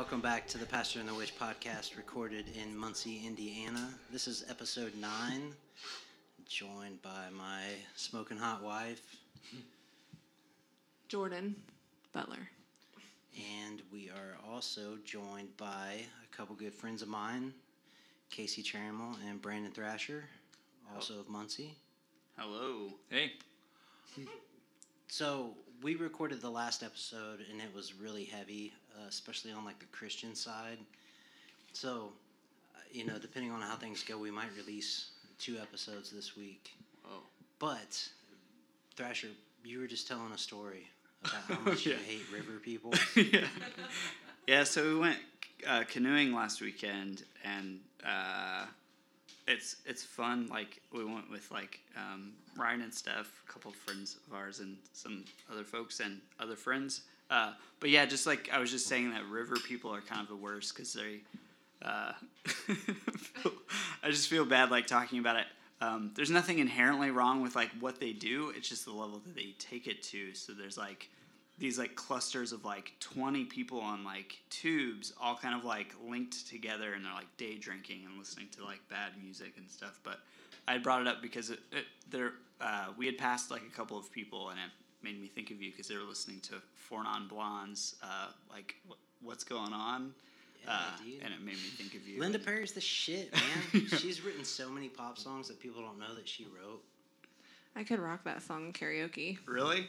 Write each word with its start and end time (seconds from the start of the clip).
Welcome 0.00 0.22
back 0.22 0.46
to 0.48 0.56
the 0.56 0.64
Pastor 0.64 0.98
and 0.98 1.06
the 1.06 1.14
Witch 1.14 1.38
podcast, 1.38 1.94
recorded 1.94 2.46
in 2.56 2.74
Muncie, 2.74 3.20
Indiana. 3.26 3.90
This 4.10 4.26
is 4.28 4.46
episode 4.48 4.94
nine, 4.98 5.52
joined 6.48 7.02
by 7.02 7.26
my 7.36 7.64
smoking 7.96 8.38
hot 8.38 8.62
wife, 8.62 9.02
Jordan 11.08 11.54
Butler. 12.14 12.48
and 13.66 13.82
we 13.92 14.08
are 14.08 14.38
also 14.50 14.96
joined 15.04 15.54
by 15.58 15.96
a 16.24 16.34
couple 16.34 16.54
good 16.54 16.72
friends 16.72 17.02
of 17.02 17.08
mine, 17.08 17.52
Casey 18.30 18.62
Trammel 18.62 19.16
and 19.28 19.42
Brandon 19.42 19.70
Thrasher, 19.70 20.24
also 20.94 21.20
of 21.20 21.28
Muncie. 21.28 21.74
Hello. 22.38 22.94
Hey. 23.10 23.32
So 25.08 25.56
we 25.82 25.94
recorded 25.96 26.40
the 26.40 26.50
last 26.50 26.82
episode, 26.82 27.40
and 27.50 27.60
it 27.60 27.74
was 27.74 27.94
really 27.94 28.24
heavy, 28.24 28.72
uh, 28.96 29.06
especially 29.08 29.52
on 29.52 29.64
like 29.64 29.78
the 29.78 29.86
Christian 29.86 30.34
side. 30.34 30.78
So, 31.72 32.12
uh, 32.74 32.80
you 32.92 33.06
know, 33.06 33.18
depending 33.18 33.50
on 33.52 33.60
how 33.62 33.76
things 33.76 34.02
go, 34.02 34.18
we 34.18 34.30
might 34.30 34.48
release 34.56 35.10
two 35.38 35.56
episodes 35.58 36.10
this 36.10 36.36
week. 36.36 36.70
Oh. 37.06 37.22
But 37.58 38.08
Thrasher, 38.96 39.28
you 39.64 39.78
were 39.80 39.86
just 39.86 40.06
telling 40.08 40.32
a 40.32 40.38
story 40.38 40.86
about 41.24 41.42
how 41.48 41.58
much 41.70 41.86
Yeah. 41.86 41.94
you 41.94 41.98
hate 42.18 42.32
river 42.32 42.58
people. 42.60 42.92
yeah. 43.16 43.46
Yeah. 44.46 44.64
So 44.64 44.82
we 44.86 44.98
went 44.98 45.18
uh, 45.66 45.84
canoeing 45.88 46.34
last 46.34 46.60
weekend, 46.60 47.22
and 47.44 47.80
uh, 48.04 48.64
it's 49.50 49.76
it's 49.84 50.02
fun. 50.02 50.46
Like 50.48 50.80
we 50.92 51.04
went 51.04 51.30
with 51.30 51.50
like 51.50 51.80
um, 51.96 52.32
Ryan 52.56 52.82
and 52.82 52.94
Steph, 52.94 53.42
a 53.48 53.52
couple 53.52 53.70
of 53.70 53.76
friends 53.76 54.16
of 54.26 54.34
ours, 54.34 54.60
and 54.60 54.76
some 54.92 55.24
other 55.50 55.64
folks 55.64 56.00
and 56.00 56.20
other 56.38 56.56
friends. 56.56 57.02
Uh, 57.30 57.52
but 57.78 57.90
yeah, 57.90 58.06
just 58.06 58.26
like 58.26 58.48
I 58.52 58.58
was 58.58 58.70
just 58.70 58.86
saying 58.86 59.10
that 59.10 59.24
river 59.26 59.56
people 59.56 59.94
are 59.94 60.00
kind 60.00 60.20
of 60.20 60.28
the 60.28 60.36
worst 60.36 60.74
because 60.74 60.92
they. 60.92 61.20
Uh, 61.82 62.12
I 64.02 64.10
just 64.10 64.28
feel 64.28 64.44
bad 64.44 64.70
like 64.70 64.86
talking 64.86 65.18
about 65.18 65.36
it. 65.36 65.46
Um, 65.80 66.10
there's 66.14 66.30
nothing 66.30 66.58
inherently 66.58 67.10
wrong 67.10 67.40
with 67.42 67.56
like 67.56 67.70
what 67.80 68.00
they 68.00 68.12
do. 68.12 68.52
It's 68.54 68.68
just 68.68 68.84
the 68.84 68.92
level 68.92 69.20
that 69.24 69.34
they 69.34 69.54
take 69.58 69.86
it 69.86 70.02
to. 70.04 70.34
So 70.34 70.52
there's 70.52 70.76
like 70.76 71.08
these 71.60 71.78
like 71.78 71.94
clusters 71.94 72.50
of 72.52 72.64
like 72.64 72.92
20 73.00 73.44
people 73.44 73.78
on 73.80 74.02
like 74.02 74.38
tubes 74.50 75.12
all 75.20 75.36
kind 75.36 75.54
of 75.54 75.64
like 75.64 75.94
linked 76.08 76.48
together 76.48 76.94
and 76.94 77.04
they're 77.04 77.12
like 77.14 77.34
day 77.36 77.56
drinking 77.56 78.00
and 78.06 78.18
listening 78.18 78.48
to 78.56 78.64
like 78.64 78.80
bad 78.88 79.12
music 79.22 79.52
and 79.58 79.68
stuff 79.70 80.00
but 80.02 80.18
i 80.66 80.76
brought 80.78 81.00
it 81.02 81.06
up 81.06 81.20
because 81.22 81.50
it, 81.50 81.60
it, 81.70 81.84
there 82.10 82.32
uh, 82.62 82.86
we 82.98 83.06
had 83.06 83.16
passed 83.18 83.50
like 83.50 83.62
a 83.62 83.76
couple 83.76 83.96
of 83.98 84.10
people 84.10 84.48
and 84.50 84.58
it 84.58 84.70
made 85.02 85.20
me 85.20 85.28
think 85.28 85.50
of 85.50 85.62
you 85.62 85.70
because 85.70 85.86
they 85.86 85.96
were 85.96 86.02
listening 86.02 86.40
to 86.40 86.54
four 86.74 87.02
non 87.04 87.28
blondes 87.28 87.96
uh, 88.02 88.28
like 88.50 88.74
what, 88.86 88.98
what's 89.22 89.44
going 89.44 89.72
on 89.74 90.12
Yeah, 90.64 90.70
uh, 90.72 90.82
dude. 91.04 91.22
and 91.22 91.32
it 91.34 91.40
made 91.40 91.54
me 91.54 91.70
think 91.76 91.94
of 91.94 92.06
you 92.08 92.18
Linda 92.20 92.38
and- 92.38 92.46
Perry's 92.46 92.72
the 92.72 92.80
shit, 92.82 93.32
man. 93.74 93.86
She's 93.98 94.22
written 94.24 94.44
so 94.44 94.68
many 94.70 94.88
pop 94.88 95.18
songs 95.18 95.48
that 95.48 95.58
people 95.60 95.80
don't 95.82 95.98
know 95.98 96.14
that 96.14 96.26
she 96.28 96.44
wrote. 96.46 96.82
I 97.76 97.84
could 97.84 97.98
rock 97.98 98.24
that 98.24 98.42
song 98.42 98.72
karaoke. 98.74 99.38
really 99.46 99.78
Yeah, 99.80 99.84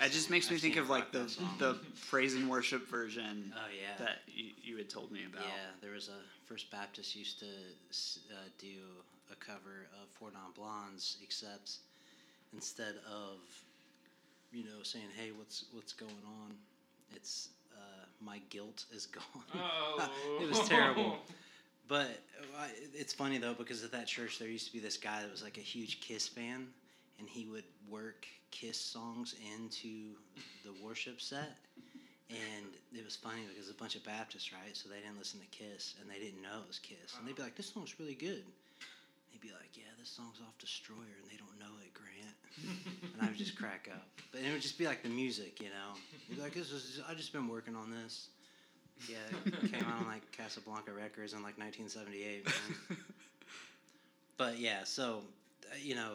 it 0.00 0.12
just 0.12 0.30
makes 0.30 0.50
me 0.50 0.56
I've 0.56 0.62
think 0.62 0.76
of 0.76 0.90
like 0.90 1.12
the 1.12 1.18
that 1.20 1.58
the 1.58 1.78
praise 2.08 2.34
and 2.34 2.48
worship 2.50 2.88
version 2.88 3.52
Oh 3.56 3.68
yeah. 3.74 4.04
that 4.04 4.18
you, 4.26 4.50
you 4.62 4.76
had 4.76 4.88
told 4.90 5.10
me 5.12 5.20
about 5.30 5.42
Yeah, 5.42 5.70
there 5.80 5.92
was 5.92 6.08
a 6.08 6.18
First 6.46 6.70
Baptist 6.70 7.16
used 7.16 7.38
to 7.40 7.46
uh, 7.46 8.36
do 8.58 8.76
a 9.32 9.36
cover 9.36 9.86
of 10.00 10.08
Four 10.18 10.30
Non 10.32 10.52
Blondes, 10.54 11.16
except 11.22 11.78
instead 12.52 12.94
of 13.10 13.38
you 14.52 14.64
know 14.64 14.82
saying, 14.82 15.06
"Hey, 15.16 15.30
what's 15.36 15.64
what's 15.72 15.92
going 15.92 16.12
on?" 16.42 16.54
It's 17.14 17.48
uh, 17.72 18.04
"My 18.20 18.40
guilt 18.50 18.84
is 18.92 19.06
gone." 19.06 19.22
Oh. 19.54 20.10
it 20.40 20.48
was 20.48 20.60
terrible. 20.68 21.18
But 21.86 22.18
uh, 22.58 22.66
it's 22.94 23.12
funny 23.12 23.36
though 23.36 23.52
because 23.52 23.84
at 23.84 23.92
that 23.92 24.06
church 24.06 24.38
there 24.38 24.48
used 24.48 24.66
to 24.68 24.72
be 24.72 24.78
this 24.78 24.96
guy 24.96 25.20
that 25.20 25.30
was 25.30 25.42
like 25.42 25.58
a 25.58 25.60
huge 25.60 26.00
Kiss 26.00 26.26
fan, 26.26 26.68
and 27.18 27.28
he 27.28 27.44
would 27.44 27.64
work 27.90 28.26
Kiss 28.54 28.78
songs 28.78 29.34
into 29.52 30.14
the 30.62 30.70
worship 30.80 31.20
set. 31.20 31.58
And 32.30 32.70
it 32.94 33.04
was 33.04 33.16
funny 33.16 33.42
because 33.52 33.68
a 33.68 33.74
bunch 33.74 33.96
of 33.96 34.04
Baptists, 34.04 34.52
right? 34.52 34.74
So 34.76 34.88
they 34.88 35.00
didn't 35.02 35.18
listen 35.18 35.40
to 35.40 35.46
Kiss, 35.46 35.94
and 36.00 36.08
they 36.08 36.18
didn't 36.22 36.40
know 36.40 36.62
it 36.62 36.68
was 36.68 36.78
Kiss, 36.78 37.18
and 37.18 37.26
they'd 37.26 37.36
be 37.36 37.42
like, 37.42 37.54
"This 37.54 37.70
song's 37.70 37.98
really 38.00 38.14
good." 38.14 38.44
They'd 39.30 39.42
be 39.42 39.50
like, 39.50 39.76
"Yeah, 39.76 39.90
this 39.98 40.08
song's 40.08 40.40
off 40.40 40.56
Destroyer, 40.58 41.18
and 41.20 41.30
they 41.30 41.36
don't 41.36 41.58
know 41.58 41.76
it, 41.84 41.92
Grant." 41.92 42.38
and 43.12 43.20
I 43.20 43.26
would 43.26 43.36
just 43.36 43.56
crack 43.58 43.90
up. 43.92 44.08
But 44.32 44.40
it 44.40 44.52
would 44.52 44.62
just 44.62 44.78
be 44.78 44.86
like 44.86 45.02
the 45.02 45.10
music, 45.10 45.60
you 45.60 45.68
know. 45.68 45.98
He'd 46.28 46.36
be 46.36 46.42
like, 46.42 46.54
"This 46.54 46.70
is 46.70 47.00
I 47.06 47.14
just 47.14 47.32
been 47.32 47.48
working 47.48 47.76
on 47.76 47.90
this." 47.90 48.28
Yeah, 49.08 49.18
it 49.44 49.72
came 49.72 49.84
out 49.84 50.00
on 50.00 50.06
like 50.06 50.30
Casablanca 50.32 50.92
Records 50.92 51.34
in 51.34 51.42
like 51.42 51.58
1978. 51.58 52.46
Man. 52.46 52.98
but 54.38 54.58
yeah, 54.58 54.84
so 54.84 55.22
uh, 55.70 55.76
you 55.82 55.94
know, 55.94 56.12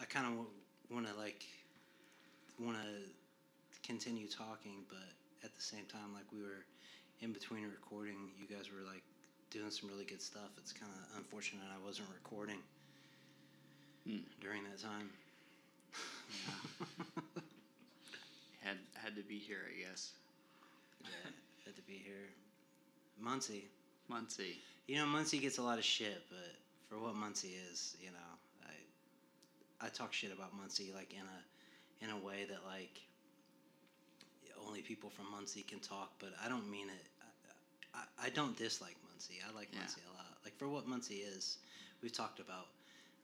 I 0.00 0.04
kind 0.06 0.26
of 0.26 0.46
want 0.90 1.06
to 1.06 1.14
like 1.14 1.44
want 2.58 2.76
to 2.78 2.88
continue 3.86 4.26
talking, 4.28 4.84
but 4.88 5.08
at 5.44 5.54
the 5.54 5.62
same 5.62 5.84
time, 5.86 6.12
like 6.14 6.24
we 6.32 6.40
were 6.42 6.64
in 7.20 7.32
between 7.32 7.64
recording, 7.64 8.30
you 8.38 8.46
guys 8.46 8.70
were 8.72 8.84
like 8.86 9.02
doing 9.50 9.70
some 9.70 9.88
really 9.90 10.04
good 10.04 10.22
stuff. 10.22 10.50
It's 10.58 10.72
kind 10.72 10.90
of 10.92 11.18
unfortunate 11.18 11.62
I 11.72 11.84
wasn't 11.84 12.08
recording 12.14 12.58
Hmm. 14.06 14.18
during 14.40 14.64
that 14.64 14.78
time. 14.82 15.10
had 18.62 18.76
had 18.94 19.14
to 19.14 19.22
be 19.22 19.38
here 19.38 19.60
i 19.70 19.88
guess 19.88 20.12
yeah, 21.02 21.30
had 21.64 21.76
to 21.76 21.82
be 21.82 21.94
here. 22.04 22.28
Muncie. 23.20 23.68
muncie 24.08 24.58
You 24.86 24.96
know, 24.96 25.06
Muncie 25.06 25.38
gets 25.38 25.58
a 25.58 25.62
lot 25.62 25.78
of 25.78 25.84
shit, 25.84 26.22
but 26.30 26.50
for 26.88 26.98
what 26.98 27.14
Muncie 27.14 27.56
is, 27.70 27.96
you 28.00 28.10
know, 28.10 28.30
I 28.66 29.86
I 29.86 29.88
talk 29.90 30.12
shit 30.12 30.32
about 30.32 30.54
Muncie 30.56 30.92
like 30.94 31.12
in 31.12 31.20
a 31.20 31.40
in 32.04 32.10
a 32.10 32.18
way 32.18 32.44
that 32.48 32.60
like 32.66 33.00
only 34.66 34.80
people 34.82 35.10
from 35.10 35.30
Muncie 35.30 35.62
can 35.62 35.78
talk, 35.80 36.12
but 36.18 36.30
I 36.44 36.48
don't 36.48 36.70
mean 36.70 36.88
it. 36.88 37.06
I, 37.94 37.98
I, 37.98 38.26
I 38.26 38.30
don't 38.30 38.56
dislike 38.56 38.96
Muncie. 39.10 39.38
I 39.46 39.54
like 39.56 39.68
Yeah. 39.72 39.80
Muncie 39.80 40.00
a 40.12 40.16
lot. 40.16 40.26
Like 40.44 40.56
for 40.58 40.68
what 40.68 40.86
Muncie 40.86 41.16
is, 41.16 41.58
we've 42.02 42.12
talked 42.12 42.40
about 42.40 42.66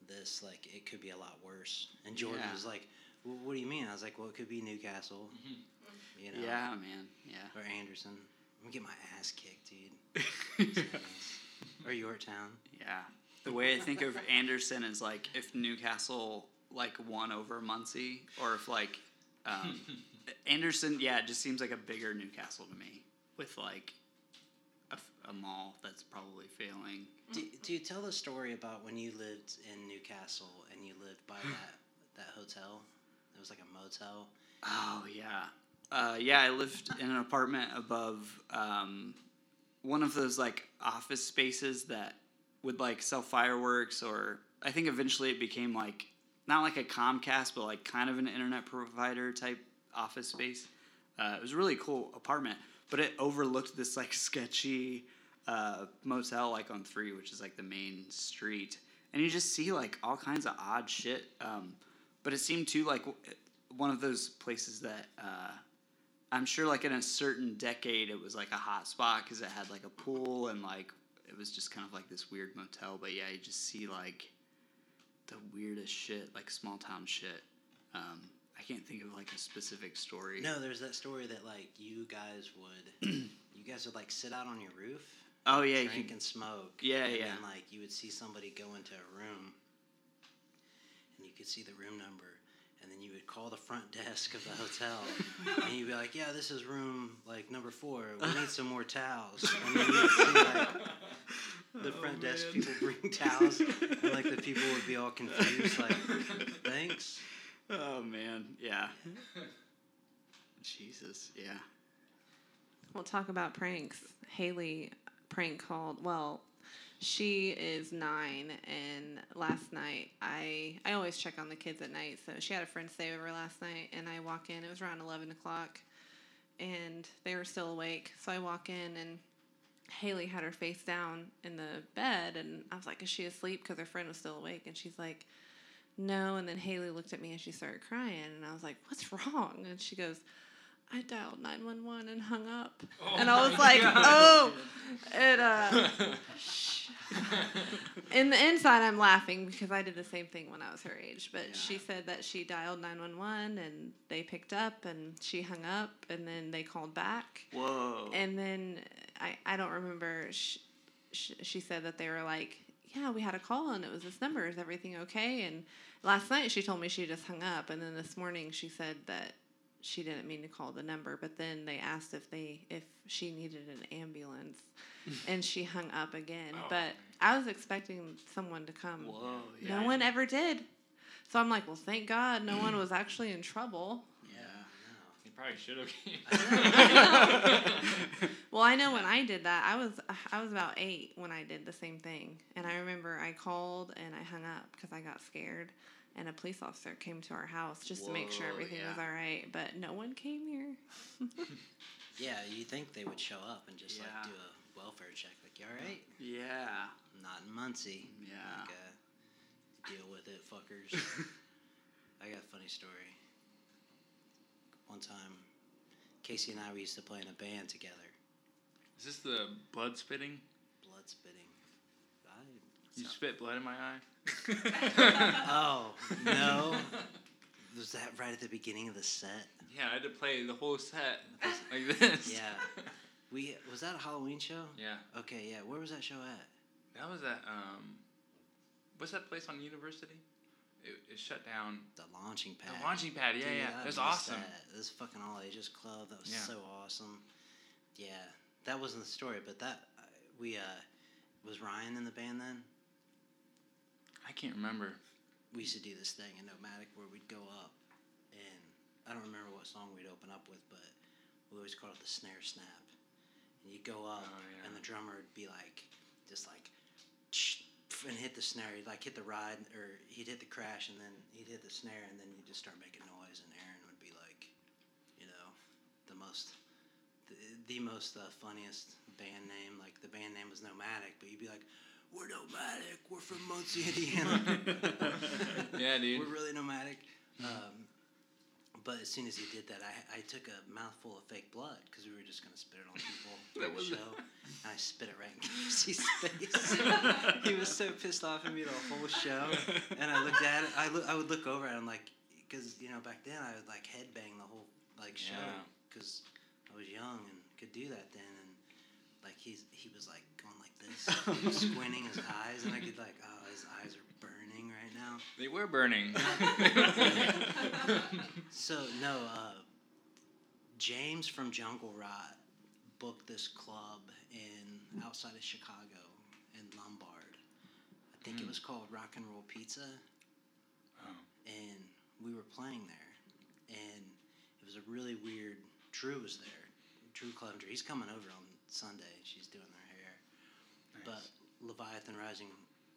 this. 0.09 0.43
Like 0.43 0.67
it 0.75 0.87
could 0.87 1.01
be 1.01 1.11
a 1.11 1.17
lot 1.17 1.39
worse. 1.45 1.89
And 2.07 2.17
Jordan 2.17 2.41
Yeah. 2.45 2.53
was 2.53 2.65
like, 2.67 2.87
well, 3.25 3.37
"What 3.45 3.55
do 3.55 3.61
you 3.61 3.67
mean?" 3.67 3.87
I 3.89 3.93
was 3.93 4.03
like, 4.03 4.19
"Well, 4.19 4.29
it 4.29 4.35
could 4.35 4.49
be 4.49 4.61
Newcastle, 4.63 5.29
mm-hmm. 5.35 6.25
you 6.25 6.33
know, 6.33 6.41
yeah 6.47 6.71
man 6.81 7.07
yeah 7.27 7.37
or 7.55 7.63
Anderson. 7.79 8.13
I'm 8.13 8.71
gonna 8.71 8.73
get 8.73 8.83
my 8.83 8.95
ass 9.19 9.33
kicked, 9.33 9.71
dude." 9.71 10.87
or 11.87 11.93
Yorktown. 11.93 12.51
yeah 12.81 13.01
the 13.45 13.53
way 13.53 13.75
i 13.75 13.79
think 13.79 14.03
of 14.03 14.15
anderson 14.29 14.85
is 14.85 15.01
like 15.01 15.29
if 15.35 15.55
newcastle 15.55 16.47
like 16.75 16.95
won 17.09 17.33
over 17.33 17.61
muncie 17.61 18.23
or 18.43 18.55
if 18.55 18.69
like 18.69 18.99
um, 19.47 19.81
anderson 20.47 20.99
yeah 21.01 21.19
it 21.19 21.27
just 21.27 21.41
seems 21.41 21.61
like 21.61 21.71
a 21.71 21.77
bigger 21.77 22.15
newcastle 22.15 22.67
to 22.67 22.79
me 22.79 23.03
with 23.37 23.57
like 23.59 23.93
a 25.31 25.33
mall 25.33 25.77
that's 25.83 26.03
probably 26.03 26.47
failing 26.59 27.07
Do, 27.33 27.43
do 27.63 27.73
you 27.73 27.79
tell 27.79 28.03
the 28.03 28.13
story 28.13 28.53
about 28.53 28.85
when 28.85 28.99
you 28.99 29.13
lived 29.13 29.59
in 29.73 29.89
Newcastle 29.89 30.65
and 30.73 30.85
you 30.87 30.95
lived 31.01 31.25
by 31.27 31.37
that 31.45 31.75
that 32.17 32.27
hotel? 32.37 32.83
It 33.35 33.39
was 33.39 33.49
like 33.49 33.61
a 33.61 33.83
motel. 33.83 34.27
Oh 34.65 35.05
yeah, 35.13 35.45
uh, 35.93 36.17
yeah. 36.19 36.41
I 36.41 36.51
lived 36.51 36.91
in 36.99 37.11
an 37.11 37.19
apartment 37.19 37.71
above 37.75 38.43
um, 38.51 39.15
one 39.83 40.03
of 40.03 40.15
those 40.15 40.39
like 40.39 40.69
office 40.83 41.25
spaces 41.25 41.85
that 41.85 42.15
would 42.63 42.81
like 42.81 43.01
sell 43.01 43.23
fireworks, 43.23 44.03
or 44.03 44.41
I 44.63 44.73
think 44.73 44.89
eventually 44.89 45.31
it 45.31 45.39
became 45.41 45.73
like 45.75 46.07
not 46.51 46.63
like 46.63 46.77
a 46.77 46.85
Comcast, 46.85 47.55
but 47.55 47.65
like 47.65 47.85
kind 47.85 48.11
of 48.11 48.19
an 48.19 48.29
internet 48.29 48.67
provider 48.67 49.33
type 49.33 49.59
office 49.95 50.29
space. 50.29 50.67
Uh, 51.19 51.35
it 51.37 51.43
was 51.43 51.53
a 51.53 51.57
really 51.57 51.77
cool 51.77 52.11
apartment, 52.15 52.59
but 52.91 52.99
it 52.99 53.13
overlooked 53.19 53.77
this 53.77 53.97
like 53.97 54.13
sketchy 54.27 55.05
uh, 55.49 55.87
motel 56.05 56.51
like 56.51 56.71
on 56.71 56.83
three, 56.83 57.13
which 57.13 57.33
is 57.33 57.41
like 57.41 57.57
the 57.57 57.63
main 57.63 58.05
street, 58.11 58.79
and 59.15 59.23
you 59.23 59.31
just 59.31 59.55
see 59.55 59.73
like 59.73 59.99
all 60.03 60.17
kinds 60.17 60.45
of 60.45 60.55
odd 60.59 60.91
shit. 60.91 61.25
Um, 61.41 61.73
but 62.25 62.33
it 62.33 62.39
seemed 62.39 62.69
too 62.69 62.85
like 62.85 63.03
one 63.77 63.91
of 63.91 64.01
those 64.01 64.29
places 64.29 64.81
that 64.81 65.07
uh, 65.19 65.53
I'm 66.33 66.45
sure 66.45 66.67
like 66.67 66.85
in 66.85 66.93
a 66.93 67.03
certain 67.03 67.55
decade 67.55 68.11
it 68.11 68.21
was 68.21 68.35
like 68.35 68.51
a 68.51 68.57
hot 68.57 68.89
spot 68.89 69.23
because 69.25 69.41
it 69.41 69.49
had 69.49 69.71
like 69.71 69.85
a 69.85 69.89
pool 69.89 70.49
and 70.49 70.63
like 70.63 70.93
it 71.29 71.39
was 71.39 71.51
just 71.53 71.71
kind 71.71 71.87
of 71.87 71.95
like 71.95 72.09
this 72.09 72.31
weird 72.31 72.51
motel. 72.57 72.99
But 73.01 73.15
yeah, 73.15 73.31
you 73.33 73.39
just 73.39 73.69
see 73.69 73.87
like 73.87 74.31
the 75.31 75.39
weirdest 75.55 75.93
shit, 75.93 76.35
like 76.35 76.51
small 76.51 76.77
town 76.77 77.07
shit. 77.07 77.43
Um, 77.95 78.21
I 78.59 78.63
can't 78.63 78.87
think 78.87 79.03
of 79.03 79.15
like 79.17 79.33
a 79.35 79.39
specific 79.39 79.97
story. 79.97 80.41
No, 80.43 80.61
there's 80.61 80.81
that 80.81 80.95
story 80.95 81.27
that 81.27 81.45
like 81.47 81.71
you 81.79 82.05
guys 82.07 82.51
would, 82.61 83.09
you 83.55 83.65
guys 83.67 83.87
would 83.87 83.95
like 83.95 84.11
sit 84.11 84.33
out 84.33 84.47
on 84.47 84.61
your 84.61 84.71
roof, 84.79 85.03
Oh 85.47 85.63
yeah, 85.63 85.81
you 85.81 85.89
drink 85.89 86.11
and 86.11 86.21
smoke. 86.21 86.73
Yeah, 86.83 87.05
and 87.05 87.17
yeah. 87.17 87.25
Then 87.27 87.43
like 87.43 87.65
you 87.71 87.81
would 87.81 87.93
see 87.93 88.11
somebody 88.11 88.51
go 88.51 88.75
into 88.75 88.93
a 88.93 89.19
room, 89.19 89.53
and 91.17 91.27
you 91.27 91.33
could 91.37 91.47
see 91.47 91.63
the 91.63 91.73
room 91.73 91.99
number, 91.99 92.27
and 92.83 92.93
then 92.93 93.01
you 93.01 93.11
would 93.13 93.27
call 93.27 93.49
the 93.49 93.57
front 93.57 93.91
desk 94.05 94.35
of 94.35 94.45
the 94.45 94.51
hotel, 94.51 94.99
and 95.65 95.73
you'd 95.73 95.89
be 95.89 95.95
like, 95.95 96.15
"Yeah, 96.15 96.33
this 96.35 96.51
is 96.51 96.65
room 96.65 97.17
like 97.27 97.51
number 97.51 97.71
four. 97.71 98.05
We 98.21 98.27
need 98.39 98.51
some 98.51 98.67
more 98.67 98.85
towels." 98.85 99.51
And 99.67 99.77
then 99.77 99.87
you'd 99.87 100.11
see 100.11 100.33
like 100.35 100.69
the 101.75 101.93
front 101.93 102.17
Oh, 102.19 102.23
desk 102.23 102.47
man. 102.47 102.53
people 102.55 102.73
bring 102.81 103.11
towels, 103.13 103.61
and 103.61 104.13
like 104.13 104.29
the 104.29 104.41
people 104.43 104.63
would 104.75 104.87
be 104.87 104.97
all 104.97 105.11
confused, 105.11 105.79
like, 105.79 105.97
"Thanks." 106.65 107.21
Oh 107.71 108.03
man, 108.03 108.45
yeah. 108.61 108.89
Jesus, 110.63 111.31
yeah. 111.37 111.53
We'll 112.95 113.05
talk 113.05 113.29
about 113.29 113.55
pranks. 113.55 114.01
Haley 114.29 114.91
prank 115.29 115.65
called. 115.67 116.03
Well, 116.03 116.41
she 117.01 117.51
is 117.51 117.93
nine, 117.93 118.53
and 118.65 119.21
last 119.35 119.73
night 119.73 120.09
I 120.21 120.79
I 120.85 120.93
always 120.93 121.17
check 121.17 121.35
on 121.39 121.49
the 121.49 121.57
kids 121.57 121.81
at 121.83 121.93
night. 121.93 122.19
So 122.27 122.33
she 122.41 122.53
had 122.53 122.63
a 122.63 122.67
friend 122.67 122.91
stay 122.91 123.15
over 123.15 123.31
last 123.33 123.63
night, 123.63 123.89
and 123.93 124.09
I 124.09 124.21
walk 124.21 124.51
in. 124.51 124.65
It 124.65 124.71
was 124.71 124.83
around 124.83 125.01
eleven 125.01 125.31
o'clock, 125.31 125.79
and 126.59 127.09
they 127.25 127.37
were 127.37 127.45
still 127.45 127.71
awake. 127.71 128.13
So 128.21 128.33
I 128.33 128.39
walk 128.39 128.69
in, 128.69 128.97
and 128.97 129.19
Haley 129.91 130.27
had 130.27 130.43
her 130.43 130.53
face 130.53 130.83
down 130.83 131.27
in 131.45 131.57
the 131.57 131.83
bed, 131.95 132.37
and 132.37 132.65
I 132.73 132.77
was 132.77 132.87
like, 132.87 133.03
"Is 133.03 133.09
she 133.09 133.25
asleep?" 133.27 133.63
Because 133.63 133.79
her 133.79 133.85
friend 133.87 134.09
was 134.09 134.17
still 134.17 134.39
awake, 134.39 134.63
and 134.67 134.77
she's 134.77 134.99
like. 134.99 135.27
No, 135.99 136.37
and 136.37 136.49
then 136.49 136.57
Haley 136.57 136.89
looked 136.89 137.13
at 137.13 137.21
me 137.21 137.33
and 137.33 137.41
she 137.41 137.53
started 137.53 137.83
crying, 137.87 138.25
and 138.25 138.47
I 138.47 138.55
was 138.55 138.63
like, 138.63 138.77
"What's 138.89 139.13
wrong?" 139.13 139.67
And 139.69 139.79
she 139.79 139.97
goes, 139.97 140.21
I 140.93 141.03
dialed 141.03 141.41
911 141.41 142.09
and 142.09 142.21
hung 142.21 142.49
up. 142.49 142.83
and 143.17 143.31
I 143.31 143.49
was 143.49 143.57
like, 143.59 143.81
oh. 143.85 144.53
And 145.13 145.41
uh, 145.41 145.89
in 148.13 148.31
the 148.31 148.49
inside, 148.49 148.83
I'm 148.83 148.99
laughing 148.99 149.47
because 149.47 149.71
I 149.71 149.83
did 149.83 149.95
the 149.95 150.03
same 150.05 150.27
thing 150.27 150.51
when 150.51 150.63
I 150.63 150.73
was 150.73 150.83
her 150.83 150.97
age. 151.01 151.31
But 151.33 151.43
Yeah. 151.49 151.55
she 151.55 151.79
said 151.79 152.07
that 152.07 152.25
she 152.25 152.43
dialed 152.45 152.81
911 152.81 153.59
and 153.59 153.93
they 154.09 154.23
picked 154.25 154.53
up 154.53 154.85
and 154.85 155.15
she 155.21 155.43
hung 155.43 155.65
up 155.65 155.91
and 156.09 156.27
then 156.27 156.51
they 156.51 156.65
called 156.65 156.93
back. 156.93 157.43
Whoa. 157.53 158.11
And 158.13 158.37
then 158.37 158.81
I, 159.21 159.39
I 159.47 159.57
don't 159.57 159.71
remember. 159.71 160.27
She, 160.33 160.61
she, 161.13 161.35
she 161.43 161.61
said 161.61 161.85
that 161.85 161.99
they 161.99 162.09
were 162.09 162.23
like, 162.25 162.57
yeah, 162.95 163.11
we 163.13 163.21
had 163.21 163.37
a 163.37 163.41
call 163.41 163.71
and 163.71 163.85
it 163.85 163.93
was 163.93 164.03
this 164.03 164.21
number. 164.21 164.47
Is 164.49 164.59
everything 164.59 164.97
okay? 164.97 165.43
And 165.43 165.63
last 166.03 166.29
night 166.31 166.51
she 166.51 166.63
told 166.63 166.81
me 166.81 166.89
she 166.89 167.07
just 167.07 167.25
hung 167.27 167.45
up. 167.45 167.71
And 167.71 167.81
then 167.81 167.95
this 167.95 168.17
morning 168.17 168.51
she 168.51 168.69
said 168.69 168.97
that 169.07 169.35
she 169.81 170.03
didn't 170.03 170.27
mean 170.27 170.43
to 170.43 170.49
call 170.49 170.73
the 170.73 170.83
number. 170.83 171.17
But 171.21 171.37
then 171.39 171.65
they 171.65 171.79
asked 171.79 172.15
if 172.15 172.31
they 172.31 172.61
if 172.71 172.83
she 173.07 173.31
needed 173.31 173.63
an 173.69 173.99
ambulance, 173.99 174.59
and 175.29 175.45
she 175.45 175.65
hung 175.65 175.91
up 175.91 176.15
again. 176.15 176.55
Oh. 176.55 176.67
But 176.69 176.95
I 177.21 177.37
was 177.39 177.47
expecting 177.47 178.17
someone 178.35 178.67
to 178.67 178.73
come. 178.73 179.07
Whoa. 179.07 179.41
Yeah. 179.61 179.81
No 179.81 179.87
one 179.87 180.03
ever 180.03 180.27
did. 180.27 180.61
So 181.31 181.39
I'm 181.39 181.49
like, 181.49 181.67
well, 181.67 181.77
thank 181.77 182.07
God 182.09 182.45
no 182.45 182.59
one 182.59 182.77
was 182.79 182.93
actually 182.93 183.33
in 183.33 183.43
trouble. 183.43 184.03
Yeah. 184.29 184.41
You 185.25 185.31
probably 185.37 185.57
should 185.57 185.79
have. 185.79 185.89
Well, 188.51 188.63
I 188.63 188.75
know 188.75 188.93
when 188.93 189.05
I 189.05 189.25
did 189.25 189.45
that, 189.45 189.65
I 189.65 189.77
was 189.77 189.93
I 190.33 190.43
was 190.43 190.51
about 190.51 190.75
eight 190.77 191.13
when 191.15 191.31
I 191.31 191.45
did 191.45 191.65
the 191.65 191.73
same 191.73 191.99
thing, 191.99 192.39
and 192.57 192.67
I 192.67 192.79
remember 192.79 193.19
I 193.19 193.33
called 193.33 193.93
and 193.97 194.13
I 194.15 194.25
hung 194.25 194.45
up 194.45 194.67
because 194.73 194.93
I 194.93 195.01
got 195.01 195.23
scared, 195.23 195.69
and 196.21 196.29
a 196.29 196.33
police 196.35 196.59
officer 196.63 196.95
came 197.01 197.23
to 197.23 197.35
our 197.35 197.47
house 197.47 197.83
just 197.83 198.05
to 198.05 198.13
make 198.13 198.31
sure 198.31 198.45
Whoa, 198.47 198.53
everything 198.53 198.79
was 198.87 198.99
all 198.99 199.11
right, 199.11 199.47
but 199.53 199.75
no 199.81 199.93
one 199.95 200.13
came 200.13 200.45
here. 200.45 200.77
Yeah, 202.19 202.37
you 202.55 202.65
think 202.65 202.93
they 202.93 203.05
would 203.05 203.19
show 203.19 203.39
up 203.49 203.65
and 203.69 203.79
just 203.79 203.97
Yeah. 203.97 204.05
like 204.05 204.25
do 204.29 204.37
a 204.37 204.79
welfare 204.79 205.07
check, 205.15 205.31
like, 205.43 205.59
"You 205.59 205.65
all 205.65 205.87
right?" 205.89 206.03
Yeah. 206.19 206.89
Not 207.23 207.41
in 207.47 207.55
Muncie. 207.55 208.11
Yeah. 208.21 208.37
Like, 208.61 208.69
uh, 208.69 209.89
deal 209.89 210.05
with 210.13 210.29
it, 210.29 210.45
fuckers. 210.45 210.93
I 212.23 212.29
got 212.29 212.41
a 212.41 212.49
funny 212.53 212.69
story. 212.69 213.17
One 214.89 215.01
time, 215.01 215.33
Casey 216.23 216.53
and 216.53 216.61
I 216.61 216.75
we 216.75 216.81
used 216.81 216.97
to 216.97 217.03
play 217.03 217.21
in 217.21 217.29
a 217.29 217.33
band 217.33 217.71
together. 217.71 217.95
Is 218.99 219.07
this 219.07 219.19
the 219.21 219.57
blood 219.73 219.97
spitting? 219.97 220.41
Blood 220.87 221.09
spitting. 221.09 221.50
I, 222.97 223.01
You 223.01 223.07
spit 223.07 223.39
blood 223.39 223.57
in 223.57 223.65
my 223.65 223.73
eye? 223.73 223.99
oh 225.49 225.93
no! 226.25 226.75
Was 227.77 227.93
that 227.93 228.11
right 228.19 228.33
at 228.33 228.41
the 228.41 228.49
beginning 228.49 228.89
of 228.89 228.95
the 228.95 229.03
set? 229.03 229.31
Yeah, 229.75 229.85
I 229.91 229.95
had 229.95 230.03
to 230.03 230.09
play 230.11 230.45
the 230.45 230.55
whole 230.55 230.79
set 230.79 231.21
like 231.73 231.99
this. 231.99 232.33
Yeah. 232.33 232.41
We 233.33 233.57
was 233.71 233.81
that 233.81 233.95
a 233.95 233.99
Halloween 233.99 234.39
show? 234.39 234.63
Yeah. 234.77 234.97
Okay, 235.21 235.49
yeah. 235.51 235.59
Where 235.67 235.79
was 235.81 235.91
that 235.91 236.03
show 236.03 236.17
at? 236.17 237.01
That 237.01 237.09
was 237.11 237.23
at 237.23 237.41
um, 237.49 237.95
what's 238.99 239.13
that 239.13 239.29
place 239.29 239.47
on 239.49 239.61
University? 239.61 240.17
It, 240.85 240.97
it 241.13 241.19
shut 241.19 241.45
down. 241.45 241.79
The 241.97 242.03
launching 242.13 242.55
pad. 242.55 242.75
The 242.81 242.85
launching 242.85 243.13
pad. 243.13 243.37
Yeah, 243.37 243.45
Dude, 243.45 243.57
yeah. 243.59 243.79
I 243.79 243.83
It 243.83 243.87
was 243.87 243.99
awesome. 243.99 244.35
That. 244.37 244.63
It 244.75 244.79
was 244.79 244.89
fucking 244.89 245.21
all 245.23 245.41
ages 245.47 245.69
club. 245.69 246.09
That 246.11 246.21
was 246.21 246.31
Yeah. 246.33 246.39
so 246.39 246.55
awesome. 246.83 247.19
Yeah, 247.97 248.09
that 248.65 248.81
wasn't 248.81 249.05
the 249.05 249.11
story, 249.11 249.39
but 249.45 249.59
that 249.61 249.81
we 250.41 250.57
uh, 250.57 250.61
was 251.47 251.61
Ryan 251.61 251.97
in 251.97 252.05
the 252.05 252.11
band 252.11 252.41
then. 252.41 252.63
I 254.31 254.33
can't 254.39 254.55
remember. 254.55 254.95
We 255.51 255.67
used 255.67 255.75
to 255.75 255.83
do 255.83 255.99
this 255.99 256.15
thing 256.15 256.31
in 256.39 256.47
Nomadic 256.47 256.87
where 256.95 257.11
we'd 257.11 257.27
go 257.27 257.43
up, 257.51 257.75
and 258.31 258.63
I 259.03 259.11
don't 259.11 259.27
remember 259.27 259.51
what 259.51 259.67
song 259.67 259.91
we'd 259.91 260.07
open 260.07 260.31
up 260.31 260.47
with, 260.47 260.63
but 260.71 260.87
we 261.51 261.59
always 261.59 261.75
called 261.75 261.99
it 261.99 262.03
the 262.07 262.07
snare 262.07 262.39
snap. 262.39 262.87
And 263.67 263.75
you'd 263.75 263.83
go 263.83 264.07
up, 264.07 264.23
Oh, 264.23 264.39
yeah. 264.47 264.71
and 264.71 264.79
the 264.79 264.81
drummer 264.87 265.19
would 265.19 265.35
be 265.35 265.51
like, 265.51 265.83
just 266.31 266.47
like, 266.47 266.71
and 268.07 268.15
hit 268.15 268.39
the 268.39 268.47
snare. 268.47 268.71
He'd 268.71 268.87
like 268.87 269.03
hit 269.03 269.19
the 269.19 269.27
ride, 269.27 269.59
or 269.75 269.99
he'd 270.07 270.31
hit 270.31 270.39
the 270.39 270.47
crash, 270.47 270.95
and 270.95 270.97
then 271.03 271.11
he'd 271.35 271.51
hit 271.51 271.67
the 271.67 271.75
snare, 271.75 272.07
and 272.07 272.15
then 272.15 272.31
you'd 272.31 272.47
just 272.47 272.63
start 272.63 272.79
making 272.79 273.03
noise, 273.11 273.43
and 273.43 273.51
Aaron 273.67 273.83
would 273.91 273.99
be 273.99 274.15
like, 274.15 274.47
you 275.19 275.27
know, 275.27 275.47
the 276.07 276.15
most, 276.15 276.55
the, 277.27 277.35
the 277.67 277.83
most 277.83 278.15
uh, 278.15 278.31
funniest 278.39 278.95
band 279.19 279.51
name. 279.51 279.83
Like 279.83 279.99
the 280.07 280.13
band 280.15 280.39
name 280.39 280.55
was 280.55 280.63
Nomadic, 280.63 281.19
but 281.19 281.35
you'd 281.35 281.43
be 281.43 281.51
like, 281.51 281.67
we're 282.15 282.29
nomadic. 282.29 282.99
We're 283.11 283.19
from 283.19 283.39
Muncie, 283.49 283.85
Indiana. 283.89 284.59
Yeah, 285.79 285.99
dude. 285.99 286.21
We're 286.21 286.33
really 286.33 286.53
nomadic. 286.53 286.99
Um, 287.41 287.87
but 288.85 288.97
as 289.01 289.09
soon 289.09 289.27
as 289.27 289.37
he 289.37 289.45
did 289.55 289.67
that, 289.69 289.81
I, 289.85 290.19
I 290.19 290.21
took 290.23 290.49
a 290.49 290.75
mouthful 290.75 291.19
of 291.19 291.25
fake 291.25 291.51
blood 291.53 291.77
because 291.91 292.05
we 292.07 292.13
were 292.13 292.25
just 292.27 292.43
going 292.43 292.53
to 292.53 292.59
spit 292.59 292.81
it 292.81 292.89
on 292.89 292.97
people 292.97 293.33
That 293.61 293.73
during 293.73 293.77
the 293.77 293.97
show. 293.97 294.13
And 294.65 294.73
I 294.73 294.77
spit 294.77 295.09
it 295.09 295.17
right 295.21 295.31
in 295.33 295.41
Casey's 295.49 296.01
face. 296.21 296.77
he 297.45 297.55
was 297.55 297.69
so 297.69 297.91
pissed 297.93 298.25
off 298.25 298.45
at 298.47 298.53
me 298.53 298.63
the 298.65 298.77
whole 298.95 299.07
show. 299.09 299.47
And 300.01 300.11
I 300.11 300.23
looked 300.25 300.43
at 300.43 300.65
it. 300.65 300.71
I, 300.77 300.89
look, 300.89 301.09
I 301.09 301.15
would 301.15 301.31
look 301.31 301.47
over 301.47 301.67
at 301.67 301.75
him 301.77 301.87
like, 301.87 302.11
because, 302.49 302.81
you 302.81 302.89
know, 302.91 303.01
back 303.05 303.23
then 303.25 303.39
I 303.41 303.55
would 303.55 303.69
like 303.69 303.85
headbang 303.87 304.37
the 304.37 304.49
whole 304.49 304.67
like 304.99 305.17
show 305.17 305.35
Yeah. 305.39 305.63
because 305.89 306.23
I 306.73 306.77
was 306.77 306.89
young 306.89 307.21
and 307.31 307.39
could 307.59 307.73
do 307.73 307.89
that 307.89 308.13
then. 308.13 308.33
And 308.43 308.51
like 309.25 309.37
he's, 309.37 309.65
he 309.71 309.91
was 309.95 310.09
like 310.09 310.25
this, 310.81 311.57
squinting 311.57 312.05
his 312.05 312.19
eyes. 312.19 312.65
And 312.65 312.75
I 312.75 312.81
could 312.81 312.99
like, 312.99 313.15
oh, 313.25 313.51
his 313.51 313.65
eyes 313.83 313.95
are 313.95 314.07
burning 314.21 314.71
right 314.71 314.95
now. 314.95 315.19
They 315.39 315.49
were 315.49 315.67
burning. 315.67 316.15
So 318.51 318.85
no, 319.01 319.17
uh, 319.35 319.53
James 320.79 321.27
from 321.27 321.51
Jungle 321.51 321.93
Rot 321.99 322.37
booked 322.99 323.27
this 323.27 323.49
club 323.49 324.01
in 324.33 325.03
outside 325.05 325.35
of 325.37 325.43
Chicago 325.43 326.03
in 326.55 326.61
Lombard. 326.79 327.37
I 328.15 328.25
think 328.25 328.41
it 328.41 328.45
Mm. 328.45 328.49
was 328.49 328.59
called 328.59 328.91
Rock 328.91 329.15
and 329.17 329.27
Roll 329.27 329.43
Pizza, 329.49 329.89
Oh. 331.03 331.17
and 331.47 331.89
we 332.23 332.35
were 332.35 332.43
playing 332.55 332.87
there, 332.87 333.77
and 333.79 334.05
it 334.61 334.67
was 334.67 334.77
a 334.77 334.83
really 334.87 335.15
weird. 335.17 335.57
Drew 335.93 336.21
was 336.21 336.39
there. 336.39 336.69
Drew 337.15 337.33
Clevenger. 337.33 337.67
He's 337.67 337.83
coming 337.83 338.09
over 338.11 338.31
on 338.31 338.45
Sunday. 338.67 339.19
She's 339.25 339.47
doing 339.47 339.65
her 339.65 339.71
hair. 339.71 339.80
Nice. 339.80 339.80
But 341.11 341.27
Leviathan 341.59 342.15
Rising, 342.15 342.47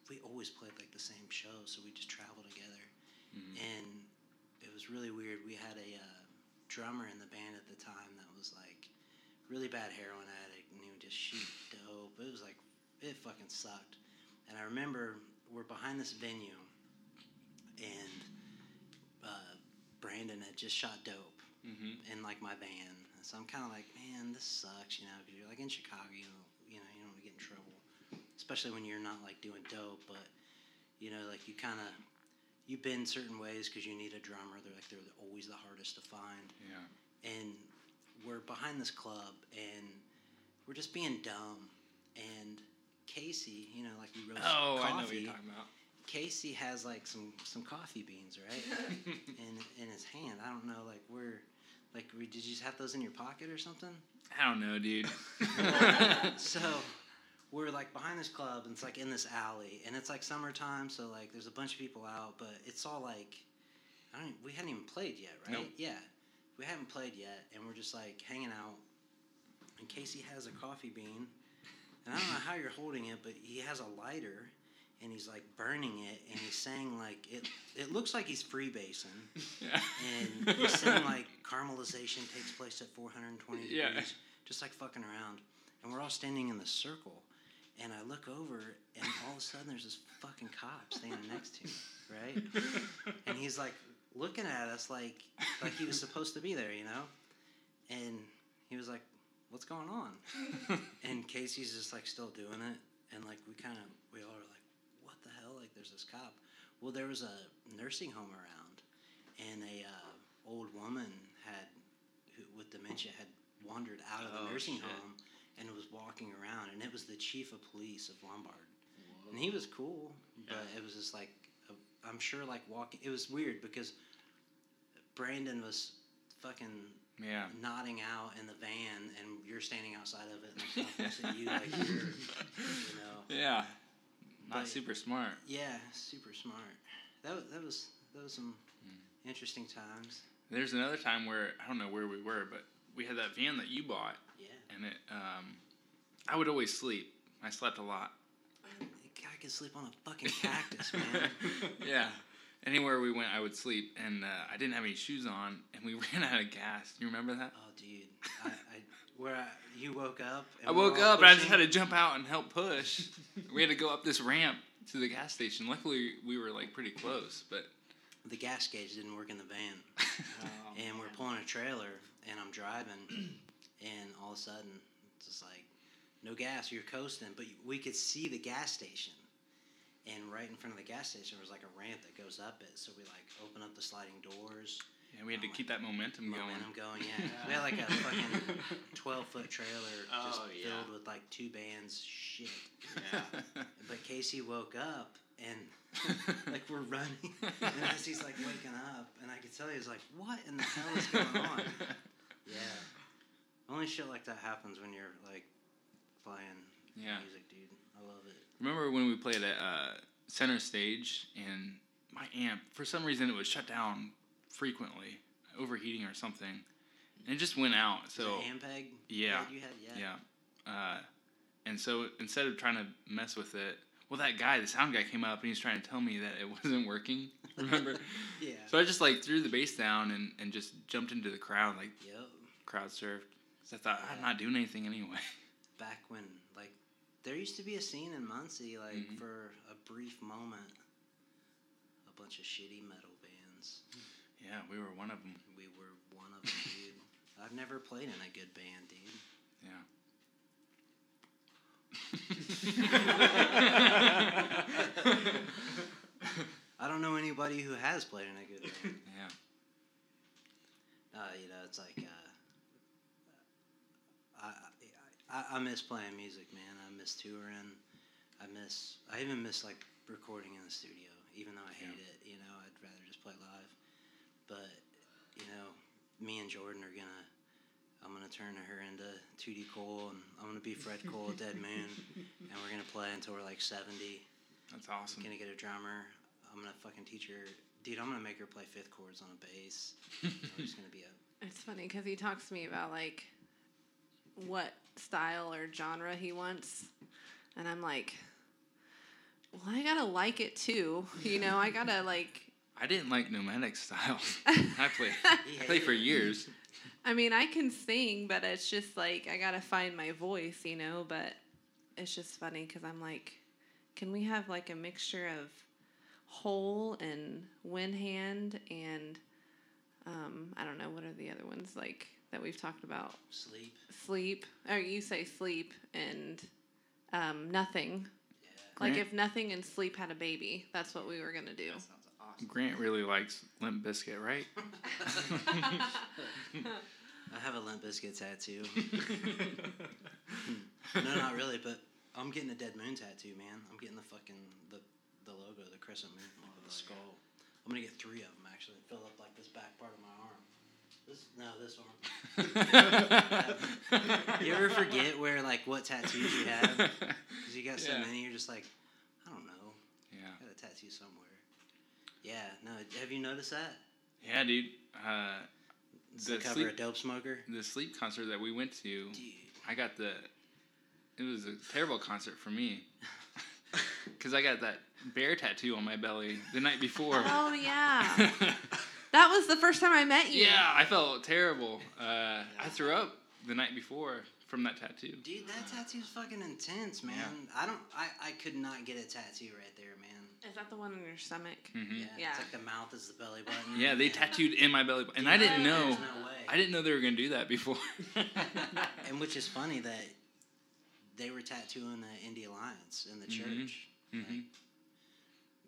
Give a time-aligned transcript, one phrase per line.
[0.08, 2.84] we always played like the same show, so we just traveled together.
[3.34, 3.58] Mhm.
[3.58, 3.86] And
[4.62, 5.42] it was really weird.
[5.44, 6.20] We had a uh,
[6.68, 8.86] drummer in the band at the time that was like
[9.50, 12.14] really bad heroin addict, and he would just shoot dope.
[12.20, 12.56] It was like
[13.02, 13.96] it fucking sucked.
[14.48, 15.16] And I remember
[15.50, 16.58] we're behind this venue,
[17.82, 18.14] and
[19.24, 19.52] uh,
[20.00, 21.96] Brandon had just shot dope Mhm.
[22.12, 22.94] in like my van.
[23.22, 25.00] So I'm kind of like, man, this sucks.
[25.00, 27.24] You know, because you're like in Chicago, you know, you know, you don't want to
[27.24, 27.72] get in trouble,
[28.54, 30.00] especially when you're not like doing dope.
[30.06, 30.26] But
[31.00, 31.92] you know, like you kind of
[32.66, 34.56] you bend certain ways because you need a drummer.
[34.64, 36.52] They're like they're always the hardest to find.
[36.62, 37.30] Yeah.
[37.32, 37.54] And
[38.24, 39.86] we're behind this club, and
[40.66, 41.68] we're just being dumb.
[42.16, 42.58] And
[43.06, 44.84] Casey, you know, like we roast Oh, coffee.
[44.84, 45.66] I know what you're talking about.
[46.06, 48.78] Casey has like some some coffee beans, right?
[49.28, 50.38] in in his hand.
[50.44, 51.40] I don't know, like where,
[51.92, 53.94] like we, did you just have those in your pocket or something?
[54.40, 55.06] I don't know, dude.
[56.36, 56.60] so
[57.54, 60.90] we're like behind this club, and it's like in this alley, and it's like summertime,
[60.90, 63.36] so like there's a bunch of people out, but it's all like,
[64.14, 64.34] I don't.
[64.44, 65.58] We hadn't even played yet, right?
[65.58, 65.66] Nope.
[65.76, 65.98] Yeah,
[66.58, 68.74] we haven't played yet, and we're just like hanging out.
[69.78, 71.26] And Casey has a coffee bean,
[72.06, 74.50] and I don't know how you're holding it, but he has a lighter.
[75.02, 77.46] And he's like burning it, and he's saying like it.
[77.76, 79.04] It looks like he's freebasing,
[79.60, 79.78] yeah.
[80.48, 83.88] and he's saying like caramelization takes place at 420 Yeah.
[83.88, 84.14] degrees,
[84.46, 85.40] just like fucking around.
[85.82, 87.20] And we're all standing in the circle,
[87.82, 91.56] and I look over, and all of a sudden there's this fucking cop standing next
[91.60, 91.72] to me,
[92.10, 92.64] right?
[93.26, 93.74] And he's like
[94.14, 95.22] looking at us like
[95.62, 97.02] like he was supposed to be there, you know?
[97.90, 98.18] And
[98.70, 99.02] he was like,
[99.50, 100.12] "What's going on?"
[101.04, 102.78] And Casey's just like still doing it,
[103.14, 104.64] and like we kind of we all are like,
[105.04, 106.32] "What the hell?" Like there's this cop.
[106.80, 107.34] Well, there was a
[107.80, 108.82] nursing home around,
[109.50, 111.06] and a uh, old woman
[111.44, 111.66] had
[112.36, 113.26] who, with dementia had
[113.66, 114.84] wandered out of the Oh, nursing shit.
[114.84, 115.14] home
[116.14, 118.54] walking around, and it was the chief of police of Lombard,
[119.28, 120.12] and he was cool,
[120.48, 121.28] but it was just like
[121.68, 123.00] i I'm sure like walking.
[123.02, 123.94] It was weird because
[125.16, 125.92] Brandon was
[126.42, 126.82] fucking
[127.22, 127.46] Yeah.
[127.60, 131.76] nodding out in the van, and you're standing outside of it, and at you like
[131.76, 133.64] you're, you know, Yeah.
[134.48, 135.32] Not But- super smart.
[135.46, 136.76] yeah, super smart.
[137.22, 138.54] That was, that was that was some
[138.86, 139.28] Hmm.
[139.28, 140.20] interesting times.
[140.50, 142.62] There's another time where I don't know where we were, but
[142.94, 144.94] we had that van that you bought, Yeah, and it.
[145.10, 145.56] Um,
[146.28, 147.14] I would always sleep.
[147.42, 148.12] I slept a lot.
[148.80, 151.28] I could sleep on a fucking cactus, man.
[151.86, 152.08] yeah.
[152.66, 155.84] Anywhere we went, I would sleep, and uh, I didn't have any shoes on, and
[155.84, 156.94] we ran out of gas.
[156.98, 157.52] You remember that?
[157.54, 158.08] Oh, dude,
[158.42, 158.80] I, I
[159.18, 159.44] where I,
[159.78, 160.46] you woke up.
[160.66, 163.08] I woke all up and I just had to jump out and help push.
[163.54, 164.58] we had to go up this ramp
[164.92, 165.68] to the gas station.
[165.68, 167.64] Luckily, we were like pretty close, but
[168.28, 170.06] The gas gauge didn't work in the van,
[170.86, 173.30] and we're pulling a trailer, and I'm driving,
[173.82, 174.80] and all of a sudden,
[175.16, 175.63] it's just like,
[176.24, 176.72] no gas.
[176.72, 179.12] You're coasting, but we could see the gas station.
[180.06, 182.60] And right in front of the gas station was like a ramp that goes up
[182.60, 182.76] it.
[182.78, 184.80] So we like open up the sliding doors,
[185.18, 186.40] yeah, we had to keep that momentum going.
[186.40, 187.02] momentum going.
[187.02, 188.58] Yeah, we had like a fucking
[188.94, 189.70] twelve foot trailer
[190.12, 190.70] oh, just Oh, yeah.
[190.70, 192.48] filled with like two bands shit.
[193.12, 193.62] Yeah.
[193.88, 195.58] But Casey woke up and
[196.52, 199.86] like we're running, and as he's like waking up, and I could tell he was
[199.86, 201.62] like, "What in the hell is going on?"
[202.46, 202.56] Yeah,
[203.70, 205.44] only shit like that happens when you're like
[206.24, 206.64] playing
[206.96, 207.18] Yeah.
[207.20, 207.58] music, dude.
[207.98, 208.36] I love it.
[208.60, 209.94] Remember when we played at uh,
[210.28, 211.76] center stage and
[212.12, 214.10] my amp, for some reason, it was shut down
[214.48, 215.18] frequently,
[215.58, 216.60] overheating or something,
[217.26, 218.10] and it just went out.
[218.10, 218.86] So Ampeg?
[219.08, 220.14] yeah, you had yeah.
[220.66, 220.98] yeah, uh,
[221.66, 223.78] and so instead of trying to mess with it,
[224.08, 226.18] well, that guy, the sound guy, came up and he was trying to tell me
[226.20, 227.28] that it wasn't working.
[227.56, 227.96] Remember?
[228.40, 228.52] Yeah.
[228.68, 231.76] so I just like threw the bass down and, and just jumped into the crowd,
[231.76, 232.26] like Yep.
[232.66, 233.22] crowd surfed.
[233.64, 235.18] 'Cause I thought I'm not doing anything anyway.
[235.78, 236.24] Back when
[236.56, 236.72] like
[237.24, 239.18] there used to be a scene in Muncie like Mhm.
[239.18, 240.70] for a brief moment,
[242.06, 243.80] a bunch of shitty metal bands.
[244.40, 245.40] Yeah, we were one of them.
[245.56, 247.00] We were one of them, dude.
[247.42, 249.18] I've never played in a good band, dude.
[249.62, 249.82] Yeah.
[256.80, 258.96] I don't know anybody who has played in a good band.
[259.16, 259.28] Yeah.
[261.14, 262.28] Uh, you know, it's like uh,
[264.42, 264.52] I,
[265.30, 266.74] I I miss playing music, man.
[266.80, 267.74] I miss touring.
[268.40, 268.96] I miss.
[269.12, 272.18] I even miss like recording in the studio, even though I hate it.
[272.24, 273.70] You know, I'd rather just play live.
[274.48, 274.70] But
[275.40, 275.72] you know,
[276.20, 277.24] me and Jordan are gonna.
[278.04, 279.08] I'm gonna turn her into
[279.40, 281.88] Toody Cole, and I'm gonna be Fred Cole at Dead Moon,
[282.20, 284.20] and we're gonna play until we're like 70.
[284.70, 285.20] That's awesome.
[285.20, 286.04] I'm gonna get a drummer.
[286.52, 287.48] I'm gonna fucking teach her.
[287.82, 289.94] Dude, I'm gonna make her play fifth chords on a bass.
[290.22, 293.24] I'm just gonna be a It's funny because he talks to me about like
[294.46, 296.86] what style or genre he wants,
[297.56, 298.14] and I'm like,
[299.52, 301.06] well, I gotta like it too.
[301.22, 302.42] You know, I gotta like.
[302.80, 304.38] I didn't like nomadic styles.
[304.46, 306.48] I played I played for years.
[307.04, 310.76] I mean, I can sing, but it's just like I gotta find my voice, you
[310.76, 311.04] know.
[311.08, 311.34] But
[311.96, 313.32] it's just funny because I'm like,
[313.94, 315.50] can we have like a mixture of
[316.26, 319.18] Hole and Windhand and
[320.06, 323.14] um, I don't know what are the other ones like that we've talked about.
[323.30, 323.76] Sleep.
[324.04, 326.42] Sleep, or you say sleep and
[327.12, 328.08] um, nothing.
[328.42, 328.48] Yeah.
[328.80, 329.06] Like Grant?
[329.08, 331.68] if nothing and sleep had a baby, that's what we were gonna do.
[331.68, 332.48] That sounds awesome.
[332.48, 334.46] Grant really likes Limp Bizkit, right?
[336.56, 338.64] I have a Limp Bizkit tattoo.
[340.96, 341.78] no, not really, but
[342.16, 343.62] I'm getting a Dead Moon tattoo, man.
[343.70, 344.34] I'm getting the fucking
[344.70, 344.80] the
[345.24, 347.14] the logo, the crescent moon with the skull.
[347.64, 348.82] I'm gonna get three of them actually.
[348.90, 350.42] Fill up like this back part of my arm.
[351.06, 351.86] This no, this arm.
[354.44, 356.76] You ever forget where like what tattoos you have?
[356.76, 357.98] Because you got so Yeah.
[358.00, 358.64] many, you're just like,
[359.26, 359.72] I don't know.
[360.12, 360.18] yeah.
[360.40, 361.12] I got a tattoo somewhere.
[362.22, 362.70] Yeah, no.
[363.00, 363.72] Have you noticed that?
[364.26, 364.66] Yeah, dude.
[365.06, 365.34] Uh,
[366.24, 367.38] The the cover sleep- of Dope Smoker.
[367.48, 369.16] the sleep concert that we went to, Dude.
[369.68, 370.12] I got the.
[371.18, 372.84] It was a terrible concert for me.
[374.06, 374.78] Because I got that
[375.14, 377.22] bear tattoo on my belly the night before.
[377.26, 378.30] Oh yeah,
[379.14, 380.42] that was the first time I met you.
[380.44, 381.80] yeah, I felt terrible.
[381.98, 383.16] Uh, I threw up
[383.46, 385.14] the night before from that tattoo.
[385.22, 387.14] Dude, that tattoo's fucking intense, man.
[387.56, 387.78] I don't.
[387.96, 390.10] I, I could not get a tattoo right there, man.
[390.48, 391.56] Is that the one on your stomach?
[391.72, 392.28] hmm Yeah, Yeah.
[392.30, 393.78] It's like the mouth is the belly button.
[393.80, 395.88] Yeah, they tattooed in my belly, button, and I didn't know.
[395.90, 396.32] No way.
[396.48, 397.76] I didn't know they were gonna do that before.
[399.08, 400.04] and which is funny that
[401.16, 403.30] they were tattooing the Indie Alliance in the Mhm.
[403.66, 403.86] church.
[404.12, 404.40] hmm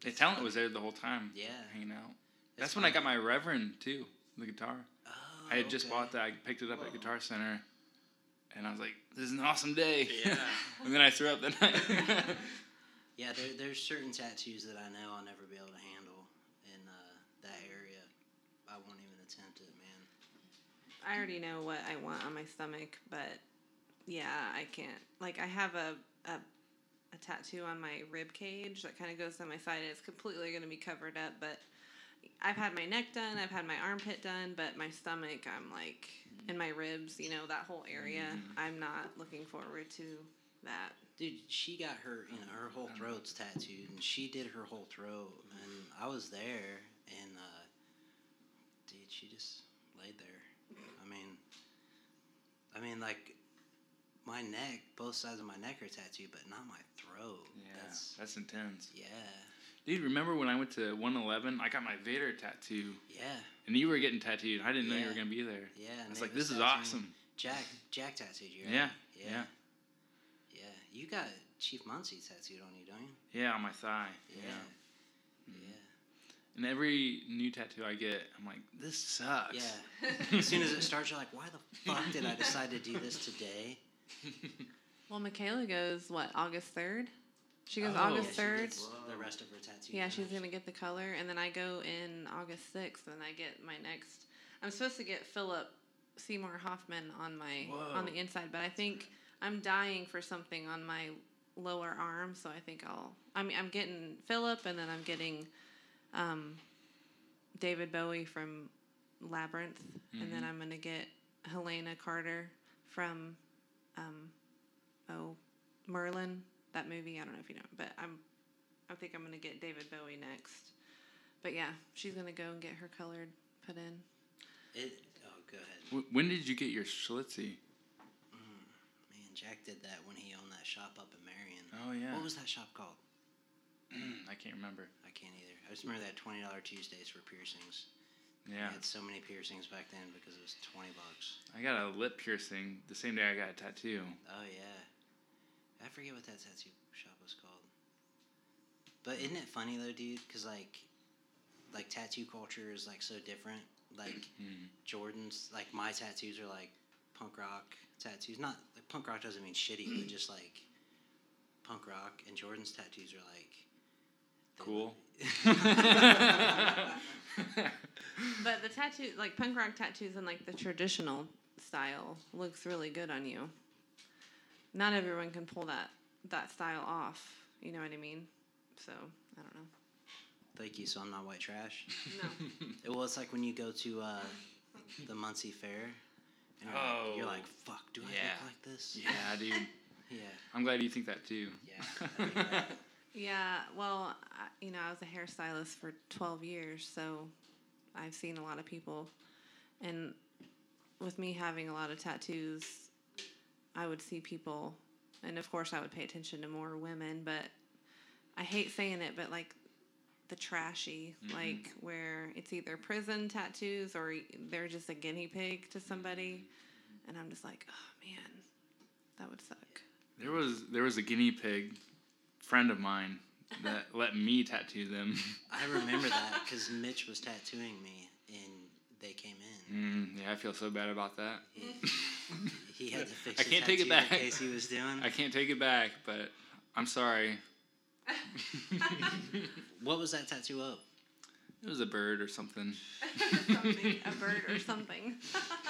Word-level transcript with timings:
The 0.03 0.11
talent 0.13 0.43
was 0.43 0.55
there 0.55 0.69
the 0.69 0.81
whole 0.81 0.93
time. 0.93 1.31
Yeah. 1.35 1.47
hanging 1.73 1.93
out. 1.93 2.11
It's 2.57 2.63
That's 2.65 2.77
when 2.77 2.85
I 2.85 2.91
got 2.91 3.05
my 3.05 3.17
Reverend 3.17 3.75
too, 3.81 4.07
the 4.39 4.47
guitar. 4.47 4.77
Oh, 5.07 5.11
I 5.51 5.57
had 5.57 5.69
just 5.69 5.87
okay. 5.87 5.95
bought 5.95 6.13
that. 6.13 6.23
I 6.23 6.33
picked 6.45 6.63
it 6.63 6.71
up 6.71 6.83
at 6.85 6.93
Guitar 6.93 7.21
Center, 7.21 7.61
and 8.57 8.67
I 8.67 8.71
was 8.71 8.81
like, 8.81 8.95
"This 9.15 9.27
is 9.27 9.33
an 9.33 9.41
awesome 9.41 9.75
day." 9.75 10.09
Yeah. 10.25 10.39
and 10.85 10.95
then 10.95 11.01
I 11.01 11.11
threw 11.11 11.29
up 11.29 11.41
that 11.43 11.61
night. 11.61 12.25
Yeah, 13.17 13.33
there, 13.33 13.57
there's 13.57 13.81
certain 13.81 14.13
tattoos 14.13 14.67
that 14.67 14.77
I 14.77 14.93
know 14.93 15.17
I'll 15.17 15.25
never 15.25 15.49
be 15.49 15.57
able 15.57 15.73
to 15.73 15.85
handle 15.97 16.29
in 16.69 16.81
uh, 16.85 17.17
that 17.49 17.65
area. 17.65 18.05
I 18.69 18.77
won't 18.77 19.01
even 19.01 19.17
attempt 19.25 19.61
it, 19.61 19.73
man. 19.81 20.05
I 21.01 21.17
already 21.17 21.39
know 21.39 21.63
what 21.63 21.79
I 21.89 21.97
want 21.97 22.27
on 22.27 22.35
my 22.35 22.45
stomach, 22.45 22.99
but 23.09 23.41
yeah, 24.07 24.53
I 24.55 24.65
can't. 24.65 25.01
Like 25.19 25.39
I 25.41 25.47
have 25.47 25.75
a 25.75 25.97
a, 26.29 26.37
a 27.15 27.17
tattoo 27.25 27.65
on 27.65 27.81
my 27.81 28.03
rib 28.11 28.35
cage 28.35 28.83
that 28.83 28.99
kind 28.99 29.11
of 29.11 29.17
goes 29.17 29.37
down 29.37 29.49
my 29.49 29.57
side, 29.57 29.81
and 29.81 29.91
it's 29.91 30.03
completely 30.03 30.51
going 30.51 30.63
to 30.63 30.69
be 30.69 30.77
covered 30.77 31.17
up. 31.17 31.33
But 31.41 31.59
I've 32.43 32.57
had 32.57 32.75
my 32.75 32.85
neck 32.85 33.07
done, 33.15 33.37
I've 33.43 33.51
had 33.51 33.67
my 33.67 33.77
armpit 33.85 34.23
done, 34.23 34.55
but 34.57 34.77
my 34.77 34.91
stomach, 34.91 35.47
I'm 35.47 35.71
like, 35.73 36.09
and 36.49 36.59
my 36.59 36.69
ribs, 36.69 37.19
you 37.19 37.31
know, 37.31 37.47
that 37.49 37.65
whole 37.69 37.85
area, 37.93 38.27
I'm 38.57 38.79
not 38.79 39.11
looking 39.19 39.45
forward 39.45 39.91
to 39.93 40.05
that. 40.65 40.93
Dude, 41.19 41.35
she 41.49 41.77
got 41.79 41.97
her, 42.05 42.27
you 42.31 42.39
know, 42.39 42.53
her 42.53 42.69
whole 42.75 42.91
throat's 42.97 43.33
tattooed, 43.33 43.89
and 43.91 44.03
she 44.03 44.29
did 44.29 44.47
her 44.49 44.65
whole 44.65 44.87
throat, 44.91 45.33
and 45.63 45.73
I 46.01 46.07
was 46.09 46.29
there, 46.31 46.81
and 47.09 47.31
uh, 47.37 47.63
dude, 48.91 49.01
she 49.09 49.29
just 49.29 49.63
laid 49.99 50.15
there. 50.19 50.79
I 51.05 51.09
mean, 51.09 51.37
I 52.77 52.81
mean, 52.81 53.01
like 53.01 53.35
my 54.27 54.43
neck, 54.43 54.83
both 54.97 55.15
sides 55.15 55.41
of 55.41 55.47
my 55.47 55.57
neck 55.57 55.77
are 55.83 55.89
tattooed, 55.89 56.29
but 56.33 56.43
not 56.51 56.67
my 56.69 56.81
throat. 56.99 57.47
yeah, 57.57 57.65
That's 57.83 58.15
that's 58.19 58.37
intense. 58.37 58.91
yeah, 58.95 59.07
Dude, 59.87 60.03
remember 60.03 60.35
when 60.35 60.49
I 60.49 60.57
went 60.57 60.73
to 60.73 60.97
111? 60.97 61.61
I 61.63 61.69
got 61.69 61.85
my 61.85 61.95
Vader 62.05 62.33
tattoo, 62.33 62.93
yeah, 63.09 63.23
and 63.69 63.77
you 63.77 63.89
were 63.89 63.99
getting 63.99 64.19
tattooed. 64.19 64.61
I 64.65 64.73
didn't 64.73 64.89
know 64.91 64.97
you 64.97 65.07
were 65.07 65.13
gonna 65.15 65.27
be 65.27 65.43
there. 65.43 65.71
yeah. 65.77 65.91
I 66.05 66.09
was 66.11 66.21
like, 66.21 66.35
"This 66.35 66.51
is 66.51 66.61
awesome." 66.61 67.13
Jack, 67.37 67.65
Jack 67.91 68.17
tattooed 68.17 68.49
you. 68.51 68.65
Right? 68.65 68.75
Yeah, 68.75 68.89
yeah, 69.17 69.25
yeah. 69.31 69.43
yeah. 70.55 70.61
You 70.93 71.07
got 71.07 71.27
Chief 71.61 71.85
Muncie 71.87 72.17
tattooed 72.27 72.61
on 72.63 72.75
you, 72.77 72.85
don't 72.91 73.01
you? 73.03 73.41
Yeah, 73.43 73.53
on 73.53 73.61
my 73.63 73.71
thigh. 73.71 74.09
Yeah, 74.31 74.43
Yeah. 74.43 74.49
yeah. 75.49 75.55
Mm-hmm. 75.55 76.57
And 76.57 76.67
every 76.67 77.21
new 77.29 77.51
tattoo 77.53 77.85
I 77.85 77.95
get, 77.95 78.23
I'm 78.39 78.45
like, 78.45 78.59
"This 78.81 78.99
sucks." 78.99 79.55
Yeah. 80.03 80.11
as 80.39 80.47
soon 80.49 80.63
as 80.63 80.73
it 80.73 80.83
starts, 80.83 81.11
you're 81.11 81.19
like, 81.19 81.33
why 81.33 81.45
the 81.53 81.61
fuck 81.93 82.11
did 82.11 82.27
I 82.27 82.35
decide 82.35 82.71
to 82.73 82.79
do 82.81 82.99
this 82.99 83.25
today? 83.25 83.79
Well, 85.09 85.21
Michaela 85.21 85.67
goes 85.67 86.11
what 86.11 86.31
August 86.35 86.67
third. 86.75 87.07
She 87.67 87.81
goes 87.83 87.95
Oh. 87.97 87.99
August 88.01 88.29
Yeah, 88.29 88.31
she 88.31 88.37
third. 88.37 88.61
gets 88.61 88.89
the 89.09 89.17
rest 89.17 89.41
of 89.41 89.51
her 89.51 89.57
tattoo. 89.59 89.97
Yeah, 89.97 90.09
she's 90.09 90.29
gonna 90.29 90.49
get 90.49 90.65
the 90.65 90.73
color, 90.73 91.13
and 91.19 91.29
then 91.29 91.37
I 91.39 91.51
go 91.51 91.83
in 91.83 92.27
August 92.29 92.73
sixth, 92.73 93.07
and 93.09 93.23
I 93.23 93.33
get 93.33 93.63
my 93.65 93.77
next. 93.79 94.27
I'm 94.63 94.71
supposed 94.71 94.97
to 94.99 95.05
get 95.05 95.25
Philip 95.27 95.69
Seymour 96.17 96.59
Hoffman 96.63 97.11
on 97.21 97.37
my 97.37 97.67
on 97.95 98.05
the 98.07 98.17
inside, 98.19 98.51
but 98.53 98.61
I 98.61 98.69
think 98.69 99.09
I'm 99.43 99.61
dying 99.61 100.07
for 100.07 100.23
something 100.23 100.67
on 100.69 100.85
my 100.85 101.11
lower 101.57 101.95
arm, 101.99 102.35
so 102.35 102.51
I 102.51 102.61
think 102.61 102.85
I'll. 102.87 103.13
I 103.35 103.43
mean, 103.43 103.57
I'm 103.59 103.69
getting 103.69 104.17
Philip, 104.27 104.65
and 104.65 104.79
then 104.79 104.89
I'm 104.89 105.03
getting 105.03 105.47
um, 106.15 106.57
David 107.59 107.91
Bowie 107.93 108.25
from 108.25 108.69
Labyrinth, 109.21 109.83
and 110.13 110.33
then 110.33 110.45
I'm 110.45 110.59
gonna 110.59 110.77
get 110.77 111.07
Helena 111.43 111.95
Carter 111.97 112.49
from 112.87 113.37
um, 113.99 114.31
oh 115.11 115.35
Merlin 115.87 116.43
that 116.77 116.89
movie. 116.89 117.17
I 117.17 117.25
don't 117.25 117.33
know 117.33 117.41
if 117.43 117.49
you 117.49 117.57
know, 117.57 117.69
but 117.77 117.89
I'm 117.99 118.21
I 118.93 118.95
think 118.95 119.13
I'm 119.17 119.25
gonna 119.25 119.41
get 119.41 119.61
David 119.61 119.89
Bowie 119.91 120.21
next. 120.21 120.77
But 121.43 121.55
yeah, 121.57 121.73
she's 121.95 122.13
gonna 122.15 122.33
go 122.37 122.53
and 122.53 122.61
get 122.61 122.73
her 122.77 122.89
colored 122.93 123.33
put 123.67 123.77
in. 123.77 123.97
It, 124.77 125.01
oh, 125.25 125.41
go 125.51 125.57
ahead. 125.57 125.81
Wh- 125.91 126.15
When 126.15 126.29
did 126.29 126.47
you 126.47 126.55
get 126.55 126.69
your 126.69 126.85
Schlitzie? 126.85 127.57
Mm, 128.37 128.61
Man, 129.09 129.33
Jack 129.35 129.65
did 129.65 129.83
that 129.83 130.05
when 130.05 130.17
he 130.17 130.35
owned 130.37 130.53
that 130.53 130.67
shop 130.69 130.93
up 131.01 131.09
in 131.17 131.23
Marion. 131.25 131.65
Oh 131.89 131.93
yeah. 131.97 132.13
What 132.15 132.23
was 132.23 132.37
that 132.37 132.49
shop 132.49 132.69
called? 132.75 133.01
I 134.31 134.35
can't 134.35 134.55
remember. 134.55 134.89
I 135.07 135.11
can't 135.17 135.33
either. 135.35 135.57
I 135.67 135.73
just 135.73 135.85
remember 135.85 136.05
that 136.05 136.17
twenty 136.17 136.43
dollar 136.43 136.61
Tuesdays 136.61 137.09
for 137.09 137.21
piercings. 137.25 137.87
Yeah. 138.47 138.69
I 138.71 138.73
had 138.79 138.85
so 138.85 139.03
many 139.03 139.19
piercings 139.19 139.67
back 139.67 139.91
then 139.91 140.13
because 140.15 140.37
it 140.39 140.43
was 140.43 140.55
twenty 140.63 140.91
bucks. 140.95 141.41
I 141.57 141.63
got 141.63 141.83
a 141.83 141.89
lip 141.97 142.19
piercing 142.19 142.79
the 142.87 142.95
same 142.95 143.17
day 143.17 143.27
I 143.27 143.35
got 143.35 143.51
a 143.51 143.57
tattoo. 143.59 144.03
Oh 144.31 144.45
yeah, 144.47 144.79
I 145.85 145.89
forget 145.89 146.13
what 146.15 146.25
that 146.27 146.39
tattoo 146.39 146.71
shop 146.93 147.13
was 147.23 147.35
called. 147.35 147.53
But 149.05 149.19
isn't 149.23 149.37
it 149.37 149.49
funny 149.49 149.77
though, 149.77 149.93
dude? 149.93 150.21
Because 150.27 150.45
like, 150.45 150.79
like 151.73 151.89
tattoo 151.91 152.25
culture 152.31 152.73
is 152.75 152.87
like 152.87 153.03
so 153.03 153.15
different. 153.25 153.63
Like 153.97 154.29
Mm. 154.41 154.69
Jordan's, 154.85 155.49
like 155.53 155.73
my 155.73 155.93
tattoos 155.93 156.39
are 156.41 156.47
like 156.47 156.71
punk 157.19 157.39
rock 157.39 157.75
tattoos. 157.99 158.39
Not 158.39 158.57
like 158.75 158.87
punk 158.89 159.09
rock 159.09 159.23
doesn't 159.23 159.43
mean 159.43 159.55
shitty, 159.55 159.89
but 159.99 160.07
just 160.09 160.29
like 160.29 160.63
punk 161.67 161.87
rock. 161.87 162.23
And 162.29 162.37
Jordan's 162.37 162.73
tattoos 162.73 163.15
are 163.15 163.25
like 163.35 163.53
Cool. 164.59 164.95
But 168.43 168.63
the 168.63 168.69
tattoo, 168.71 169.11
like 169.19 169.37
punk 169.37 169.57
rock 169.57 169.75
tattoos 169.77 170.17
and 170.17 170.25
like 170.27 170.47
the 170.47 170.53
traditional 170.53 171.27
style, 171.59 172.17
looks 172.33 172.65
really 172.65 172.89
good 172.89 173.11
on 173.11 173.27
you. 173.27 173.51
Not 174.77 174.93
everyone 174.93 175.31
can 175.31 175.47
pull 175.47 175.65
that 175.67 175.91
that 176.31 176.51
style 176.53 176.85
off. 176.87 177.33
You 177.63 177.73
know 177.73 177.81
what 177.81 177.91
I 177.93 177.97
mean? 177.97 178.27
So 178.85 178.93
I 178.93 179.43
don't 179.43 179.55
know. 179.55 179.67
Thank 180.59 180.79
you. 180.79 180.87
So 180.87 181.01
I'm 181.01 181.11
not 181.11 181.25
white 181.27 181.41
trash. 181.41 181.87
No. 182.23 182.29
It, 182.85 182.91
well, 182.91 183.03
it's 183.05 183.17
like 183.17 183.33
when 183.33 183.43
you 183.43 183.53
go 183.55 183.71
to 183.73 184.01
uh, 184.03 184.21
the 185.09 185.15
Muncie 185.15 185.51
Fair. 185.51 185.91
And 186.63 186.71
you're, 186.71 186.75
like, 186.75 187.17
you're 187.17 187.27
Oh. 187.27 187.29
like, 187.29 187.47
fuck, 187.47 187.83
do 187.93 188.01
I 188.03 188.13
Yeah. 188.15 188.31
look 188.45 188.53
like 188.53 188.63
this? 188.63 188.97
yeah, 189.03 189.37
dude. 189.39 189.53
Yeah. 190.09 190.19
I'm 190.55 190.63
glad 190.63 190.81
you 190.83 190.89
think 190.89 191.07
that 191.07 191.27
too. 191.27 191.49
Yeah. 191.67 192.07
That- 192.35 192.67
Yeah, 193.13 193.61
well, 193.77 194.15
I, 194.31 194.47
you 194.61 194.71
know, 194.71 194.79
I 194.87 194.91
was 194.91 194.99
a 195.01 195.07
hairstylist 195.07 195.77
for 195.79 195.95
12 196.11 196.45
years, 196.45 196.87
so 196.95 197.27
I've 197.97 198.13
seen 198.15 198.37
a 198.37 198.43
lot 198.43 198.59
of 198.59 198.67
people. 198.67 199.09
And 199.81 200.13
with 201.01 201.19
me 201.19 201.33
having 201.33 201.69
a 201.71 201.73
lot 201.73 201.91
of 201.91 201.99
tattoos, 201.99 202.86
I 203.77 203.87
would 203.87 204.01
see 204.01 204.21
people, 204.21 204.75
and 205.23 205.39
of 205.39 205.51
course, 205.51 205.73
I 205.73 205.81
would 205.81 205.93
pay 205.93 206.05
attention 206.05 206.41
to 206.43 206.49
more 206.49 206.77
women, 206.77 207.23
but 207.25 207.45
I 208.37 208.43
hate 208.43 208.71
saying 208.75 209.03
it, 209.03 209.15
but 209.17 209.31
like 209.31 209.55
the 210.29 210.37
trashy, 210.37 211.15
Mhm. 211.25 211.35
like 211.35 211.73
where 211.81 212.33
it's 212.35 212.53
either 212.53 212.77
prison 212.77 213.29
tattoos 213.29 213.95
or 213.95 214.15
they're 214.51 214.69
just 214.69 214.89
a 214.89 214.95
guinea 214.95 215.29
pig 215.29 215.71
to 215.71 215.81
somebody, 215.81 216.45
and 217.07 217.17
I'm 217.19 217.31
just 217.31 217.45
like, 217.45 217.67
oh 217.69 218.05
man, 218.07 218.43
that 219.19 219.31
would 219.31 219.41
suck. 219.41 219.83
There 220.19 220.31
was 220.33 220.67
there 220.69 220.83
was 220.83 220.97
a 220.97 221.03
guinea 221.03 221.31
pig 221.31 221.79
friend 222.39 222.71
of 222.71 222.81
mine 222.81 223.21
that 223.63 223.87
let 223.95 224.17
me 224.17 224.43
tattoo 224.43 224.89
them. 224.89 225.19
I 225.53 225.65
remember 225.67 226.09
that 226.09 226.41
because 226.45 226.71
Mitch 226.71 227.07
was 227.07 227.21
tattooing 227.21 227.83
me 227.83 228.09
and 228.29 228.53
they 229.01 229.13
came 229.13 229.37
in. 229.69 229.75
Mm, 230.17 230.23
yeah, 230.23 230.33
I 230.33 230.37
feel 230.37 230.55
so 230.55 230.71
bad 230.71 230.89
about 230.89 231.17
that. 231.19 231.41
He, 231.53 231.75
he 232.77 232.91
had 232.91 233.07
to 233.07 233.13
fix. 233.15 233.41
I 233.41 233.45
the 233.45 233.51
can't 233.51 233.65
take 233.65 233.81
it 233.81 233.89
back. 233.89 234.11
In 234.13 234.19
case 234.19 234.39
he 234.39 234.49
was 234.49 234.67
doing. 234.69 235.01
I 235.03 235.11
can't 235.11 235.33
take 235.33 235.49
it 235.51 235.59
back, 235.59 235.91
but 236.05 236.31
I'm 236.77 236.87
sorry. 236.87 237.39
What 239.83 239.99
was 239.99 240.13
that 240.13 240.27
tattoo 240.29 240.61
of? 240.63 240.79
It 241.63 241.69
was 241.69 241.81
a 241.81 241.87
bird 241.87 242.21
or 242.21 242.29
something. 242.29 242.75
something, 243.49 243.97
a 244.05 244.11
bird 244.13 244.43
or 244.49 244.59
something. 244.59 245.15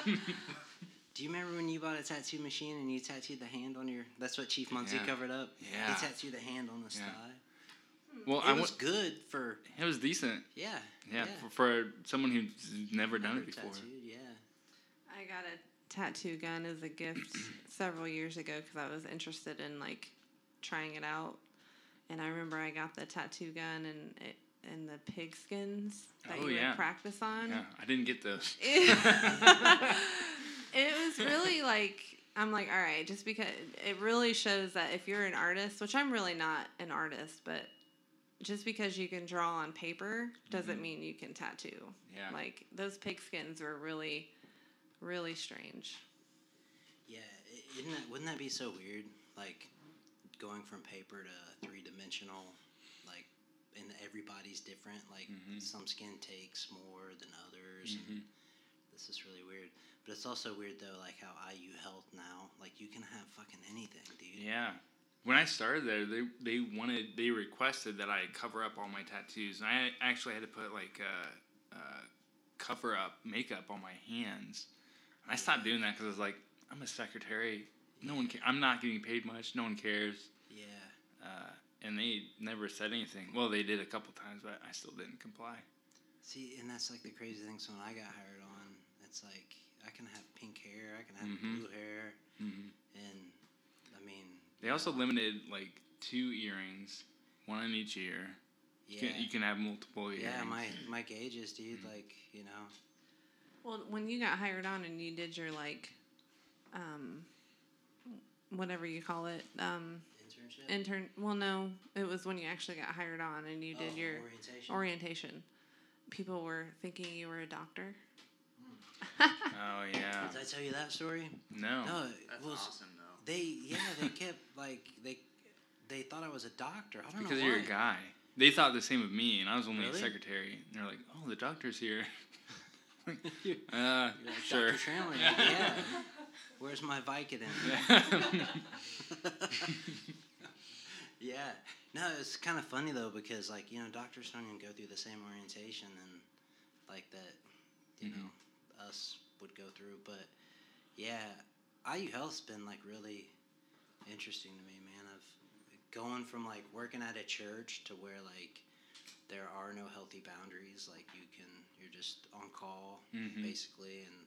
Do 0.04 1.22
you 1.22 1.28
remember 1.30 1.56
when 1.56 1.68
you 1.68 1.80
bought 1.80 1.98
a 1.98 2.02
tattoo 2.02 2.38
machine 2.38 2.76
and 2.78 2.90
you 2.92 3.00
tattooed 3.00 3.40
the 3.40 3.46
hand 3.46 3.76
on 3.76 3.88
your? 3.88 4.04
That's 4.18 4.36
what 4.38 4.48
Chief 4.48 4.70
Muncie 4.72 4.96
Yeah. 4.96 5.06
covered 5.06 5.30
up. 5.30 5.50
Yeah. 5.60 5.94
He 5.94 6.06
tattooed 6.06 6.32
the 6.32 6.40
hand 6.40 6.68
on 6.72 6.82
his 6.82 6.96
Yeah. 6.98 7.06
thigh. 7.06 8.22
Well, 8.26 8.40
It 8.40 8.46
I 8.46 8.52
was 8.52 8.70
went. 8.70 8.78
good 8.78 9.12
for 9.28 9.58
It 9.78 9.84
was 9.84 9.98
decent. 9.98 10.42
yeah. 10.54 10.78
Yeah, 11.12 11.26
For, 11.42 11.50
for 11.50 11.92
someone 12.04 12.30
who's 12.32 12.72
never 12.92 13.18
done 13.18 13.38
it 13.38 13.46
before. 13.46 13.70
Tattooed, 13.70 14.02
yeah. 14.04 14.16
I 15.14 15.24
got 15.24 15.44
a 15.44 15.56
tattoo 16.00 16.36
gun 16.36 16.66
as 16.66 16.82
a 16.82 16.88
gift 16.88 17.36
several 17.68 18.06
years 18.06 18.36
ago 18.36 18.52
because 18.60 18.76
I 18.76 18.94
was 18.94 19.04
interested 19.06 19.60
in 19.60 19.80
like 19.80 20.10
trying 20.62 20.94
it 20.94 21.04
out, 21.04 21.36
and 22.10 22.20
I 22.20 22.28
remember 22.28 22.58
I 22.58 22.70
got 22.70 22.94
the 22.94 23.06
tattoo 23.06 23.50
gun 23.52 23.86
and 23.86 24.14
it 24.20 24.36
and 24.72 24.88
the 24.88 24.98
pig 25.12 25.34
skins 25.36 26.06
that 26.28 26.38
Oh, 26.42 26.48
you 26.48 26.56
yeah. 26.56 26.70
would 26.70 26.76
practice 26.76 27.18
on. 27.22 27.50
Yeah, 27.50 27.62
I 27.80 27.84
didn't 27.86 28.04
get 28.06 28.20
those. 28.22 28.56
it 28.60 29.96
was 30.74 31.18
really 31.24 31.62
like 31.62 32.02
I'm 32.38 32.52
like, 32.52 32.68
all 32.70 32.78
right, 32.80 33.06
just 33.06 33.24
because 33.24 33.46
it 33.86 33.98
really 34.00 34.34
shows 34.34 34.74
that 34.74 34.92
if 34.92 35.08
you're 35.08 35.24
an 35.24 35.32
artist, 35.34 35.80
which 35.80 35.94
I'm 35.94 36.12
really 36.12 36.34
not 36.34 36.66
an 36.78 36.90
artist, 36.90 37.40
but 37.44 37.62
just 38.42 38.66
because 38.66 38.98
you 38.98 39.08
can 39.08 39.24
draw 39.24 39.54
on 39.56 39.72
paper 39.72 40.28
doesn't 40.50 40.76
Mhm. 40.78 40.82
mean 40.82 41.02
you 41.02 41.14
can 41.14 41.32
tattoo. 41.32 41.94
Yeah. 42.14 42.28
Like 42.34 42.66
those 42.74 42.98
pigskins 42.98 43.62
were 43.62 43.78
really, 43.78 44.28
really 45.06 45.34
strange. 45.34 45.96
Yeah, 47.06 47.20
isn't 47.78 47.90
that 47.92 48.10
wouldn't 48.10 48.28
that 48.28 48.38
be 48.38 48.48
so 48.48 48.70
weird? 48.70 49.04
Like 49.36 49.68
going 50.38 50.62
from 50.62 50.80
paper 50.82 51.22
to 51.22 51.66
three 51.66 51.80
dimensional, 51.82 52.52
like, 53.06 53.24
and 53.76 53.86
everybody's 54.04 54.60
different. 54.60 55.00
Like 55.10 55.28
Mhm. 55.30 55.62
some 55.62 55.86
skin 55.86 56.18
takes 56.20 56.70
more 56.70 57.14
than 57.18 57.28
others. 57.46 57.96
Mhm. 57.96 58.08
And 58.08 58.22
this 58.92 59.08
is 59.08 59.24
really 59.24 59.44
weird. 59.44 59.70
But 60.04 60.12
it's 60.12 60.26
also 60.26 60.52
weird 60.54 60.78
though, 60.80 60.98
like 60.98 61.18
how 61.20 61.34
IU 61.50 61.72
Health 61.82 62.12
now, 62.12 62.50
like 62.60 62.80
you 62.80 62.88
can 62.88 63.02
have 63.02 63.26
fucking 63.36 63.60
anything, 63.70 64.02
dude. 64.18 64.34
Yeah. 64.42 64.74
When 65.24 65.36
I 65.36 65.44
started 65.44 65.84
there, 65.86 66.04
they 66.06 66.22
they 66.40 66.60
wanted 66.60 67.16
they 67.16 67.30
requested 67.30 67.98
that 67.98 68.08
I 68.10 68.26
cover 68.32 68.62
up 68.62 68.78
all 68.78 68.88
my 68.88 69.02
tattoos, 69.02 69.60
and 69.60 69.68
I 69.68 69.92
actually 70.00 70.34
had 70.34 70.42
to 70.42 70.48
put 70.48 70.72
like 70.72 71.00
a, 71.00 71.74
uh, 71.76 72.02
cover 72.58 72.96
up 72.96 73.24
makeup 73.24 73.70
on 73.70 73.80
my 73.82 73.92
hands. 73.94 74.66
And 75.26 75.32
I 75.32 75.36
stopped 75.36 75.64
doing 75.64 75.80
that 75.82 75.92
because 75.92 76.06
I 76.06 76.08
was 76.08 76.18
like, 76.18 76.36
I'm 76.70 76.82
a 76.82 76.86
secretary. 76.86 77.64
No 78.02 78.14
one. 78.14 78.28
Ca- 78.28 78.40
I'm 78.46 78.60
not 78.60 78.80
getting 78.80 79.00
paid 79.00 79.24
much. 79.24 79.54
No 79.54 79.62
one 79.64 79.76
cares. 79.76 80.16
Yeah. 80.50 80.64
Uh, 81.22 81.50
and 81.82 81.98
they 81.98 82.22
never 82.40 82.68
said 82.68 82.92
anything. 82.92 83.28
Well, 83.34 83.48
they 83.48 83.62
did 83.62 83.80
a 83.80 83.84
couple 83.84 84.12
times, 84.14 84.42
but 84.44 84.60
I 84.66 84.72
still 84.72 84.92
didn't 84.92 85.20
comply. 85.20 85.56
See, 86.22 86.56
and 86.60 86.68
that's 86.70 86.90
like 86.90 87.02
the 87.02 87.10
crazy 87.10 87.42
thing. 87.44 87.58
So 87.58 87.72
when 87.72 87.82
I 87.82 87.92
got 87.92 88.10
hired 88.10 88.42
on, 88.42 88.74
it's 89.04 89.22
like 89.24 89.54
I 89.86 89.90
can 89.90 90.06
have 90.06 90.22
pink 90.34 90.58
hair, 90.58 90.98
I 90.98 91.02
can 91.04 91.14
have 91.16 91.38
Mhm. 91.38 91.58
blue 91.60 91.68
hair, 91.70 92.14
mm-hmm. 92.42 92.68
and 92.96 93.18
I 93.96 94.04
mean, 94.04 94.24
They 94.60 94.70
also 94.70 94.90
limited 94.90 95.34
like 95.50 95.70
two 96.00 96.32
earrings, 96.32 97.04
one 97.46 97.62
in 97.64 97.70
each 97.72 97.96
ear. 97.96 98.26
You, 98.88 98.98
yeah, 99.00 99.12
can, 99.12 99.22
you 99.22 99.28
can 99.28 99.42
have 99.42 99.58
multiple 99.58 100.08
earrings. 100.10 100.22
yeah, 100.24 100.42
my 100.44 100.66
my 100.88 101.02
gauges, 101.02 101.52
dude. 101.52 101.78
Mhm. 101.80 101.92
Like 101.94 102.12
you 102.32 102.42
know, 102.44 102.62
Well, 103.66 103.80
when 103.90 104.08
you 104.08 104.20
got 104.20 104.38
hired 104.38 104.64
on 104.64 104.84
and 104.84 105.00
you 105.00 105.16
did 105.16 105.36
your 105.36 105.50
like, 105.50 105.90
um, 106.72 107.24
whatever 108.54 108.86
you 108.86 109.02
call 109.02 109.26
it, 109.26 109.42
um, 109.58 110.00
internship. 110.24 110.70
intern. 110.72 111.08
Well, 111.18 111.34
no, 111.34 111.70
it 111.96 112.06
was 112.06 112.24
when 112.24 112.38
you 112.38 112.46
actually 112.46 112.76
got 112.76 112.86
hired 112.88 113.20
on 113.20 113.44
and 113.50 113.64
you 113.64 113.74
did 113.74 113.90
Oh, 113.94 113.96
your 113.96 114.10
orientation. 114.20 114.74
orientation. 114.74 115.42
People 116.10 116.44
were 116.44 116.66
thinking 116.80 117.06
you 117.16 117.26
were 117.28 117.40
a 117.40 117.46
doctor. 117.46 117.94
Oh 119.20 119.82
yeah. 119.92 120.28
Did 120.32 120.40
I 120.40 120.44
tell 120.44 120.62
you 120.62 120.72
that 120.72 120.90
story? 120.92 121.28
No. 121.50 121.84
No, 121.84 122.06
That's 122.30 122.44
was 122.44 122.58
awesome 122.68 122.86
though. 122.96 123.30
they. 123.30 123.42
Yeah, 123.68 123.76
they 124.00 124.08
kept 124.08 124.38
like 124.56 124.88
they 125.04 125.18
they 125.88 126.02
thought 126.02 126.22
I 126.22 126.28
was 126.28 126.44
a 126.44 126.50
doctor. 126.50 127.02
I 127.06 127.10
don't 127.12 127.22
Because 127.22 127.40
know 127.40 127.46
you're 127.46 127.58
a 127.58 127.62
guy. 127.62 127.96
They 128.38 128.50
thought 128.50 128.72
the 128.74 128.80
same 128.82 129.02
of 129.02 129.10
me, 129.12 129.40
and 129.40 129.48
I 129.50 129.56
was 129.56 129.66
only 129.68 129.84
Really? 129.86 129.98
a 129.98 130.02
secretary. 130.02 130.58
And 130.70 130.78
they're 130.80 130.86
like, 130.86 130.98
"Oh, 131.14 131.28
the 131.28 131.36
doctor's 131.36 131.78
here." 131.78 132.04
Uh, 133.72 134.10
like, 134.24 134.34
sure. 134.44 134.72
Dr. 134.72 134.78
Yeah. 135.18 135.72
Where's 136.58 136.82
my 136.82 137.00
Vicodin? 137.00 137.42
Yeah. 137.68 138.02
Yeah. 141.20 141.52
No, 141.94 142.08
it's 142.20 142.36
kind 142.36 142.58
of 142.58 142.64
funny 142.66 142.92
though 142.92 143.10
because 143.10 143.48
like 143.50 143.72
you 143.72 143.78
know 143.80 143.88
doctors 143.92 144.30
don't 144.30 144.44
even 144.44 144.58
go 144.58 144.72
through 144.76 144.88
the 144.88 144.96
same 144.96 145.18
orientation 145.26 145.88
and 145.88 146.20
like 146.88 147.10
that, 147.10 147.34
you 148.00 148.10
Mhm. 148.10 148.16
know, 148.22 148.86
us 148.88 149.18
would 149.40 149.54
go 149.54 149.64
through. 149.74 149.98
But 150.04 150.26
yeah, 150.96 151.24
IU 151.86 152.10
Health's 152.12 152.40
been 152.40 152.66
like 152.66 152.80
really 152.84 153.28
interesting 154.10 154.52
to 154.56 154.64
me, 154.64 154.78
man. 154.84 155.04
I've 155.14 155.24
going 155.92 156.24
from 156.24 156.44
like 156.46 156.64
working 156.74 157.02
at 157.02 157.16
a 157.16 157.24
church 157.24 157.82
to 157.84 157.94
where 157.94 158.20
like 158.22 158.60
there 159.28 159.48
are 159.48 159.72
no 159.72 159.86
healthy 159.92 160.20
boundaries. 160.24 160.88
Like 160.90 161.06
you 161.14 161.26
can, 161.34 161.64
you're 161.78 161.90
just 161.90 162.26
on 162.32 162.50
call 162.50 163.04
Mhm. 163.14 163.42
basically, 163.42 164.02
and 164.02 164.26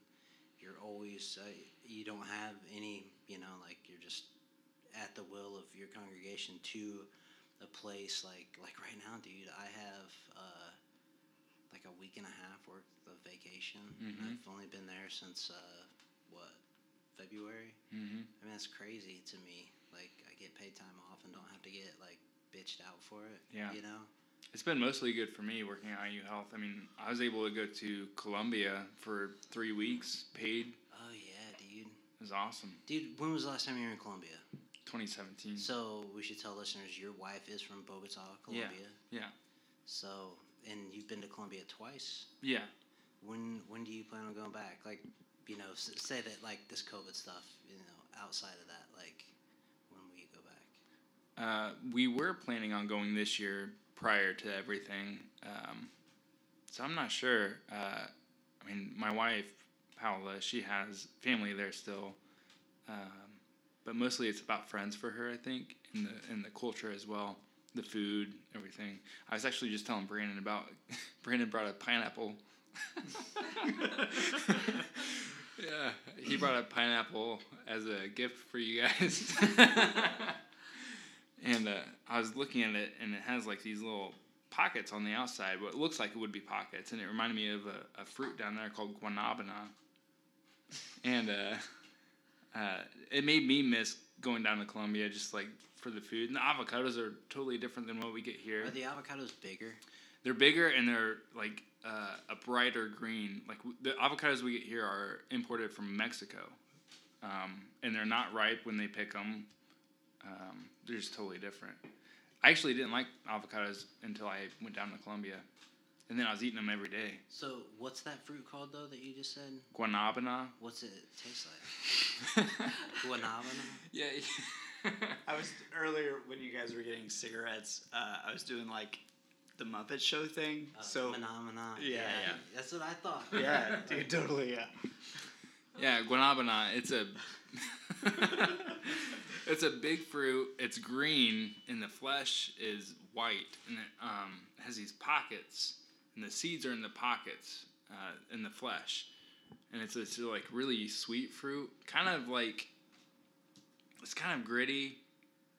you're 0.59 0.79
always 0.81 1.38
uh, 1.41 1.49
you 1.83 2.03
don't 2.03 2.27
have 2.27 2.55
any, 2.75 3.05
you 3.27 3.38
know, 3.39 3.55
like 3.62 3.77
you're 3.88 3.99
just 4.01 4.23
at 4.95 5.13
the 5.15 5.23
will 5.23 5.57
of 5.57 5.65
your 5.73 5.88
congregation 5.88 6.59
to 6.73 7.05
a 7.62 7.67
place 7.67 8.23
like 8.23 8.47
like 8.62 8.79
right 8.81 8.97
now, 8.97 9.17
dude. 9.21 9.49
I 9.57 9.65
have 9.67 10.12
uh, 10.35 10.69
like 11.71 11.85
a 11.85 11.91
week 11.99 12.17
and 12.17 12.25
a 12.25 12.35
half 12.47 12.59
worth 12.67 12.88
of 13.07 13.17
vacation. 13.23 13.81
and 13.99 14.19
Mhm. 14.19 14.38
I've 14.41 14.47
only 14.47 14.67
been 14.67 14.85
there 14.85 15.09
since 15.09 15.49
uh, 15.49 15.85
what 16.29 16.53
February. 17.17 17.75
hmm 17.91 18.23
I 18.41 18.45
mean 18.45 18.51
that's 18.53 18.67
crazy 18.67 19.21
to 19.31 19.38
me. 19.39 19.71
Like 19.91 20.12
I 20.29 20.33
get 20.35 20.55
paid 20.55 20.75
time 20.75 20.97
off 21.12 21.23
and 21.23 21.33
don't 21.33 21.49
have 21.51 21.62
to 21.63 21.71
get 21.71 21.93
like 21.99 22.19
bitched 22.53 22.81
out 22.81 23.01
for 23.03 23.25
it. 23.27 23.41
Yeah. 23.51 23.71
You 23.73 23.81
know. 23.81 24.07
It's 24.54 24.63
been 24.63 24.80
mostly 24.80 25.13
good 25.13 25.30
for 25.30 25.43
me 25.43 25.63
working 25.63 25.89
at 25.89 26.12
IU 26.12 26.21
Health. 26.28 26.47
I 26.54 26.58
mean, 26.58 26.82
I 26.99 27.10
was 27.10 27.21
able 27.21 27.47
to 27.47 27.54
go 27.54 27.65
to 27.65 28.08
Colombia 28.15 28.84
for 28.99 29.32
three 29.52 29.71
weeks, 29.71 30.25
paid. 30.34 30.73
Oh 30.93 31.12
yeah, 31.13 31.58
dude. 31.58 31.86
It 31.86 32.21
was 32.21 32.32
awesome. 32.32 32.73
Dude, 32.88 33.19
when 33.19 33.32
was 33.32 33.43
the 33.43 33.52
last 33.52 33.67
time 33.67 33.78
you 33.78 33.86
were 33.86 33.91
in 33.91 33.97
Colombia? 33.97 34.32
2017. 34.86 35.56
So 35.58 36.04
we 36.15 36.23
should 36.23 36.41
tell 36.41 36.56
listeners 36.56 36.97
your 36.97 37.12
wife 37.13 37.47
is 37.47 37.62
from 37.62 37.84
Bogota, 37.86 38.21
Colombia. 38.43 38.69
yeah. 39.12 39.19
yeah. 39.19 39.25
So 39.86 40.08
and 40.69 40.80
you've 40.91 41.08
been 41.08 41.21
to 41.21 41.28
Colombia 41.28 41.62
twice. 41.67 42.25
Yeah. 42.41 42.65
When 43.25 43.62
when 43.67 43.84
do 43.84 43.91
you 43.91 44.04
plan 44.04 44.23
on 44.28 44.34
going 44.34 44.52
back? 44.52 44.80
Like, 44.86 45.02
you 45.47 45.58
know, 45.58 45.65
say 45.75 46.21
that 46.21 46.43
like 46.43 46.60
this 46.69 46.82
COVID 46.82 47.15
stuff, 47.15 47.43
you 47.67 47.75
know, 47.75 48.23
outside 48.23 48.56
of 48.62 48.67
that, 48.67 48.86
like, 48.97 49.25
when 49.89 50.02
will 50.02 50.17
you 50.17 50.28
go 50.34 50.39
back? 50.41 51.43
Uh, 51.43 51.73
we 51.93 52.08
were 52.08 52.34
planning 52.34 52.73
on 52.73 52.88
going 52.88 53.15
this 53.15 53.39
year 53.39 53.71
prior 53.99 54.33
to 54.33 54.55
everything. 54.55 55.19
Um, 55.43 55.89
so 56.71 56.83
I'm 56.83 56.95
not 56.95 57.12
sure. 57.12 57.57
Uh, 57.71 58.05
I 58.62 58.67
mean, 58.67 58.91
my 58.97 59.12
wife, 59.12 59.45
Paola, 59.99 60.39
she 60.39 60.62
has 60.62 61.07
family 61.21 61.53
there 61.53 61.71
still. 61.71 62.13
Um, 62.88 63.29
but 63.85 63.95
mostly 63.95 64.27
it's 64.27 64.41
about 64.41 64.69
friends 64.69 64.95
for 64.95 65.09
her, 65.09 65.31
I 65.31 65.38
think, 65.38 65.75
and 65.93 66.05
the, 66.05 66.12
and 66.31 66.45
the 66.45 66.49
culture 66.49 66.91
as 66.91 67.07
well. 67.07 67.38
The 67.75 67.83
food, 67.83 68.33
everything. 68.55 68.99
I 69.29 69.35
was 69.35 69.45
actually 69.45 69.69
just 69.69 69.85
telling 69.85 70.05
Brandon 70.05 70.38
about, 70.38 70.65
Brandon 71.23 71.49
brought 71.49 71.67
a 71.67 71.73
pineapple. 71.73 72.33
yeah, 75.59 75.91
he 76.17 76.38
brought 76.38 76.57
a 76.57 76.63
pineapple 76.63 77.41
as 77.67 77.85
a 77.85 78.07
gift 78.07 78.38
for 78.49 78.57
you 78.57 78.83
guys. 78.83 79.35
and 81.43 81.67
uh, 81.67 81.78
I 82.08 82.19
was 82.19 82.36
looking 82.36 82.63
at 82.63 82.75
it, 82.75 82.91
and 83.02 83.13
it 83.13 83.21
has 83.21 83.45
like 83.45 83.63
these 83.63 83.82
little 83.82 84.13
pockets 84.49 84.91
on 84.91 85.04
the 85.04 85.13
outside, 85.13 85.62
what 85.62 85.75
looks 85.75 85.99
like 85.99 86.12
it 86.12 86.17
would 86.17 86.32
be 86.32 86.39
pockets, 86.39 86.91
and 86.91 87.02
it 87.02 87.08
reminded 87.08 87.36
me 87.36 87.49
of 87.54 87.62
a, 87.65 88.02
a 88.02 88.06
fruit 88.06 88.38
down 88.38 88.56
there 88.56 88.69
called 88.69 88.99
guanabana. 89.02 89.67
And 91.04 91.30
uh, 91.30 91.56
uh, 92.56 92.82
it 93.12 93.23
made 93.23 93.47
me 93.47 93.62
miss 93.62 93.97
going 94.21 94.43
down 94.43 94.60
to 94.60 94.65
Colombia 94.65 95.10
just 95.10 95.34
like 95.34 95.47
for 95.75 95.89
the 95.89 96.02
food. 96.02 96.30
And 96.30 96.36
the 96.36 96.41
avocados 96.41 96.97
are 96.97 97.13
totally 97.30 97.58
different 97.58 97.88
than 97.88 97.99
what 97.99 98.13
we 98.13 98.21
get 98.21 98.36
here. 98.36 98.65
Are 98.65 98.69
the 98.69 98.82
avocados 98.82 99.32
bigger? 99.41 99.73
they're 100.23 100.34
bigger 100.34 100.67
and 100.67 100.88
they're 100.88 101.17
like 101.36 101.63
uh, 101.86 102.15
a 102.30 102.36
brighter 102.36 102.88
green. 102.88 103.41
Like 103.47 103.58
the 103.82 103.91
avocados 103.91 104.41
we 104.41 104.54
get 104.54 104.63
here 104.63 104.84
are 104.84 105.21
imported 105.32 105.71
from 105.71 105.95
Mexico, 105.95 106.39
um, 107.23 107.62
and 107.84 107.95
they're 107.95 108.06
not 108.06 108.34
ripe 108.34 108.62
when 108.63 108.78
they 108.78 108.88
pick 108.88 109.13
them. 109.13 109.45
Um, 110.25 110.65
they're 110.88 110.97
just 110.97 111.13
totally 111.15 111.38
different. 111.38 111.75
I 112.43 112.49
actually 112.49 112.73
didn't 112.73 112.91
like 112.91 113.08
avocados 113.29 113.86
until 114.03 114.27
I 114.27 114.38
went 114.62 114.75
down 114.75 114.91
to 114.91 114.97
Colombia, 114.99 115.36
and 116.10 116.17
then 116.17 116.25
I 116.25 116.32
was 116.32 116.43
eating 116.43 116.55
them 116.55 116.69
every 116.69 116.89
day. 116.89 117.13
So 117.29 117.58
what's 117.77 118.01
that 118.01 118.25
fruit 118.25 118.45
called 118.49 118.69
though 118.73 118.88
that 118.88 118.99
you 118.99 119.13
just 119.13 119.34
said? 119.34 119.51
Guanabana. 119.77 120.47
What's 120.60 120.84
it 120.84 120.91
taste 121.21 121.47
like? 122.38 122.47
Guanabana. 123.05 123.43
yeah. 123.91 124.05
I 125.27 125.36
was 125.36 125.51
earlier 125.77 126.15
when 126.27 126.39
you 126.39 126.51
guys 126.58 126.73
were 126.73 126.82
getting 126.84 127.10
cigarettes. 127.10 127.82
Uh, 127.93 128.15
I 128.27 128.32
was 128.32 128.43
doing 128.43 128.69
like 128.69 128.99
the 129.58 129.65
Muppet 129.65 129.99
Show 129.99 130.25
thing. 130.25 130.67
Uh, 130.79 130.82
so 130.82 131.12
phenomena. 131.12 131.75
Yeah, 131.82 131.97
yeah. 131.97 132.34
That's 132.55 132.71
what 132.71 132.82
I 132.82 132.93
thought. 133.03 133.23
yeah, 133.34 133.75
dude, 133.89 134.10
totally, 134.10 134.53
yeah. 134.53 134.65
Yeah, 135.77 136.01
guanabana. 136.10 136.75
It's 136.75 136.91
a 136.91 137.05
it's 139.47 139.63
a 139.63 139.69
big 139.69 139.99
fruit. 139.99 140.49
It's 140.59 140.77
green, 140.77 141.51
and 141.67 141.81
the 141.81 141.88
flesh 141.88 142.53
is 142.59 142.93
white, 143.13 143.57
and 143.67 143.77
it 143.77 144.03
um, 144.03 144.41
has 144.63 144.75
these 144.75 144.91
pockets, 144.93 145.75
and 146.15 146.23
the 146.23 146.31
seeds 146.31 146.65
are 146.65 146.71
in 146.71 146.81
the 146.81 146.89
pockets 146.89 147.65
uh, 147.91 148.33
in 148.33 148.43
the 148.43 148.49
flesh, 148.49 149.07
and 149.73 149.81
it's 149.81 149.93
this 149.93 150.19
like 150.19 150.43
really 150.51 150.88
sweet 150.88 151.31
fruit, 151.31 151.69
kind 151.88 152.09
of 152.09 152.27
like 152.27 152.67
it's 154.01 154.13
kind 154.13 154.39
of 154.39 154.45
gritty. 154.45 154.97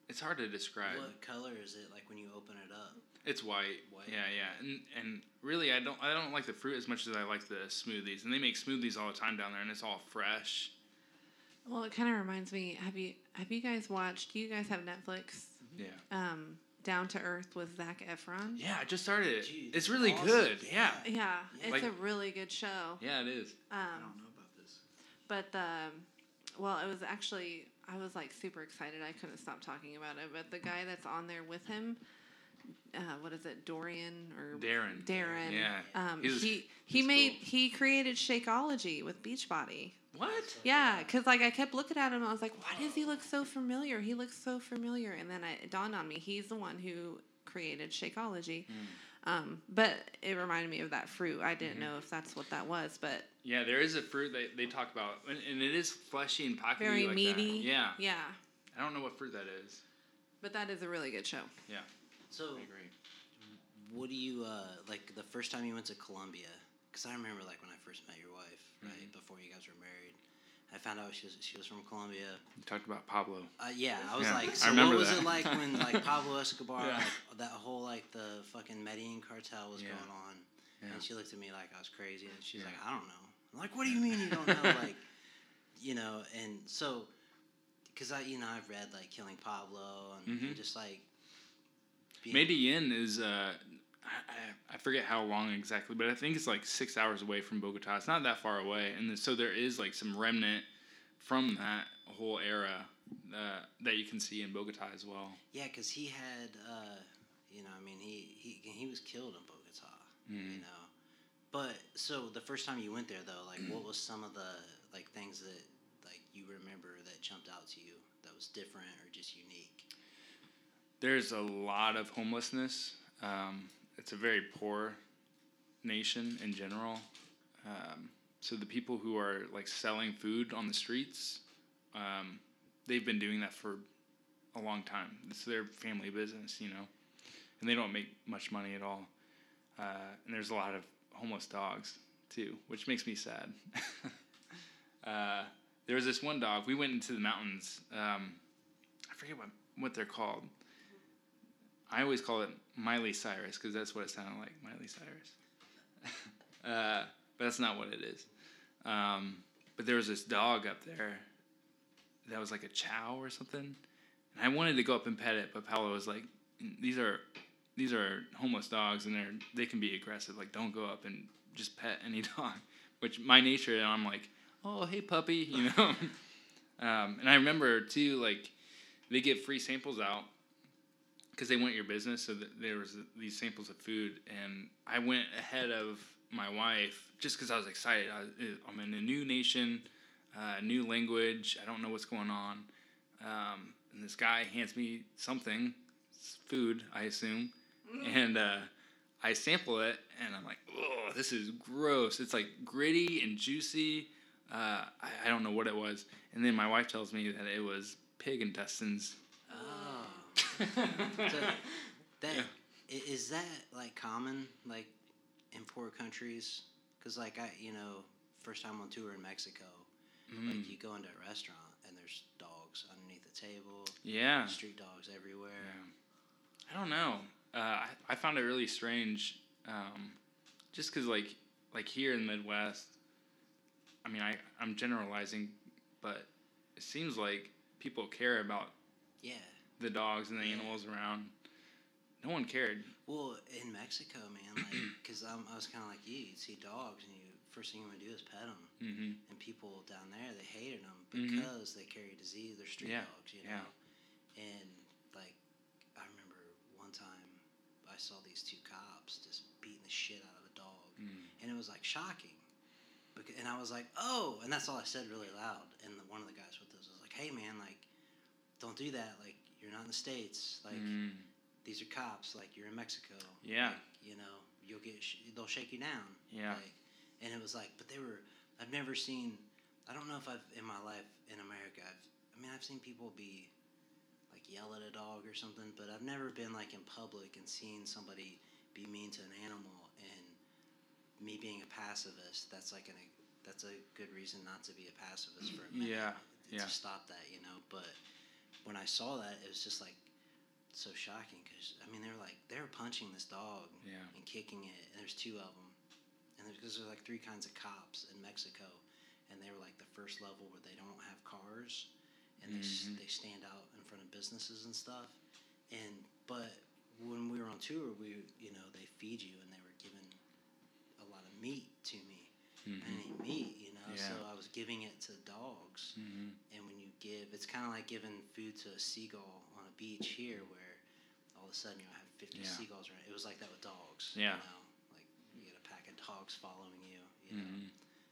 It's 0.08 0.20
hard 0.20 0.38
to 0.38 0.48
describe. 0.48 0.98
What 0.98 1.20
color 1.20 1.52
is 1.62 1.74
it 1.74 1.92
like 1.92 2.08
when 2.08 2.18
you 2.18 2.26
open 2.36 2.56
it 2.56 2.72
up? 2.72 2.96
It's 3.26 3.44
white. 3.44 3.84
White. 3.92 4.08
Yeah, 4.08 4.26
yeah. 4.34 4.66
And 4.66 4.80
and 4.98 5.22
really 5.42 5.72
I 5.72 5.80
don't 5.80 5.98
I 6.02 6.12
don't 6.14 6.32
like 6.32 6.46
the 6.46 6.52
fruit 6.52 6.76
as 6.76 6.88
much 6.88 7.06
as 7.06 7.16
I 7.16 7.22
like 7.22 7.46
the 7.48 7.68
smoothies. 7.68 8.24
And 8.24 8.32
they 8.32 8.38
make 8.38 8.56
smoothies 8.56 8.98
all 8.98 9.08
the 9.08 9.18
time 9.18 9.36
down 9.36 9.52
there 9.52 9.60
and 9.60 9.70
it's 9.70 9.82
all 9.82 10.00
fresh. 10.10 10.72
Well, 11.68 11.84
it 11.84 11.92
kind 11.92 12.08
of 12.12 12.16
reminds 12.18 12.52
me. 12.52 12.78
Have 12.84 12.96
you 12.96 13.14
have 13.34 13.50
you 13.52 13.60
guys 13.60 13.88
watched? 13.88 14.32
Do 14.32 14.38
you 14.40 14.48
guys 14.48 14.66
have 14.68 14.80
Netflix? 14.80 15.44
Yeah. 15.78 15.86
Um, 16.10 16.58
Down 16.82 17.06
to 17.08 17.20
Earth 17.20 17.54
with 17.54 17.76
Zac 17.76 18.02
Efron. 18.10 18.54
Yeah, 18.56 18.76
I 18.80 18.84
just 18.84 19.02
started 19.04 19.28
it. 19.28 19.44
Gee, 19.46 19.70
it's 19.72 19.88
really 19.88 20.12
awesome. 20.14 20.26
good. 20.26 20.58
Yeah. 20.70 20.90
Yeah, 21.06 21.36
it's 21.60 21.70
Like- 21.70 21.82
a 21.84 21.90
really 21.92 22.30
good 22.32 22.50
show. 22.50 22.98
Yeah, 23.00 23.20
it 23.20 23.28
is. 23.28 23.54
I 23.70 23.82
Um, 23.82 23.88
don't 24.00 24.16
know 24.16 24.22
about 24.34 24.56
this. 24.56 24.78
but 25.28 25.52
the, 25.52 25.90
well, 26.58 26.78
it 26.78 26.88
was 26.88 27.02
actually 27.02 27.66
I 27.88 27.96
was 27.98 28.14
like 28.14 28.32
super 28.32 28.62
excited. 28.62 29.02
I 29.02 29.12
couldn't 29.12 29.38
stop 29.38 29.60
talking 29.60 29.96
about 29.96 30.16
it. 30.16 30.30
But 30.32 30.50
the 30.50 30.58
guy 30.60 30.84
that's 30.86 31.06
on 31.06 31.26
there 31.26 31.42
with 31.42 31.64
him, 31.66 31.96
uh, 32.94 33.00
what 33.20 33.32
is 33.32 33.44
it, 33.46 33.64
Dorian 33.64 34.32
or 34.38 34.58
Darren. 34.58 35.04
Darren? 35.04 35.52
Yeah. 35.52 35.80
Um, 35.94 36.22
He's- 36.22 36.40
he 36.42 36.68
he 36.86 37.02
made 37.02 37.30
cool. 37.32 37.38
he 37.42 37.70
created 37.70 38.16
Shakeology 38.16 39.04
with 39.04 39.22
Beachbody. 39.22 39.92
What? 40.20 40.56
Yeah, 40.64 40.98
because 40.98 41.26
like 41.26 41.40
I 41.40 41.50
kept 41.50 41.72
looking 41.74 41.96
at 41.96 42.12
him, 42.12 42.22
I 42.24 42.30
was 42.32 42.42
like, 42.42 42.52
why 42.62 42.78
does 42.84 42.94
he 42.94 43.04
look 43.04 43.22
so 43.22 43.44
familiar? 43.44 44.00
He 44.00 44.14
looks 44.14 44.36
so 44.36 44.58
familiar, 44.58 45.12
and 45.12 45.30
then 45.30 45.40
it 45.62 45.70
dawned 45.70 45.94
on 45.94 46.06
me 46.06 46.16
he's 46.16 46.46
the 46.48 46.56
one 46.56 46.78
who 46.78 47.18
created 47.46 47.90
Shakeology. 47.90 48.66
Um, 49.24 49.60
but 49.74 49.92
it 50.22 50.34
reminded 50.36 50.70
me 50.70 50.80
of 50.80 50.90
that 50.90 51.08
fruit. 51.08 51.40
I 51.42 51.54
didn't 51.54 51.78
know 51.78 51.96
if 51.98 52.08
that's 52.08 52.34
what 52.36 52.48
that 52.50 52.66
was, 52.66 52.98
but 53.00 53.22
Yeah, 53.44 53.64
there 53.64 53.80
is 53.80 53.94
a 53.96 54.02
fruit 54.02 54.32
that 54.32 54.56
they 54.56 54.66
talk 54.66 54.92
about, 54.92 55.16
and, 55.28 55.38
and 55.50 55.60
it 55.62 55.74
is 55.74 55.90
fleshy 55.90 56.46
and 56.46 56.58
pockety. 56.58 56.78
very 56.78 57.06
like 57.06 57.14
meaty. 57.16 57.58
That. 57.62 57.68
Yeah. 57.68 57.88
yeah. 57.98 58.14
I 58.78 58.82
don't 58.82 58.94
know 58.94 59.02
what 59.02 59.18
fruit 59.18 59.32
that 59.34 59.46
is. 59.64 59.80
But 60.42 60.52
that 60.54 60.70
is 60.70 60.80
a 60.82 60.88
really 60.88 61.10
good 61.10 61.26
show. 61.26 61.44
Yeah. 61.68 61.84
So 62.30 62.44
I 62.44 62.62
agree. 62.62 62.88
what 63.92 64.08
do 64.08 64.14
you 64.14 64.44
uh, 64.44 64.62
like 64.88 65.12
the 65.14 65.22
first 65.24 65.50
time 65.52 65.64
you 65.66 65.74
went 65.74 65.86
to 65.86 65.94
Colombia? 65.96 66.48
Because 66.90 67.04
I 67.04 67.12
remember 67.12 67.42
like 67.46 67.60
when 67.60 67.70
I 67.70 67.76
first 67.84 68.02
met 68.08 68.16
your 68.22 68.32
wife, 68.32 68.46
right 68.82 68.90
Mm-hmm. 68.92 69.12
before 69.18 69.36
you 69.38 69.52
guys 69.52 69.66
were 69.68 69.76
married. 69.84 70.09
I 70.72 70.78
found 70.78 71.00
out 71.00 71.12
she 71.12 71.26
was 71.26 71.36
she 71.40 71.56
was 71.56 71.66
from 71.66 71.82
Colombia. 71.88 72.26
You 72.56 72.62
talked 72.64 72.86
about 72.86 73.06
Pablo. 73.06 73.42
Uh, 73.58 73.68
yeah, 73.74 73.96
I 74.12 74.16
was 74.16 74.26
Yeah, 74.26 74.34
like, 74.34 74.50
I 74.50 74.54
so 74.54 74.68
remember 74.70 74.94
what 74.96 75.00
was 75.00 75.10
that. 75.10 75.18
it 75.18 75.24
like 75.24 75.44
when 75.46 75.78
like 75.78 76.04
Pablo 76.12 76.36
Escobar, 76.38 76.86
Yeah. 76.86 76.96
like, 76.98 77.38
that 77.38 77.50
whole 77.50 77.82
like 77.82 78.10
the 78.12 78.42
fucking 78.52 78.82
Medellin 78.82 79.20
cartel 79.26 79.70
was 79.72 79.82
Yeah. 79.82 79.88
going 79.88 80.10
on? 80.10 80.34
And 80.92 81.02
she 81.02 81.12
looked 81.14 81.32
at 81.32 81.38
me 81.38 81.52
like 81.52 81.68
I 81.76 81.78
was 81.78 81.88
crazy, 81.90 82.26
and 82.26 82.42
she's 82.42 82.64
like, 82.64 82.72
I 82.86 82.90
don't 82.90 83.06
know. 83.06 83.24
I'm 83.52 83.58
like, 83.60 83.76
what 83.76 83.84
do 83.84 83.90
you 83.90 84.00
mean 84.00 84.18
you 84.20 84.30
don't 84.30 84.46
know? 84.46 84.62
like, 84.82 84.96
you 85.82 85.94
know, 85.94 86.22
and 86.42 86.58
so 86.66 87.02
because 87.92 88.12
I 88.12 88.20
you 88.22 88.38
know 88.38 88.46
I've 88.56 88.68
read 88.70 88.86
like 88.94 89.10
Killing 89.10 89.36
Pablo 89.44 90.14
and, 90.26 90.40
and 90.40 90.50
Mhm. 90.50 90.56
just 90.56 90.76
like 90.76 91.00
being- 92.22 92.34
Medellin 92.34 92.92
is 92.92 93.18
uh, 93.20 93.52
I, 94.28 94.74
I 94.74 94.78
forget 94.78 95.04
how 95.04 95.22
long 95.22 95.52
exactly, 95.52 95.94
but 95.96 96.08
I 96.08 96.14
think 96.14 96.36
it's 96.36 96.46
like 96.46 96.64
six 96.66 96.96
hours 96.96 97.22
away 97.22 97.40
from 97.40 97.60
Bogota. 97.60 97.96
It's 97.96 98.08
not 98.08 98.22
that 98.24 98.38
far 98.38 98.58
away, 98.58 98.92
and 98.96 99.18
so 99.18 99.34
there 99.34 99.52
is 99.52 99.78
like 99.78 99.94
some 99.94 100.16
remnant 100.18 100.64
from 101.18 101.56
that 101.60 101.84
whole 102.06 102.38
era 102.38 102.86
uh, 103.34 103.60
that 103.84 103.96
you 103.96 104.04
can 104.04 104.18
see 104.20 104.42
in 104.42 104.52
Bogota 104.52 104.86
as 104.94 105.06
well. 105.06 105.32
Yeah, 105.52 105.64
because 105.64 105.88
he 105.90 106.06
had, 106.06 106.50
uh, 106.68 106.96
you 107.50 107.62
know, 107.62 107.70
I 107.78 107.84
mean, 107.84 107.98
he, 107.98 108.28
he 108.38 108.60
he 108.64 108.86
was 108.88 109.00
killed 109.00 109.34
in 109.34 109.42
Bogota, 109.46 109.94
Mm-hmm. 110.30 110.52
you 110.54 110.60
know. 110.60 110.66
But 111.52 111.76
so 111.94 112.28
the 112.32 112.40
first 112.40 112.64
time 112.66 112.78
you 112.78 112.92
went 112.92 113.08
there, 113.08 113.18
though, 113.26 113.42
like, 113.46 113.60
what 113.68 113.84
was 113.84 113.96
some 113.96 114.22
of 114.22 114.34
the 114.34 114.46
like 114.92 115.10
things 115.10 115.40
that 115.40 115.62
like 116.04 116.20
you 116.32 116.44
remember 116.46 116.88
that 117.04 117.20
jumped 117.22 117.48
out 117.48 117.66
to 117.70 117.80
you 117.80 117.92
that 118.22 118.34
was 118.34 118.46
different 118.48 118.86
or 119.04 119.10
just 119.12 119.34
unique? 119.36 119.84
There's 121.00 121.32
a 121.32 121.40
lot 121.40 121.96
of 121.96 122.10
homelessness. 122.10 122.96
Um, 123.22 123.64
it's 124.00 124.12
a 124.12 124.16
very 124.16 124.40
poor 124.58 124.94
nation 125.84 126.38
in 126.42 126.54
general. 126.54 126.98
Um, 127.66 128.08
so 128.40 128.56
the 128.56 128.66
people 128.66 128.96
who 128.96 129.16
are 129.18 129.42
like 129.52 129.68
selling 129.68 130.12
food 130.14 130.54
on 130.54 130.66
the 130.66 130.74
streets, 130.74 131.40
um, 131.94 132.40
they've 132.86 133.04
been 133.04 133.18
doing 133.18 133.40
that 133.40 133.52
for 133.52 133.76
a 134.56 134.60
long 134.60 134.82
time. 134.82 135.18
It's 135.28 135.44
their 135.44 135.64
family 135.64 136.08
business, 136.08 136.60
you 136.60 136.70
know, 136.70 136.88
and 137.60 137.68
they 137.68 137.74
don't 137.74 137.92
make 137.92 138.06
much 138.26 138.50
money 138.50 138.74
at 138.74 138.82
all. 138.82 139.02
Uh, 139.78 140.16
and 140.24 140.34
there's 140.34 140.50
a 140.50 140.54
lot 140.54 140.74
of 140.74 140.82
homeless 141.12 141.44
dogs 141.44 141.98
too, 142.30 142.56
which 142.68 142.88
makes 142.88 143.06
me 143.06 143.14
sad. 143.14 143.52
uh, 145.06 145.42
there 145.86 145.96
was 145.96 146.06
this 146.06 146.22
one 146.22 146.40
dog. 146.40 146.64
We 146.66 146.74
went 146.74 146.92
into 146.92 147.12
the 147.12 147.20
mountains. 147.20 147.80
Um, 147.92 148.32
I 149.10 149.14
forget 149.14 149.36
what 149.36 149.48
what 149.78 149.94
they're 149.94 150.04
called. 150.04 150.42
I 151.90 152.02
always 152.02 152.20
call 152.20 152.42
it 152.42 152.50
Miley 152.76 153.12
Cyrus 153.12 153.56
because 153.58 153.74
that's 153.74 153.94
what 153.94 154.04
it 154.04 154.10
sounded 154.10 154.38
like, 154.38 154.52
Miley 154.62 154.86
Cyrus. 154.86 155.32
uh, 156.64 157.04
but 157.38 157.44
that's 157.44 157.58
not 157.58 157.78
what 157.78 157.88
it 157.88 158.02
is. 158.02 158.26
Um, 158.84 159.38
but 159.76 159.86
there 159.86 159.96
was 159.96 160.08
this 160.08 160.22
dog 160.22 160.66
up 160.66 160.84
there 160.84 161.18
that 162.30 162.38
was 162.38 162.50
like 162.50 162.62
a 162.62 162.68
chow 162.68 163.16
or 163.18 163.30
something, 163.30 163.74
and 164.36 164.44
I 164.44 164.48
wanted 164.48 164.76
to 164.76 164.82
go 164.82 164.94
up 164.94 165.06
and 165.06 165.18
pet 165.18 165.34
it, 165.36 165.50
but 165.52 165.66
Paola 165.66 165.90
was 165.90 166.06
like, 166.06 166.22
"These 166.80 166.98
are 166.98 167.20
these 167.76 167.92
are 167.92 168.22
homeless 168.36 168.68
dogs, 168.68 169.06
and 169.06 169.14
they're 169.14 169.32
they 169.54 169.66
can 169.66 169.80
be 169.80 169.96
aggressive. 169.96 170.36
Like, 170.36 170.52
don't 170.52 170.72
go 170.72 170.84
up 170.84 171.04
and 171.04 171.26
just 171.54 171.76
pet 171.76 171.98
any 172.06 172.22
dog." 172.36 172.54
Which 173.00 173.18
my 173.18 173.40
nature, 173.40 173.76
and 173.76 173.86
I'm 173.86 174.04
like, 174.04 174.28
"Oh, 174.64 174.84
hey 174.84 175.00
puppy," 175.00 175.36
you 175.36 175.70
know. 175.76 175.88
um, 176.80 177.16
and 177.20 177.28
I 177.28 177.34
remember 177.34 177.80
too, 177.80 178.20
like 178.22 178.50
they 179.10 179.20
give 179.20 179.40
free 179.42 179.58
samples 179.58 179.98
out 179.98 180.24
because 181.30 181.48
they 181.48 181.56
want 181.56 181.74
your 181.74 181.84
business. 181.84 182.22
So 182.22 182.34
there 182.60 182.76
was 182.76 182.96
these 183.18 183.38
samples 183.38 183.70
of 183.70 183.76
food, 183.76 184.20
and 184.42 184.68
I 184.86 184.98
went 184.98 185.24
ahead 185.38 185.70
of 185.70 185.98
my 186.32 186.48
wife 186.48 187.04
just 187.18 187.36
because 187.36 187.50
I 187.50 187.56
was 187.56 187.66
excited. 187.66 188.06
I, 188.12 188.22
I'm 188.68 188.80
in 188.80 188.94
a 188.94 189.00
new 189.00 189.24
nation, 189.24 189.82
uh, 190.36 190.56
new 190.62 190.86
language. 190.86 191.58
I 191.62 191.66
don't 191.66 191.82
know 191.82 191.88
what's 191.88 192.04
going 192.04 192.30
on, 192.30 192.58
um, 193.24 193.74
and 193.94 194.04
this 194.04 194.16
guy 194.16 194.44
hands 194.44 194.76
me 194.76 195.02
something, 195.16 195.74
food, 196.46 196.84
I 196.94 197.02
assume, 197.02 197.50
and 198.14 198.38
uh, 198.38 198.58
I 199.22 199.32
sample 199.32 199.80
it, 199.80 199.98
and 200.24 200.34
I'm 200.34 200.44
like, 200.44 200.58
oh, 200.76 201.10
this 201.16 201.32
is 201.32 201.50
gross. 201.50 202.20
It's 202.20 202.32
like 202.32 202.46
gritty 202.64 203.22
and 203.22 203.36
juicy. 203.36 204.08
Uh, 204.52 204.84
I, 205.00 205.08
I 205.24 205.28
don't 205.28 205.42
know 205.42 205.52
what 205.52 205.66
it 205.66 205.76
was, 205.76 206.06
and 206.34 206.44
then 206.44 206.54
my 206.54 206.68
wife 206.68 206.88
tells 206.88 207.12
me 207.12 207.30
that 207.30 207.46
it 207.46 207.60
was 207.60 207.96
pig 208.18 208.42
intestines. 208.42 209.16
So 210.60 211.38
that 212.20 212.36
i- 212.36 213.02
is 213.08 213.30
that 213.30 213.44
like 213.74 213.94
common 213.94 214.46
like 214.66 214.86
in 215.52 215.62
poor 215.64 215.90
countries? 215.90 216.62
Because 216.98 217.16
like 217.18 217.38
I, 217.38 217.50
you 217.58 217.72
know, 217.72 218.04
first 218.42 218.62
time 218.62 218.80
on 218.80 218.88
tour 218.88 219.14
in 219.14 219.22
Mexico, 219.22 219.64
Mm. 220.32 220.46
like 220.58 220.70
you 220.70 220.76
go 220.76 220.94
into 220.94 221.08
a 221.08 221.28
restaurant 221.28 221.58
and 221.88 221.96
there's 221.98 222.22
dogs 222.38 222.84
underneath 222.92 223.24
the 223.24 223.40
table, 223.48 223.84
Yeah. 224.04 224.46
street 224.46 224.76
dogs 224.76 225.08
everywhere. 225.12 225.50
I 226.70 226.78
don't 226.78 226.88
know. 226.88 227.16
Uh, 227.52 227.58
I, 227.58 227.88
I 228.10 228.14
found 228.14 228.38
it 228.38 228.42
really 228.42 228.68
strange, 228.68 229.40
um, 229.66 230.12
just 230.72 230.92
because 230.94 231.08
like 231.08 231.34
like 231.74 231.88
here 231.88 232.12
in 232.14 232.24
the 232.26 232.32
Midwest, 232.36 232.86
I 234.06 234.08
mean 234.08 234.22
I 234.22 234.36
I'm 234.60 234.76
generalizing, 234.76 235.48
but 236.00 236.26
it 236.76 236.82
seems 236.84 237.18
like 237.18 237.50
people 237.80 238.06
care 238.06 238.40
about 238.40 238.68
Yeah. 239.22 239.34
The 239.80 239.90
dogs 239.90 240.30
and 240.30 240.38
the 240.40 240.46
Yeah. 240.46 240.54
animals 240.56 240.86
around. 240.86 241.28
no 242.22 242.28
one 242.30 242.44
cared. 242.44 242.84
Well, 243.08 243.38
in 243.48 243.72
Mexico, 243.72 244.18
man, 244.28 244.52
like, 244.54 244.76
because 245.02 245.24
I 245.24 245.34
was 245.56 245.66
kind 245.66 245.80
of 245.82 245.88
like 245.88 246.04
you, 246.04 246.28
you'd 246.28 246.38
see 246.38 246.56
dogs, 246.60 247.00
and 247.08 247.14
you 247.16 247.32
first 247.50 247.72
thing 247.72 247.80
you 247.80 247.88
want 247.88 247.98
to 247.98 248.04
do 248.04 248.12
is 248.12 248.20
pet 248.20 248.44
them. 248.44 248.62
Mm-hmm. 248.84 249.10
And 249.32 249.36
people 249.40 249.82
down 249.88 250.04
there, 250.12 250.30
they 250.36 250.44
hated 250.44 250.84
them 250.84 251.00
Mhm. 251.16 251.40
because 251.40 251.72
they 251.74 251.84
carry 251.88 252.12
disease. 252.20 252.58
They're 252.60 252.68
street 252.68 252.90
Yeah, 252.92 253.08
dogs, 253.08 253.32
you 253.32 253.40
yeah. 253.42 253.64
know. 253.64 253.70
And 254.36 254.68
like, 255.16 255.34
I 255.96 256.04
remember 256.12 256.36
one 256.76 256.92
time 256.92 257.26
I 257.90 257.96
saw 257.96 258.20
these 258.28 258.44
two 258.44 258.60
cops 258.68 259.24
just 259.26 259.42
beating 259.64 259.82
the 259.82 259.90
shit 259.90 260.20
out 260.22 260.36
of 260.44 260.52
a 260.52 260.54
dog, 260.54 260.92
Mm. 261.00 261.24
and 261.42 261.50
it 261.50 261.56
was 261.56 261.68
like 261.72 261.82
shocking. 261.82 262.36
Bec- 263.16 263.32
And 263.40 263.48
I 263.48 263.58
was 263.58 263.72
like, 263.72 263.86
oh, 263.96 264.38
and 264.44 264.52
that's 264.52 264.68
all 264.68 264.76
I 264.76 264.84
said 264.84 265.08
really 265.10 265.30
loud. 265.34 265.66
And 265.88 265.96
the, 265.98 266.04
one 266.12 266.20
of 266.20 266.28
the 266.28 266.36
guys 266.36 266.54
with 266.60 266.68
us 266.78 266.86
was 266.86 267.00
like, 267.00 267.12
hey, 267.16 267.30
man, 267.32 267.58
like, 267.58 267.80
don't 268.60 268.76
do 268.76 268.92
that. 268.92 269.16
Like, 269.24 269.34
you're 269.62 269.72
not 269.72 269.82
in 269.82 269.86
the 269.88 269.92
states. 269.92 270.60
Like, 270.64 270.74
Mm. 270.80 271.12
these 271.64 271.80
are 271.82 271.86
cops. 271.86 272.34
Like, 272.34 272.56
you're 272.56 272.68
in 272.68 272.74
Mexico. 272.76 273.14
Yeah. 273.44 273.68
Like, 273.68 273.76
you 274.02 274.16
know, 274.16 274.36
you'll 274.66 274.80
get 274.80 275.02
sh- 275.02 275.16
they'll 275.34 275.46
shake 275.46 275.72
you 275.72 275.78
down. 275.78 276.16
Yeah. 276.30 276.54
Like, 276.54 276.72
and 277.22 277.32
it 277.34 277.40
was 277.40 277.54
like, 277.54 277.70
but 277.78 277.88
they 277.88 277.98
were. 277.98 278.20
I've 278.60 278.72
never 278.72 278.94
seen. 278.94 279.36
I 279.88 279.94
don't 279.94 280.08
know 280.08 280.16
if 280.16 280.28
I've 280.28 280.44
in 280.56 280.64
my 280.64 280.78
life 280.84 281.06
in 281.32 281.40
America. 281.40 281.82
I've. 281.84 282.02
I 282.36 282.40
mean, 282.42 282.50
I've 282.54 282.64
seen 282.64 282.78
people 282.80 283.12
be 283.16 283.48
like 284.32 284.42
yell 284.48 284.72
at 284.74 284.80
a 284.80 284.90
dog 284.90 285.26
or 285.28 285.34
something, 285.34 285.72
but 285.76 285.90
I've 285.92 286.00
never 286.00 286.30
been 286.30 286.52
like 286.54 286.72
in 286.72 286.80
public 286.88 287.36
and 287.36 287.46
seen 287.46 287.84
somebody 287.84 288.38
be 288.72 288.86
mean 288.86 289.10
to 289.10 289.20
an 289.20 289.34
animal. 289.44 289.90
And 290.00 290.24
me 291.20 291.36
being 291.40 291.60
a 291.62 291.66
pacifist, 291.68 292.50
that's 292.50 292.72
like 292.72 292.88
an. 292.88 292.94
That's 293.44 293.64
a 293.64 293.72
good 293.96 294.12
reason 294.14 294.40
not 294.44 294.62
to 294.64 294.72
be 294.72 294.88
a 294.88 294.94
pacifist 295.08 295.52
for 295.56 295.64
a 295.66 295.72
minute. 295.72 295.88
Yeah, 295.88 296.12
To 296.52 296.56
yeah. 296.56 296.66
stop 296.68 297.08
that, 297.08 297.24
you 297.32 297.40
know. 297.40 297.56
But 297.70 297.88
when 298.64 298.76
I 298.76 298.84
saw 298.84 299.16
that, 299.18 299.38
it 299.44 299.48
was 299.48 299.62
just 299.64 299.80
like 299.80 299.96
so 300.72 300.90
shocking 300.94 301.40
because 301.44 301.74
I 301.84 301.90
mean 301.90 302.02
they 302.02 302.10
were 302.10 302.20
like 302.22 302.36
they 302.48 302.60
were 302.60 302.70
punching 302.70 303.10
this 303.12 303.24
dog 303.24 303.68
Yeah. 303.84 304.02
and 304.14 304.24
kicking 304.24 304.64
it, 304.64 304.82
and 304.92 305.00
there's 305.00 305.14
two 305.14 305.36
of 305.38 305.52
them, 305.54 305.70
and 306.38 306.46
there's 306.46 306.56
because 306.58 306.76
there's 306.76 306.88
like 306.88 307.04
three 307.04 307.18
kinds 307.20 307.46
of 307.46 307.54
cops 307.54 308.06
in 308.12 308.20
Mexico, 308.22 308.66
and 309.30 309.40
they 309.42 309.50
were 309.50 309.60
like 309.60 309.76
the 309.78 309.90
first 309.94 310.20
level 310.22 310.46
where 310.50 310.62
they 310.64 310.76
don't 310.78 311.00
have 311.08 311.18
cars, 311.24 311.86
and 312.42 312.52
they 312.54 312.60
s 312.62 312.88
Mhm. 312.88 312.98
they 312.98 313.06
stand 313.10 313.44
out 313.44 313.66
in 313.76 313.82
front 313.84 314.02
of 314.04 314.10
businesses 314.10 314.64
and 314.66 314.74
stuff, 314.74 315.08
and 315.72 316.04
but 316.26 316.52
when 317.00 317.28
we 317.30 317.40
were 317.40 317.48
on 317.48 317.58
tour, 317.58 317.92
we 318.00 318.16
you 318.38 318.52
know 318.52 318.66
they 318.72 318.86
feed 318.98 319.22
you, 319.22 319.40
and 319.42 319.50
they 319.52 319.60
were 319.64 319.76
giving 319.82 320.08
a 321.00 321.06
lot 321.10 321.24
of 321.26 321.32
meat 321.40 321.68
to 321.84 321.96
me. 322.08 322.30
I 322.66 322.70
Mhm. 322.70 322.84
didn't 322.90 323.06
eat 323.06 323.22
meat, 323.22 323.56
you 323.60 323.72
know, 323.74 323.96
so 323.96 324.14
I 324.30 324.34
was 324.34 324.48
giving 324.48 324.82
it 324.82 325.00
to 325.02 325.12
dogs. 325.24 325.94
Mhm. 325.98 326.32
And 326.54 326.66
when 326.66 326.79
give, 327.00 327.28
it's 327.32 327.46
kind 327.46 327.66
of 327.66 327.72
like 327.72 327.86
giving 327.86 328.22
food 328.36 328.56
to 328.64 328.68
a 328.76 328.78
seagull 328.78 329.42
on 329.58 329.64
a 329.66 329.74
beach 329.76 330.08
here, 330.08 330.40
where 330.52 330.74
all 331.38 331.44
of 331.46 331.52
a 331.52 331.54
sudden 331.54 331.78
you 331.80 331.86
have 331.92 332.04
50 332.18 332.38
Yeah. 332.38 332.44
seagulls 332.44 332.88
around. 332.88 333.00
It 333.08 333.12
was 333.12 333.24
like 333.24 333.40
that 333.40 333.50
with 333.50 333.60
dogs. 333.62 334.12
Yeah. 334.14 334.36
You 334.36 334.44
know, 334.44 334.60
like 334.94 335.08
you 335.36 335.40
get 335.50 335.58
a 335.58 335.68
pack 335.68 335.88
of 335.88 335.96
dogs 336.06 336.36
following 336.40 336.72
you. 336.84 337.00
You 337.30 337.42
know, 337.42 337.48
Mhm. 337.48 337.68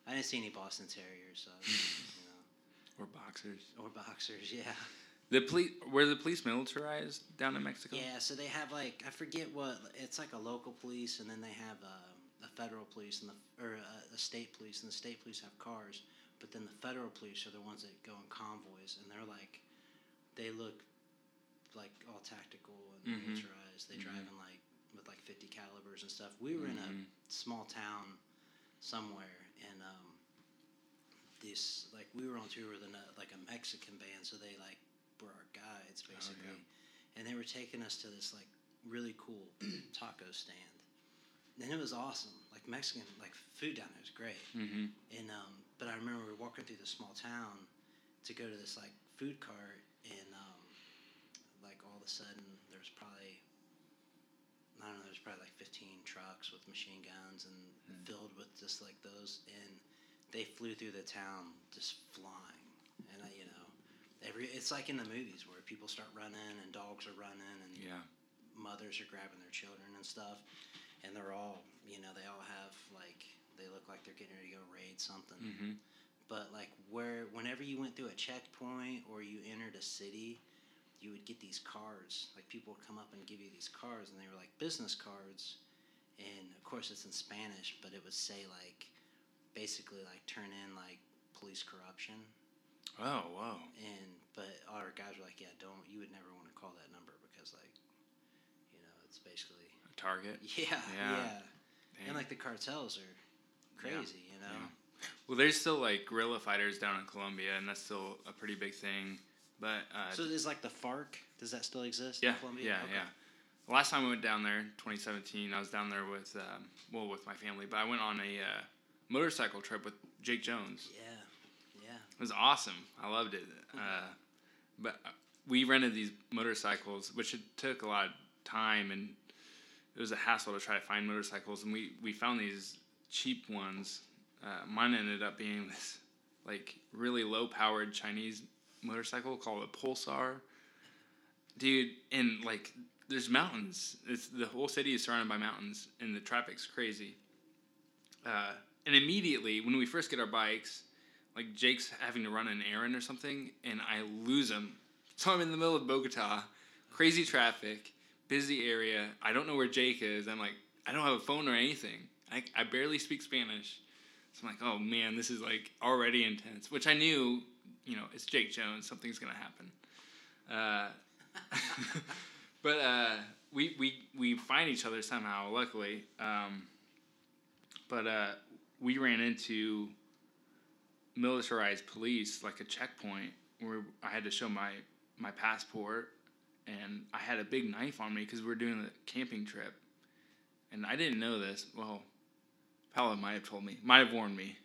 I 0.06 0.14
didn't 0.14 0.26
see 0.26 0.38
any 0.38 0.50
Boston 0.50 0.86
Terriers, 0.88 1.44
so 1.44 1.50
you 1.68 2.24
know, 2.26 3.04
Or 3.04 3.06
boxers. 3.06 3.60
or 3.78 3.88
boxers. 3.90 4.50
Yeah. 4.52 4.74
The 5.30 5.42
police 5.42 5.72
were 5.92 6.06
the 6.06 6.16
police 6.16 6.46
militarized 6.46 7.36
down 7.36 7.54
in 7.54 7.62
Mexico. 7.62 7.96
Yeah. 7.96 8.18
So 8.18 8.34
they 8.34 8.46
have 8.46 8.72
like 8.72 9.04
I 9.06 9.10
forget 9.10 9.52
what 9.52 9.76
it's 9.96 10.18
like 10.18 10.32
a 10.32 10.38
local 10.38 10.72
police, 10.72 11.20
and 11.20 11.28
then 11.28 11.42
they 11.42 11.52
have 11.52 11.76
a, 11.82 12.44
a 12.46 12.48
federal 12.56 12.86
police 12.86 13.20
and 13.20 13.30
the 13.30 13.62
or 13.62 13.74
a, 13.74 14.14
a 14.14 14.16
state 14.18 14.56
police, 14.56 14.80
and 14.80 14.88
the 14.90 14.94
state 14.96 15.20
police 15.22 15.40
have 15.40 15.56
cars. 15.58 16.00
But 16.40 16.52
then 16.52 16.64
the 16.64 16.86
federal 16.86 17.10
police 17.10 17.46
are 17.46 17.50
the 17.50 17.60
ones 17.60 17.82
that 17.82 18.02
go 18.02 18.12
in 18.14 18.28
convoys, 18.28 18.96
and 19.02 19.10
they're 19.10 19.26
like, 19.26 19.60
they 20.36 20.50
look 20.50 20.82
like 21.74 21.90
all 22.08 22.20
tactical 22.20 22.74
and 22.94 23.02
Mhm. 23.04 23.26
militarized. 23.26 23.88
They 23.90 23.96
drive 23.96 24.26
in 24.26 24.38
like 24.38 24.60
with 24.94 25.06
like 25.08 25.22
50 25.24 25.48
calibers 25.48 26.02
and 26.02 26.10
stuff. 26.10 26.32
We 26.40 26.56
were 26.56 26.66
in 26.66 26.78
Mhm. 26.78 27.06
a 27.06 27.32
small 27.32 27.64
town 27.66 28.18
somewhere, 28.80 29.50
and 29.68 29.82
um, 29.82 30.18
this 31.40 31.86
like 31.94 32.08
we 32.14 32.26
were 32.28 32.38
on 32.38 32.48
tour 32.48 32.70
with 32.70 32.82
a 32.82 32.90
like 33.16 33.32
a 33.32 33.38
Mexican 33.50 33.96
band, 33.98 34.26
so 34.26 34.36
they 34.36 34.56
like 34.58 34.78
were 35.20 35.28
our 35.30 35.46
guides 35.52 36.02
basically, 36.02 36.64
and 37.16 37.26
they 37.26 37.34
were 37.34 37.44
taking 37.44 37.82
us 37.82 37.96
to 37.98 38.08
this 38.08 38.32
like 38.34 38.48
really 38.88 39.14
cool 39.18 39.50
taco 39.92 40.30
stand, 40.32 40.74
and 41.62 41.72
it 41.72 41.78
was 41.78 41.92
awesome. 41.92 42.32
Like 42.52 42.66
Mexican 42.66 43.06
like 43.20 43.34
food 43.54 43.76
down 43.76 43.88
there 43.94 44.02
was 44.02 44.10
great. 44.10 44.42
Mm-hmm. 44.56 44.86
And 45.18 45.30
um, 45.30 45.54
but 45.78 45.88
I 45.88 45.94
remember 45.94 46.20
we 46.26 46.30
were 46.32 46.40
walking 46.40 46.64
through 46.64 46.80
the 46.82 46.86
small 46.88 47.14
town 47.14 47.66
to 48.24 48.32
go 48.34 48.44
to 48.44 48.56
this 48.56 48.76
like 48.76 48.92
food 49.16 49.38
cart, 49.40 49.82
and 50.04 50.28
um, 50.34 50.60
like 51.62 51.78
all 51.84 51.96
of 51.96 52.04
a 52.04 52.10
sudden 52.10 52.42
there 52.70 52.78
was 52.80 52.90
probably 52.94 53.40
I 54.82 54.86
don't 54.86 54.98
know, 55.02 55.06
there's 55.10 55.18
probably 55.18 55.42
like 55.42 55.56
15 55.58 56.06
trucks 56.06 56.52
with 56.54 56.62
machine 56.70 57.02
guns 57.02 57.46
and 57.46 57.58
filled 58.06 58.30
with 58.38 58.50
just 58.58 58.80
like 58.82 58.94
those, 59.02 59.40
and 59.50 59.74
they 60.30 60.44
flew 60.44 60.74
through 60.74 60.94
the 60.94 61.02
town 61.06 61.50
just 61.74 61.96
flying, 62.14 62.68
and 63.12 63.22
I, 63.22 63.30
you 63.34 63.46
know, 63.46 63.64
every 64.26 64.46
it's 64.46 64.70
like 64.70 64.88
in 64.88 64.96
the 64.96 65.06
movies 65.08 65.44
where 65.46 65.60
people 65.66 65.88
start 65.88 66.08
running 66.14 66.58
and 66.62 66.70
dogs 66.72 67.06
are 67.06 67.16
running 67.18 67.58
and 67.64 67.74
Yeah. 67.78 68.02
mothers 68.54 69.00
are 69.00 69.08
grabbing 69.10 69.38
their 69.38 69.50
children 69.54 69.90
and 69.96 70.06
stuff, 70.06 70.38
and 71.02 71.14
they're 71.14 71.32
all, 71.32 71.62
you 71.86 71.98
know, 71.98 72.10
they 72.14 72.26
all 72.26 72.42
have 72.46 72.72
like 72.94 73.24
they 73.58 73.66
look 73.68 73.84
like 73.88 74.04
they're 74.06 74.14
getting 74.16 74.36
ready 74.38 74.54
to 74.54 74.62
go 74.62 74.64
raid 74.72 74.96
something. 75.02 75.36
Mm-hmm. 75.42 75.72
But 76.28 76.48
like 76.52 76.70
where, 76.90 77.26
whenever 77.32 77.62
you 77.62 77.80
went 77.80 77.96
through 77.96 78.08
a 78.12 78.18
checkpoint 78.18 79.04
or 79.10 79.22
you 79.22 79.40
entered 79.50 79.74
a 79.74 79.82
city, 79.82 80.40
you 81.00 81.10
would 81.10 81.24
get 81.24 81.40
these 81.40 81.58
cards. 81.58 82.28
Like 82.36 82.48
people 82.48 82.74
would 82.76 82.86
come 82.86 82.98
up 82.98 83.08
and 83.12 83.24
give 83.26 83.40
you 83.40 83.50
these 83.52 83.68
cards, 83.68 84.10
and 84.10 84.18
they 84.20 84.28
were 84.30 84.36
like 84.38 84.50
business 84.58 84.94
cards, 84.94 85.58
and 86.18 86.48
of 86.54 86.62
course 86.64 86.90
it's 86.90 87.04
in 87.04 87.12
Spanish, 87.12 87.76
but 87.82 87.92
it 87.92 88.02
would 88.04 88.14
say 88.16 88.44
like, 88.50 88.86
basically 89.54 90.04
like 90.06 90.22
turn 90.26 90.50
in 90.52 90.74
like 90.76 90.98
police 91.38 91.62
corruption. 91.64 92.14
Oh, 93.00 93.30
whoa. 93.34 93.56
And 93.78 94.08
but 94.34 94.50
our 94.70 94.90
guys 94.94 95.16
were 95.18 95.24
like, 95.24 95.40
yeah, 95.40 95.54
don't. 95.58 95.86
You 95.88 96.00
would 96.02 96.12
never 96.12 96.30
want 96.36 96.46
to 96.50 96.54
call 96.54 96.74
that 96.78 96.90
number 96.92 97.14
because 97.24 97.54
like, 97.54 97.74
you 98.74 98.82
know, 98.82 98.94
it's 99.06 99.18
basically 99.18 99.70
A 99.86 99.94
target. 99.96 100.38
yeah, 100.58 100.76
Yeah. 100.92 101.14
yeah. 101.24 102.06
And 102.06 102.14
like 102.14 102.28
the 102.28 102.38
cartels 102.38 102.98
are 102.98 103.14
crazy, 103.78 104.18
you 104.34 104.40
know. 104.40 104.52
Yeah. 104.52 105.06
Well, 105.26 105.36
there's 105.38 105.58
still 105.60 105.78
like 105.78 106.06
guerrilla 106.06 106.38
fighters 106.40 106.78
down 106.78 106.98
in 107.00 107.06
Colombia, 107.06 107.50
and 107.56 107.68
that's 107.68 107.80
still 107.82 108.18
a 108.26 108.32
pretty 108.32 108.54
big 108.54 108.74
thing. 108.74 109.18
But 109.60 109.82
uh, 109.94 110.12
So 110.12 110.22
is 110.22 110.46
like 110.46 110.62
the 110.62 110.68
FARC? 110.68 111.16
Does 111.38 111.50
that 111.50 111.64
still 111.64 111.82
exist 111.82 112.22
yeah, 112.22 112.30
in 112.30 112.36
Colombia? 112.36 112.64
yeah, 112.64 112.76
Okay. 112.84 112.92
yeah. 112.94 113.72
Last 113.74 113.90
time 113.90 114.06
I 114.06 114.08
went 114.08 114.22
down 114.22 114.42
there, 114.42 114.62
2017, 114.78 115.52
I 115.52 115.58
was 115.60 115.68
down 115.68 115.90
there 115.90 116.06
with 116.10 116.34
um, 116.36 116.64
well 116.92 117.08
with 117.08 117.26
my 117.26 117.34
family, 117.34 117.66
but 117.68 117.76
I 117.76 117.84
went 117.84 118.00
on 118.00 118.18
a 118.20 118.40
uh, 118.40 118.60
motorcycle 119.10 119.60
trip 119.60 119.84
with 119.84 119.94
Jake 120.22 120.42
Jones. 120.42 120.88
Yeah, 120.96 121.84
yeah. 121.84 121.96
It 121.96 122.20
was 122.20 122.32
awesome. 122.32 122.72
I 123.02 123.10
loved 123.10 123.34
it. 123.34 123.42
Uh, 123.74 124.06
but 124.78 124.96
we 125.46 125.64
rented 125.64 125.94
these 125.94 126.10
motorcycles, 126.32 127.14
which 127.14 127.34
it 127.34 127.40
took 127.56 127.82
a 127.82 127.86
lot 127.88 128.06
of 128.06 128.12
time 128.44 128.90
and 128.90 129.10
it 129.96 130.00
was 130.00 130.12
a 130.12 130.16
hassle 130.16 130.54
to 130.54 130.60
try 130.60 130.76
to 130.76 130.80
find 130.80 131.06
motorcycles. 131.06 131.64
And 131.64 131.72
we, 131.72 131.92
we 132.02 132.12
found 132.12 132.38
these 132.40 132.76
cheap 133.10 133.48
ones. 133.48 134.02
Uh, 134.42 134.66
mine 134.66 134.94
ended 134.94 135.22
up 135.22 135.38
being 135.38 135.68
this 135.68 135.98
like 136.46 136.76
really 136.92 137.24
low 137.24 137.46
powered 137.46 137.92
Chinese 137.92 138.42
motorcycle 138.82 139.36
called 139.36 139.62
a 139.62 139.66
Pulsar. 139.66 140.36
Dude, 141.58 141.90
and 142.12 142.44
like 142.44 142.72
there's 143.08 143.28
mountains. 143.28 143.96
It's 144.06 144.28
the 144.28 144.46
whole 144.46 144.68
city 144.68 144.94
is 144.94 145.04
surrounded 145.04 145.28
by 145.28 145.36
mountains, 145.36 145.88
and 146.00 146.14
the 146.14 146.20
traffic's 146.20 146.66
crazy. 146.66 147.16
Uh, 148.26 148.52
and 148.86 148.94
immediately 148.94 149.60
when 149.60 149.76
we 149.76 149.86
first 149.86 150.10
get 150.10 150.20
our 150.20 150.26
bikes, 150.26 150.84
like 151.36 151.54
Jake's 151.54 151.92
having 152.00 152.24
to 152.24 152.30
run 152.30 152.48
an 152.48 152.62
errand 152.72 152.94
or 152.94 153.00
something, 153.00 153.50
and 153.64 153.80
I 153.80 154.02
lose 154.24 154.50
him. 154.50 154.72
So 155.16 155.32
I'm 155.32 155.40
in 155.40 155.50
the 155.50 155.56
middle 155.56 155.76
of 155.76 155.86
Bogota, 155.86 156.42
crazy 156.90 157.24
traffic, 157.24 157.92
busy 158.28 158.68
area. 158.68 159.08
I 159.22 159.32
don't 159.32 159.46
know 159.46 159.56
where 159.56 159.68
Jake 159.68 160.02
is. 160.02 160.28
I'm 160.28 160.38
like, 160.38 160.54
I 160.86 160.92
don't 160.92 161.02
have 161.02 161.14
a 161.14 161.20
phone 161.20 161.48
or 161.48 161.54
anything. 161.54 162.08
I, 162.32 162.42
I 162.56 162.64
barely 162.64 162.98
speak 162.98 163.22
Spanish. 163.22 163.80
So 164.32 164.46
I'm 164.46 164.54
like, 164.54 164.62
oh 164.62 164.78
man, 164.78 165.16
this 165.16 165.30
is 165.30 165.40
like 165.40 165.70
already 165.82 166.24
intense. 166.24 166.70
Which 166.70 166.86
I 166.86 166.94
knew, 166.94 167.42
you 167.84 167.96
know, 167.96 168.04
it's 168.12 168.24
Jake 168.24 168.52
Jones. 168.52 168.88
Something's 168.88 169.18
gonna 169.18 169.32
happen. 169.34 169.70
Uh, 170.50 170.88
but 172.62 172.78
uh, 172.78 173.16
we 173.52 173.74
we 173.78 173.94
we 174.16 174.36
find 174.36 174.68
each 174.68 174.84
other 174.86 175.02
somehow, 175.02 175.50
luckily. 175.50 176.04
Um, 176.20 176.62
but 177.88 178.06
uh, 178.06 178.28
we 178.80 178.98
ran 178.98 179.20
into 179.20 179.88
militarized 181.16 181.86
police, 181.86 182.42
like 182.42 182.60
a 182.60 182.64
checkpoint, 182.64 183.32
where 183.60 183.80
I 184.02 184.08
had 184.08 184.24
to 184.24 184.30
show 184.30 184.48
my 184.48 184.70
my 185.18 185.30
passport, 185.30 186.10
and 186.66 187.02
I 187.12 187.18
had 187.18 187.38
a 187.38 187.44
big 187.44 187.70
knife 187.70 188.00
on 188.00 188.14
me 188.14 188.24
because 188.24 188.40
we 188.40 188.48
were 188.48 188.54
doing 188.54 188.86
a 188.86 189.10
camping 189.10 189.44
trip, 189.44 189.74
and 190.72 190.86
I 190.86 190.96
didn't 190.96 191.18
know 191.18 191.38
this. 191.38 191.66
Well, 191.76 192.02
Paola 192.94 193.16
might 193.16 193.34
have 193.34 193.48
told 193.48 193.64
me, 193.64 193.78
might 193.82 193.98
have 193.98 194.12
warned 194.12 194.36
me, 194.36 194.56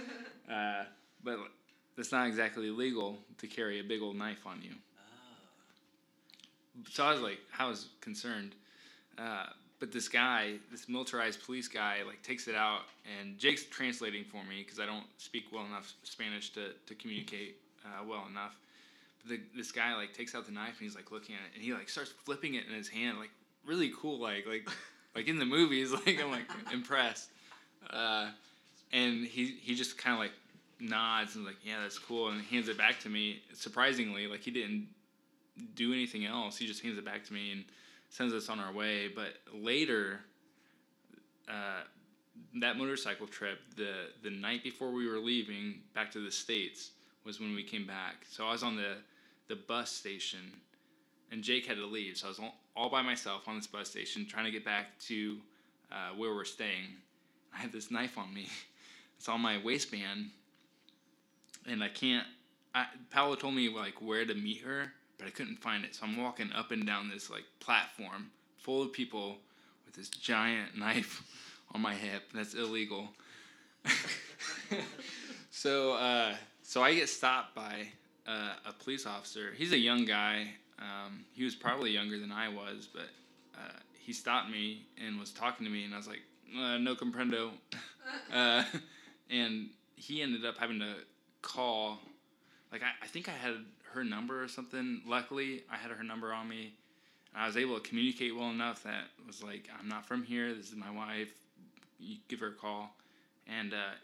uh, 0.50 0.84
but 1.22 1.38
it's 1.98 2.12
not 2.12 2.26
exactly 2.26 2.70
legal 2.70 3.18
to 3.38 3.46
carry 3.46 3.80
a 3.80 3.84
big 3.84 4.02
old 4.02 4.16
knife 4.16 4.46
on 4.46 4.60
you. 4.62 4.70
Oh. 6.78 6.84
So 6.90 7.04
I 7.04 7.12
was 7.12 7.20
like, 7.20 7.38
I 7.58 7.68
was 7.68 7.88
concerned. 8.00 8.54
Uh, 9.18 9.46
but 9.82 9.90
this 9.90 10.08
guy, 10.08 10.54
this 10.70 10.88
militarized 10.88 11.44
police 11.44 11.66
guy, 11.66 11.98
like 12.06 12.22
takes 12.22 12.46
it 12.46 12.54
out, 12.54 12.82
and 13.18 13.36
Jake's 13.36 13.64
translating 13.64 14.22
for 14.22 14.44
me 14.44 14.62
because 14.62 14.78
I 14.78 14.86
don't 14.86 15.06
speak 15.18 15.46
well 15.52 15.66
enough 15.66 15.92
Spanish 16.04 16.50
to 16.50 16.68
to 16.86 16.94
communicate 16.94 17.56
uh, 17.84 18.04
well 18.06 18.24
enough. 18.30 18.56
But 19.22 19.30
the, 19.30 19.40
this 19.56 19.72
guy 19.72 19.96
like 19.96 20.14
takes 20.14 20.36
out 20.36 20.46
the 20.46 20.52
knife 20.52 20.74
and 20.78 20.82
he's 20.82 20.94
like 20.94 21.10
looking 21.10 21.34
at 21.34 21.40
it, 21.40 21.56
and 21.56 21.64
he 21.64 21.72
like 21.72 21.88
starts 21.88 22.12
flipping 22.24 22.54
it 22.54 22.66
in 22.68 22.74
his 22.74 22.88
hand, 22.88 23.18
like 23.18 23.30
really 23.66 23.90
cool, 24.00 24.20
like 24.20 24.46
like 24.46 24.68
like 25.16 25.26
in 25.26 25.40
the 25.40 25.44
movies. 25.44 25.92
Like 26.06 26.22
I'm 26.22 26.30
like 26.30 26.46
impressed. 26.72 27.30
Uh, 27.90 28.28
and 28.92 29.26
he 29.26 29.58
he 29.60 29.74
just 29.74 29.96
kind 29.98 30.14
of 30.14 30.20
like 30.20 30.32
nods 30.80 31.36
and 31.36 31.44
like 31.44 31.56
yeah 31.64 31.80
that's 31.80 31.98
cool 31.98 32.28
and 32.28 32.42
hands 32.42 32.68
it 32.68 32.76
back 32.76 33.00
to 33.00 33.08
me. 33.08 33.42
Surprisingly 33.54 34.26
like 34.26 34.40
he 34.40 34.50
didn't 34.50 34.88
do 35.74 35.92
anything 35.92 36.24
else. 36.24 36.56
He 36.56 36.66
just 36.66 36.82
hands 36.82 36.98
it 36.98 37.04
back 37.04 37.24
to 37.24 37.32
me 37.32 37.52
and 37.52 37.64
sends 38.10 38.34
us 38.34 38.48
on 38.48 38.58
our 38.60 38.72
way. 38.72 39.08
But 39.08 39.34
later 39.54 40.20
uh, 41.48 41.82
that 42.60 42.76
motorcycle 42.76 43.26
trip 43.26 43.60
the 43.76 44.08
the 44.22 44.30
night 44.30 44.62
before 44.62 44.90
we 44.90 45.08
were 45.08 45.18
leaving 45.18 45.80
back 45.94 46.10
to 46.12 46.20
the 46.24 46.30
states 46.30 46.90
was 47.24 47.40
when 47.40 47.54
we 47.54 47.62
came 47.62 47.86
back. 47.86 48.26
So 48.28 48.46
i 48.46 48.52
was 48.52 48.62
on 48.62 48.76
the 48.76 48.96
the 49.48 49.56
bus 49.56 49.90
station 49.90 50.52
and 51.30 51.42
jake 51.42 51.66
had 51.66 51.76
to 51.76 51.86
leave. 51.86 52.16
So 52.16 52.26
i 52.26 52.28
was 52.28 52.38
all, 52.38 52.54
all 52.76 52.90
by 52.90 53.02
myself 53.02 53.48
on 53.48 53.56
this 53.56 53.66
bus 53.66 53.90
station 53.90 54.26
trying 54.26 54.44
to 54.44 54.50
get 54.50 54.64
back 54.64 54.98
to 55.06 55.38
uh, 55.90 56.14
where 56.16 56.34
we're 56.34 56.44
staying 56.44 56.96
i 57.54 57.58
have 57.58 57.72
this 57.72 57.90
knife 57.90 58.18
on 58.18 58.32
me 58.32 58.48
it's 59.18 59.28
on 59.28 59.40
my 59.40 59.58
waistband 59.62 60.30
and 61.66 61.82
I 61.82 61.88
can't. 61.88 62.26
I, 62.74 62.86
Paola 63.10 63.36
told 63.36 63.54
me 63.54 63.68
like 63.68 64.00
where 64.00 64.24
to 64.24 64.34
meet 64.34 64.62
her, 64.62 64.92
but 65.18 65.26
I 65.26 65.30
couldn't 65.30 65.56
find 65.56 65.84
it. 65.84 65.94
So 65.94 66.04
I'm 66.04 66.16
walking 66.16 66.50
up 66.52 66.70
and 66.70 66.86
down 66.86 67.10
this 67.10 67.30
like 67.30 67.44
platform 67.60 68.30
full 68.56 68.82
of 68.82 68.92
people 68.92 69.38
with 69.84 69.94
this 69.94 70.08
giant 70.08 70.76
knife 70.78 71.22
on 71.74 71.80
my 71.80 71.94
hip. 71.94 72.30
That's 72.34 72.54
illegal. 72.54 73.08
so 75.50 75.94
uh, 75.94 76.34
so 76.62 76.82
I 76.82 76.94
get 76.94 77.08
stopped 77.08 77.54
by 77.54 77.88
uh, 78.26 78.54
a 78.66 78.72
police 78.72 79.06
officer. 79.06 79.52
He's 79.56 79.72
a 79.72 79.78
young 79.78 80.04
guy. 80.04 80.54
Um, 80.78 81.24
he 81.32 81.44
was 81.44 81.54
probably 81.54 81.90
younger 81.90 82.18
than 82.18 82.32
I 82.32 82.48
was, 82.48 82.88
but 82.92 83.08
uh, 83.54 83.78
he 83.98 84.12
stopped 84.12 84.50
me 84.50 84.86
and 85.04 85.18
was 85.18 85.30
talking 85.30 85.64
to 85.64 85.70
me, 85.70 85.84
and 85.84 85.94
I 85.94 85.96
was 85.96 86.08
like, 86.08 86.22
uh, 86.58 86.78
"No 86.78 86.94
comprendo," 86.94 87.50
uh, 88.34 88.64
and 89.30 89.70
he 89.96 90.22
ended 90.22 90.44
up 90.44 90.58
having 90.58 90.80
to 90.80 90.94
call. 91.42 91.98
Like 92.70 92.82
I, 92.82 93.04
I 93.04 93.06
think 93.06 93.28
I 93.28 93.32
had 93.32 93.54
her 93.92 94.04
number 94.04 94.42
or 94.42 94.48
something. 94.48 95.02
Luckily, 95.06 95.62
I 95.70 95.76
had 95.76 95.90
her 95.90 96.02
number 96.02 96.32
on 96.32 96.48
me. 96.48 96.74
And 97.34 97.42
I 97.42 97.46
was 97.46 97.56
able 97.56 97.78
to 97.78 97.88
communicate 97.88 98.36
well 98.36 98.50
enough 98.50 98.82
that 98.84 99.04
was 99.26 99.42
like, 99.42 99.68
I'm 99.78 99.88
not 99.88 100.06
from 100.06 100.22
here. 100.22 100.54
This 100.54 100.70
is 100.70 100.76
my 100.76 100.90
wife. 100.90 101.32
You 101.98 102.16
give 102.28 102.40
her 102.40 102.48
a 102.48 102.52
call, 102.52 102.96
and 103.46 103.72
uh, 103.72 103.94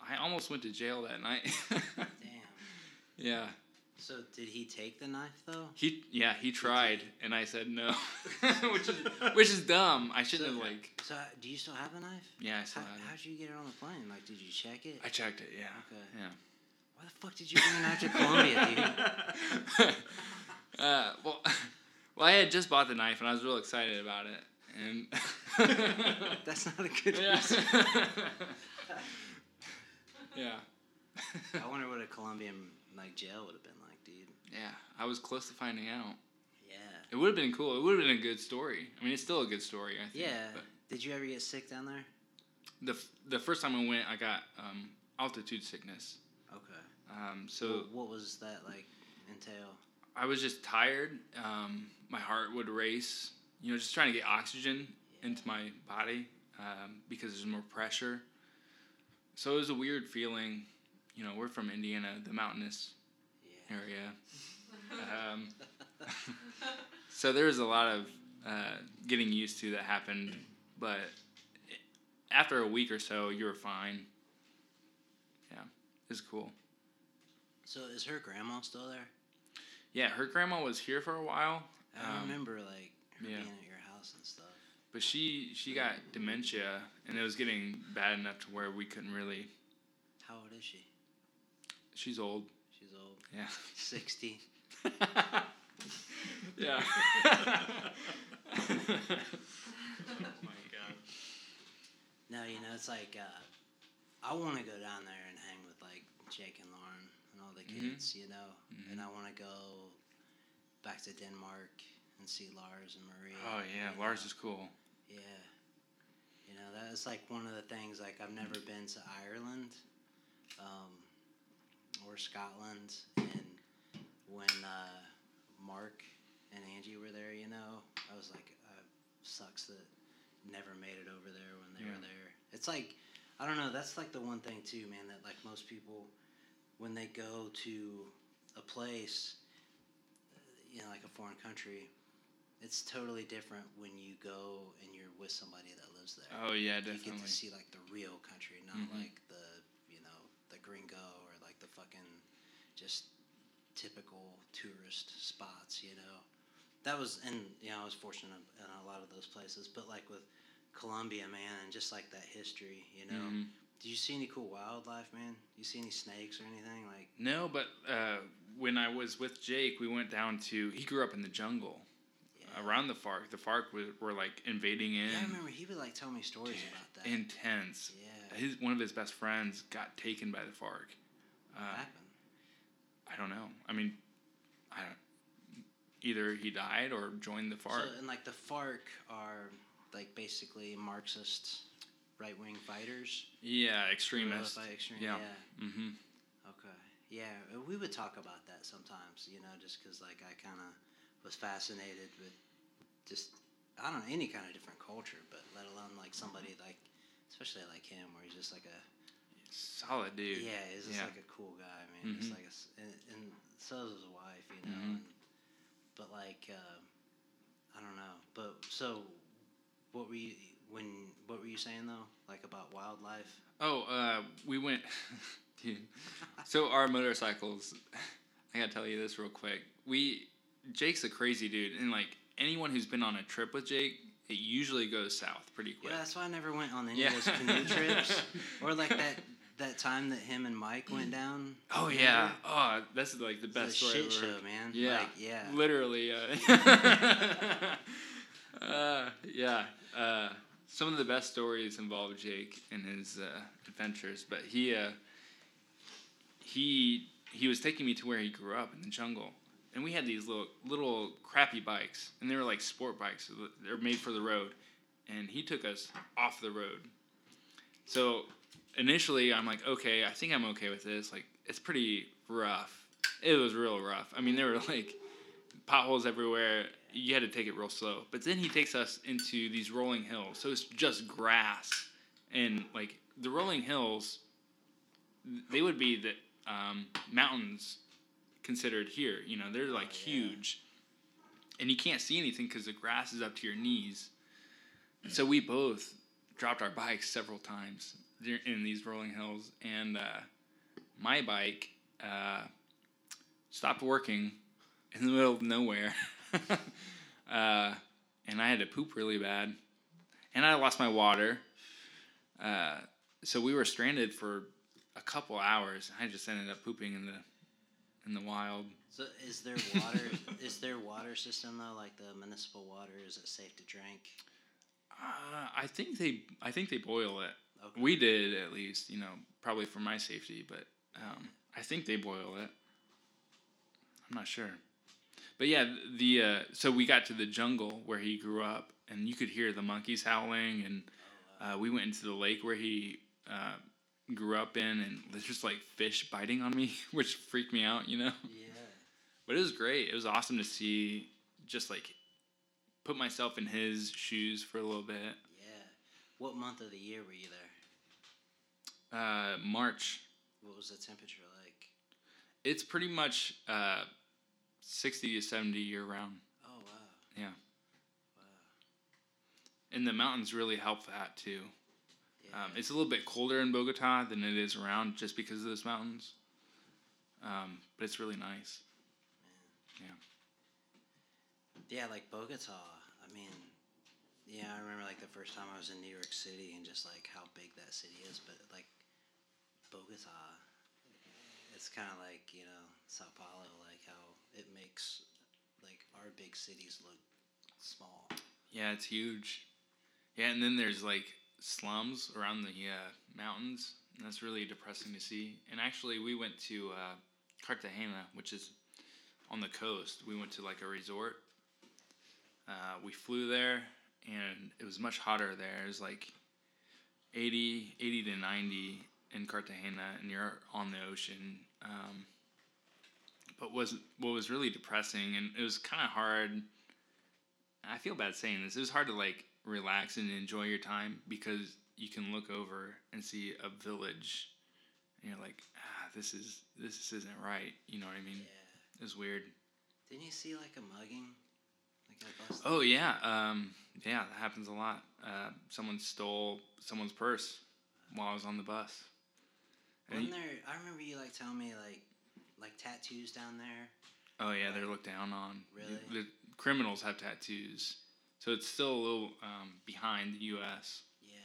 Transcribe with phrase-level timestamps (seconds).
[0.00, 1.50] I almost went to jail that night.
[1.70, 2.06] Damn.
[3.16, 3.46] yeah.
[3.98, 5.66] So did he take the knife though?
[5.74, 7.90] He yeah he tried and I said no,
[8.72, 8.96] which is
[9.34, 10.12] which is dumb.
[10.14, 12.28] I shouldn't have like So do you still have the knife?
[12.40, 13.02] yeah I still How, had it.
[13.08, 14.06] how'd you get it on the plane?
[14.10, 15.00] Like, did you check it?
[15.04, 15.48] I checked it.
[15.58, 15.64] Yeah.
[15.90, 16.02] Okay.
[16.18, 16.28] Yeah.
[16.96, 18.68] Why the fuck did you bring a knife to Colombia,
[19.78, 19.94] dude?
[20.78, 21.42] uh, well,
[22.16, 24.40] well, I had just bought the knife and I was real excited about it,
[24.82, 25.06] and
[26.44, 27.64] That's not a good yeah, reason.
[30.36, 30.52] yeah,
[31.62, 32.54] I wonder what a Colombian
[32.96, 33.85] like jail would have been like.
[34.52, 34.70] Yeah.
[34.98, 36.14] I was close to finding out.
[36.68, 36.76] Yeah.
[37.10, 37.76] It would have been cool.
[37.76, 38.88] It would have been a good story.
[39.00, 39.94] I mean, it's still a good story.
[39.98, 40.26] I think.
[40.26, 40.48] Yeah.
[40.54, 42.04] But Did you ever get sick down there?
[42.82, 44.88] the f- the first time I went, I got um,
[45.18, 46.16] altitude sickness.
[46.52, 46.80] Okay.
[47.10, 48.86] Um, so What- what was that like
[49.30, 49.68] entail?
[50.14, 51.18] I was just tired.
[51.42, 53.32] Um, my heart would race.
[53.62, 54.86] You know, just trying to get oxygen
[55.22, 56.26] into my body
[56.58, 58.22] um, because there's more pressure.
[59.34, 60.62] So it was a weird feeling.
[61.14, 63.05] You know, we're from Indiana, the mountainous Yeah.
[63.70, 64.12] Area.
[64.92, 65.48] Um,
[67.08, 68.06] so there was a lot of
[68.46, 70.34] uh, getting used to that happened,
[70.78, 70.98] but
[72.30, 74.06] after a week or so, you were fine.
[75.50, 76.52] Yeah, it was cool.
[77.64, 79.08] So is her grandma still there?
[79.92, 81.62] Yeah, her grandma was here for a while.
[81.98, 83.36] I um, remember like her yeah.
[83.38, 84.44] being at your house and stuff.
[84.92, 89.12] But she she got dementia, and it was getting bad enough to where we couldn't
[89.12, 89.48] really.
[90.28, 90.84] How old is she?
[91.94, 92.44] She's old.
[93.36, 93.44] She's old.
[93.44, 93.48] Yeah.
[93.76, 94.40] Sixty.
[96.56, 96.80] yeah.
[98.48, 98.52] Oh
[100.42, 100.94] my god.
[102.30, 103.38] No, you know it's like uh,
[104.22, 107.52] I want to go down there and hang with like Jake and Lauren and all
[107.54, 107.92] the Mhm.
[107.92, 108.48] kids, you know,
[108.90, 109.90] and I want to go
[110.82, 111.70] back to Denmark
[112.18, 113.36] and see Lars and Maria.
[113.52, 114.26] oh yeah, you Lars know.
[114.26, 114.68] is cool.
[115.08, 115.20] Yeah.
[116.48, 119.70] You know, that is like one of the things, like, I've never been to Ireland
[120.60, 120.90] um,
[122.06, 122.94] or Scotland.
[123.18, 123.56] And
[124.26, 125.00] when uh,
[125.58, 126.04] Mark
[126.52, 127.82] and Angie were there, you know,
[128.12, 128.82] I was like, uh,
[129.22, 129.86] sucks that
[130.50, 131.92] never made it over there when they Yeah.
[131.92, 132.30] were there.
[132.52, 132.94] It's like,
[133.38, 136.06] I don't know, that's like the one thing, too, man, that like most people,
[136.78, 138.06] when they go to
[138.56, 139.34] a place,
[140.72, 141.90] you know, like a foreign country,
[142.60, 146.26] it's totally different when you go and you're with somebody that lives there.
[146.44, 146.96] Oh yeah, definitely.
[146.98, 148.90] You get to see like the real country, not Mhm.
[148.90, 150.10] like the you know
[150.50, 151.25] the gringo or like the
[151.76, 152.00] fucking
[152.74, 153.04] just
[153.74, 155.82] typical tourist spots.
[155.82, 156.16] You know,
[156.84, 159.88] that was and you know I was fortunate in a lot of those places, but
[159.88, 160.24] like with
[160.78, 162.84] Colombia, man, and just like that history.
[162.96, 163.46] You know, Mhm.
[163.80, 165.36] did you see any cool wildlife, man?
[165.56, 167.08] You see any snakes or anything like?
[167.18, 168.18] No, but uh,
[168.58, 170.70] when I was with Jake, we went down to.
[170.70, 171.80] He grew up in the jungle
[172.40, 172.62] Yeah.
[172.66, 173.30] around the FARC.
[173.30, 175.10] The FARC were, were like invading in.
[175.10, 177.06] Yeah, I remember he would like tell me stories about that.
[177.10, 177.92] Intense.
[178.02, 180.94] yeah, His one of his best friends got taken by the FARC.
[181.56, 181.92] Uh, happened?
[183.10, 183.48] I don't know.
[183.68, 183.92] I mean,
[184.72, 185.64] I don't.
[186.02, 187.82] Either he died or joined the FARC.
[187.82, 189.50] So, and like the FARC are
[189.94, 191.62] like basically Marxist
[192.18, 193.26] right wing fighters.
[193.42, 194.58] yeah, extremists.
[194.72, 195.16] extreme- Yeah.
[195.18, 195.66] yeah.
[195.66, 195.88] Mm-hmm.
[196.48, 196.78] Okay.
[197.10, 197.32] Yeah,
[197.66, 200.72] we would talk about that sometimes, you know, just because like I kind of
[201.24, 202.32] was fascinated with
[203.08, 203.30] just
[203.80, 206.76] I don't know any kind of different culture, but let alone like somebody like,
[207.30, 208.78] especially like him, where he's just like a
[209.56, 210.38] Solid dude.
[210.38, 211.04] yeah, he's just Yeah.
[211.06, 212.16] like a cool guy, man.
[212.18, 212.34] Just Mhm.
[212.34, 214.76] like a, and, and so is his wife, you know.
[214.76, 214.82] Mhm.
[214.82, 215.04] And,
[215.96, 216.78] but like, uh,
[217.76, 218.12] I don't know.
[218.34, 219.02] But so,
[219.92, 220.34] what were you
[220.70, 221.12] when?
[221.26, 222.06] What were you saying though?
[222.28, 223.40] Like about wildlife?
[223.60, 224.82] Oh, uh, we went.
[225.62, 225.78] dude.
[226.44, 227.74] So our motorcycles.
[228.54, 229.62] I gotta tell you this real quick.
[229.86, 230.28] We
[230.72, 234.34] Jake's a crazy dude, and like anyone who's been on a trip with Jake, it
[234.38, 235.92] usually goes south pretty quick.
[235.92, 237.08] Yeah, that's why I never went on any Yeah.
[237.14, 238.20] of those canoe trips,
[238.62, 239.16] or like that
[239.58, 241.56] that time that him and Mike went down.
[241.74, 242.30] Oh yeah.
[242.44, 244.10] Oh, that's like the best story shit ever.
[244.10, 244.72] show, man.
[244.72, 244.98] Yeah.
[244.98, 245.42] like, yeah.
[245.52, 246.12] Literally.
[246.12, 246.26] Uh,
[248.62, 249.64] uh, yeah.
[249.96, 250.28] Uh,
[250.68, 254.90] some of the best stories involve Jake and his uh, adventures, but he uh,
[256.38, 259.30] he he was taking me to where he grew up in the jungle,
[259.74, 263.30] and we had these little little crappy bikes, and they were like sport bikes.
[263.64, 264.50] They're made for the road,
[265.08, 265.88] and he took us
[266.18, 266.80] off the road.
[267.86, 268.22] So
[268.78, 271.12] initially, I'm like, okay, I think I'm okay with this.
[271.12, 272.84] Like, it's pretty rough.
[273.22, 274.12] It was real rough.
[274.16, 274.94] I mean, there were like
[275.66, 276.66] potholes everywhere.
[276.92, 278.02] You had to take it real slow.
[278.10, 280.38] But then he takes us into these rolling hills.
[280.38, 281.70] So it's just grass.
[282.32, 284.20] And like the rolling hills,
[285.50, 286.12] they would be the
[286.50, 287.78] um, mountains
[288.42, 289.18] considered here.
[289.26, 290.12] You know, they're like Oh, yeah.
[290.12, 290.62] huge.
[291.58, 294.10] And you can't see anything because the grass is up to your knees.
[295.02, 295.94] And so we both
[296.36, 297.94] dropped our bikes several times
[298.24, 299.50] in these rolling hills.
[299.62, 300.20] And uh,
[300.98, 301.68] my bike
[302.02, 302.42] uh,
[303.50, 304.32] stopped working
[304.94, 305.94] in the middle of nowhere.
[307.30, 307.74] uh,
[308.28, 309.54] and I had to poop really bad.
[310.34, 311.38] And I lost my water.
[312.42, 312.78] Uh,
[313.24, 314.44] so we were stranded for
[314.96, 315.90] a couple hours.
[316.00, 317.14] I just ended up pooping in the
[318.06, 318.66] in the wild.
[318.90, 320.10] So is there water?
[320.42, 322.92] is there water system though, like the municipal water?
[323.06, 324.00] Is it safe to drink?
[324.90, 327.30] Uh, I think they I think they boil it.
[327.64, 327.80] Okay.
[327.80, 330.64] We did at least, you know, probably for my safety, but
[330.96, 332.50] um, I think they boil it.
[334.08, 334.50] I'm not sure.
[335.38, 335.66] But yeah,
[335.98, 339.28] the uh, so we got to the jungle where he grew up, and you could
[339.28, 340.82] hear the monkeys howling, and
[341.40, 342.98] uh, we went into the lake where he
[343.30, 343.54] uh,
[344.14, 347.88] grew up in, and there's just like fish biting on me, which freaked me out,
[347.88, 348.12] you know.
[348.24, 348.46] Yeah.
[349.26, 349.88] But it was great.
[349.88, 351.08] It was awesome to see,
[351.46, 351.92] just like
[352.84, 354.96] put myself in his shoes for a little bit.
[355.38, 355.64] Yeah.
[356.18, 357.45] What month of the year were you there?
[358.96, 360.00] Uh, March.
[360.40, 361.68] What was the temperature like?
[362.44, 363.82] It's pretty much uh,
[364.60, 366.16] 60 to 70 year round.
[366.46, 366.70] Oh wow.
[367.16, 367.24] Yeah.
[367.24, 367.32] Wow.
[369.72, 371.40] And the mountains really help that too.
[372.24, 372.44] Yeah.
[372.44, 375.44] Um, it's a little bit colder in Bogota than it is around just because of
[375.44, 376.14] those mountains.
[377.22, 378.60] Um, but it's really nice.
[379.80, 379.92] Yeah.
[381.68, 382.52] Yeah, like Bogota.
[383.02, 383.32] I mean,
[384.26, 386.86] yeah, I remember like the first time I was in New York City and just
[386.86, 388.20] like how big that city is.
[388.24, 388.66] But like
[389.70, 390.22] Bogota,
[391.54, 395.02] it's kind of like you know Sao Paulo, like how it makes
[395.62, 396.98] like our big cities look
[397.58, 398.08] small.
[398.50, 399.46] Yeah, it's huge.
[400.16, 401.04] Yeah, and then there's like
[401.40, 403.74] slums around the uh, mountains.
[403.96, 405.38] And that's really depressing to see.
[405.50, 406.94] And actually, we went to uh,
[407.46, 408.50] Cartagena, which is
[409.30, 410.02] on the coast.
[410.06, 411.16] We went to like a resort.
[412.46, 413.62] Uh, we flew there,
[414.06, 415.64] and it was much hotter there.
[415.64, 416.06] It was like
[417.14, 418.80] 80, 80 to 90
[419.16, 421.40] in Cartagena, and you're on the ocean.
[421.62, 422.06] Um,
[423.40, 426.42] but was what was really depressing, and it was kind of hard.
[427.68, 428.56] I feel bad saying this.
[428.56, 432.74] It was hard to like relax and enjoy your time because you can look over
[432.92, 434.28] and see a village,
[435.02, 437.52] and you're like, ah, this is this isn't right.
[437.66, 438.18] You know what I mean?
[438.18, 438.80] Yeah.
[438.80, 439.22] It was weird.
[439.90, 441.08] Didn't you see like a mugging?
[442.02, 442.40] Like?
[442.44, 443.50] Oh yeah, um,
[443.84, 444.82] yeah, that happens a lot.
[445.04, 447.40] Uh, someone stole someone's purse
[447.94, 448.84] while I was on the bus.
[449.90, 450.30] And Wasn't there?
[450.48, 451.82] I remember you like telling me like
[452.40, 453.68] like tattoos down there.
[454.20, 455.40] oh yeah, they're looked down on.
[455.54, 455.78] Really?
[456.02, 456.06] The
[456.36, 457.76] criminals have tattoos,
[458.18, 460.82] so it's still a little um, behind the U.S.
[461.02, 461.16] Yeah.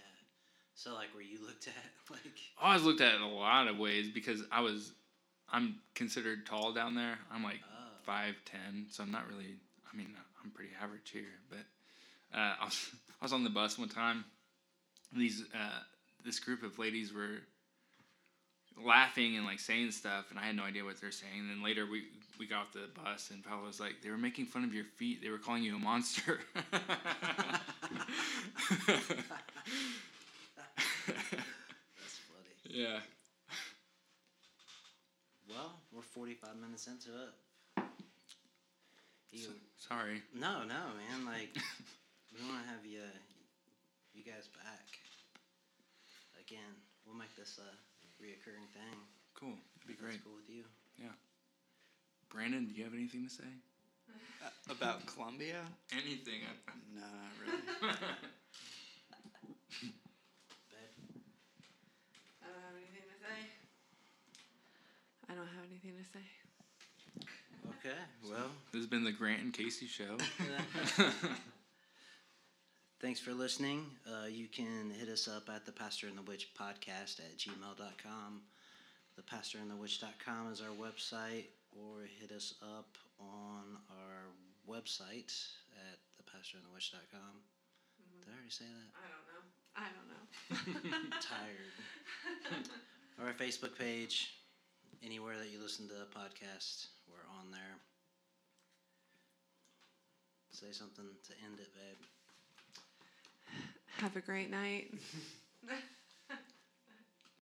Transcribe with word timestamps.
So 0.75 0.93
like, 0.93 1.13
were 1.15 1.21
you 1.21 1.39
looked 1.45 1.67
at 1.67 1.73
like? 2.11 2.39
I 2.61 2.73
was 2.75 2.83
looked 2.83 3.01
at 3.01 3.15
in 3.15 3.21
a 3.21 3.29
lot 3.33 3.67
of 3.67 3.77
ways 3.77 4.09
because 4.13 4.43
I 4.51 4.61
was, 4.61 4.93
I'm 5.51 5.75
considered 5.95 6.45
tall 6.45 6.71
down 6.73 6.95
there. 6.95 7.17
I'm 7.33 7.43
like 7.43 7.59
Oh. 7.63 7.87
five 8.03 8.35
ten, 8.45 8.85
so 8.89 9.03
I'm 9.03 9.11
not 9.11 9.27
really. 9.27 9.55
I 9.91 9.97
mean, 9.97 10.13
I'm 10.43 10.51
pretty 10.51 10.71
average 10.81 11.09
here, 11.11 11.33
but 11.49 12.37
uh, 12.37 12.53
I 12.61 12.65
was 12.65 12.89
I 13.21 13.25
was 13.25 13.33
on 13.33 13.43
the 13.43 13.49
bus 13.49 13.77
one 13.79 13.89
time. 13.89 14.23
These 15.13 15.43
uh, 15.53 15.79
this 16.23 16.39
group 16.39 16.63
of 16.63 16.79
ladies 16.79 17.11
were 17.13 17.39
laughing 18.85 19.35
and 19.37 19.45
like 19.45 19.59
saying 19.59 19.91
stuff, 19.91 20.29
and 20.29 20.39
I 20.39 20.43
had 20.43 20.55
no 20.55 20.63
idea 20.63 20.83
what 20.83 20.99
they're 20.99 21.11
saying. 21.11 21.39
And 21.39 21.49
then 21.49 21.63
later 21.63 21.85
we 21.89 22.03
we 22.39 22.47
got 22.47 22.61
off 22.61 22.73
the 22.73 22.87
bus, 23.03 23.29
and 23.31 23.43
Paola 23.43 23.65
was 23.65 23.79
like, 23.79 24.01
"They 24.03 24.09
were 24.09 24.17
making 24.17 24.45
fun 24.45 24.63
of 24.63 24.73
your 24.73 24.85
feet. 24.85 25.21
They 25.21 25.29
were 25.29 25.37
calling 25.37 25.63
you 25.63 25.75
a 25.75 25.79
monster." 25.79 26.39
That's 31.07 32.17
funny. 32.27 32.55
yeah. 32.69 32.99
Well, 35.49 35.73
we're 35.91 36.01
45 36.01 36.55
minutes 36.61 36.87
into 36.87 37.09
it. 37.09 37.83
You, 39.31 39.47
Sorry. 39.77 40.21
no, 40.33 40.63
no, 40.63 40.91
man. 40.97 41.25
Like, 41.25 41.55
We 42.31 42.47
want 42.47 42.63
to 42.63 42.69
have 42.71 42.85
you, 42.85 43.03
you 44.13 44.23
guys 44.23 44.47
back 44.63 44.87
again. 46.39 46.71
We'll 47.05 47.15
make 47.17 47.35
this 47.35 47.59
a 47.59 47.67
reoccurring 48.21 48.69
thing. 48.73 48.95
Cool. 49.33 49.57
That'd 49.81 49.87
be 49.87 49.93
If 49.93 49.99
that's 49.99 50.11
great. 50.13 50.23
Cool 50.23 50.35
with 50.37 50.49
you. 50.49 50.63
Yeah. 50.97 51.13
Brandon, 52.29 52.67
do 52.67 52.73
you 52.75 52.83
have 52.85 52.93
anything 52.93 53.23
to 53.25 53.29
say? 53.33 53.49
Uh, 54.43 54.49
about 54.71 55.05
Colombia? 55.05 55.65
Anything. 55.91 56.41
No, 56.95 57.01
not 57.01 57.33
really. 57.41 57.61
Babe? 60.69 61.21
I 62.41 62.45
don't 62.47 62.61
have 62.61 62.75
anything 62.77 63.05
to 63.09 63.17
say. 63.19 63.39
I 65.29 65.31
don't 65.33 65.47
have 65.47 65.65
anything 65.69 65.95
to 65.97 66.03
say. 66.05 66.25
Okay. 67.79 67.97
Well, 68.23 68.51
This 68.71 68.79
has 68.81 68.87
been 68.87 69.03
the 69.03 69.11
Grant 69.11 69.41
and 69.41 69.53
Casey 69.53 69.87
show. 69.87 70.17
thanks 73.01 73.19
for 73.19 73.33
listening. 73.33 73.85
Uh, 74.05 74.27
you 74.27 74.47
can 74.47 74.91
hit 74.91 75.09
us 75.09 75.27
up 75.27 75.49
at 75.49 75.65
the 75.65 75.71
Pastor 75.71 76.05
and 76.05 76.15
the 76.15 76.21
Witch 76.21 76.49
podcast 76.53 77.19
at 77.19 77.35
gmail.com. 77.35 78.41
The 79.15 79.23
Pastor 79.23 79.57
and 79.57 79.71
the 79.71 79.75
Witch.com 79.75 80.51
is 80.51 80.61
our 80.61 80.75
website, 80.77 81.45
or 81.73 82.05
hit 82.19 82.31
us 82.31 82.53
up 82.61 82.97
on 83.19 83.77
our 83.89 84.29
website 84.69 85.33
at 85.73 85.97
the 86.17 86.23
Pastor 86.31 86.57
and 86.57 86.65
the 86.65 86.73
Witch.com. 86.73 87.41
Did 88.19 88.29
I 88.29 88.33
already 88.37 88.51
say 88.51 88.65
that? 88.69 88.93
I 88.93 89.09
don't 89.09 89.25
know. 89.33 89.41
I 89.75 89.87
don't 89.89 90.93
know. 90.93 91.17
tired. 91.21 92.69
or 93.19 93.27
our 93.27 93.33
Facebook 93.33 93.77
page, 93.77 94.35
anywhere 95.03 95.37
that 95.39 95.51
you 95.51 95.59
listen 95.59 95.87
to 95.87 95.95
a 95.95 96.19
podcast, 96.19 96.87
we're 97.09 97.25
on 97.39 97.49
there. 97.51 97.81
Say 100.51 100.71
something 100.71 101.05
to 101.25 101.33
end 101.43 101.59
it, 101.59 101.73
babe. 101.73 102.05
Have 103.99 104.15
a 104.15 104.21
great 104.21 104.49
night. 104.49 104.93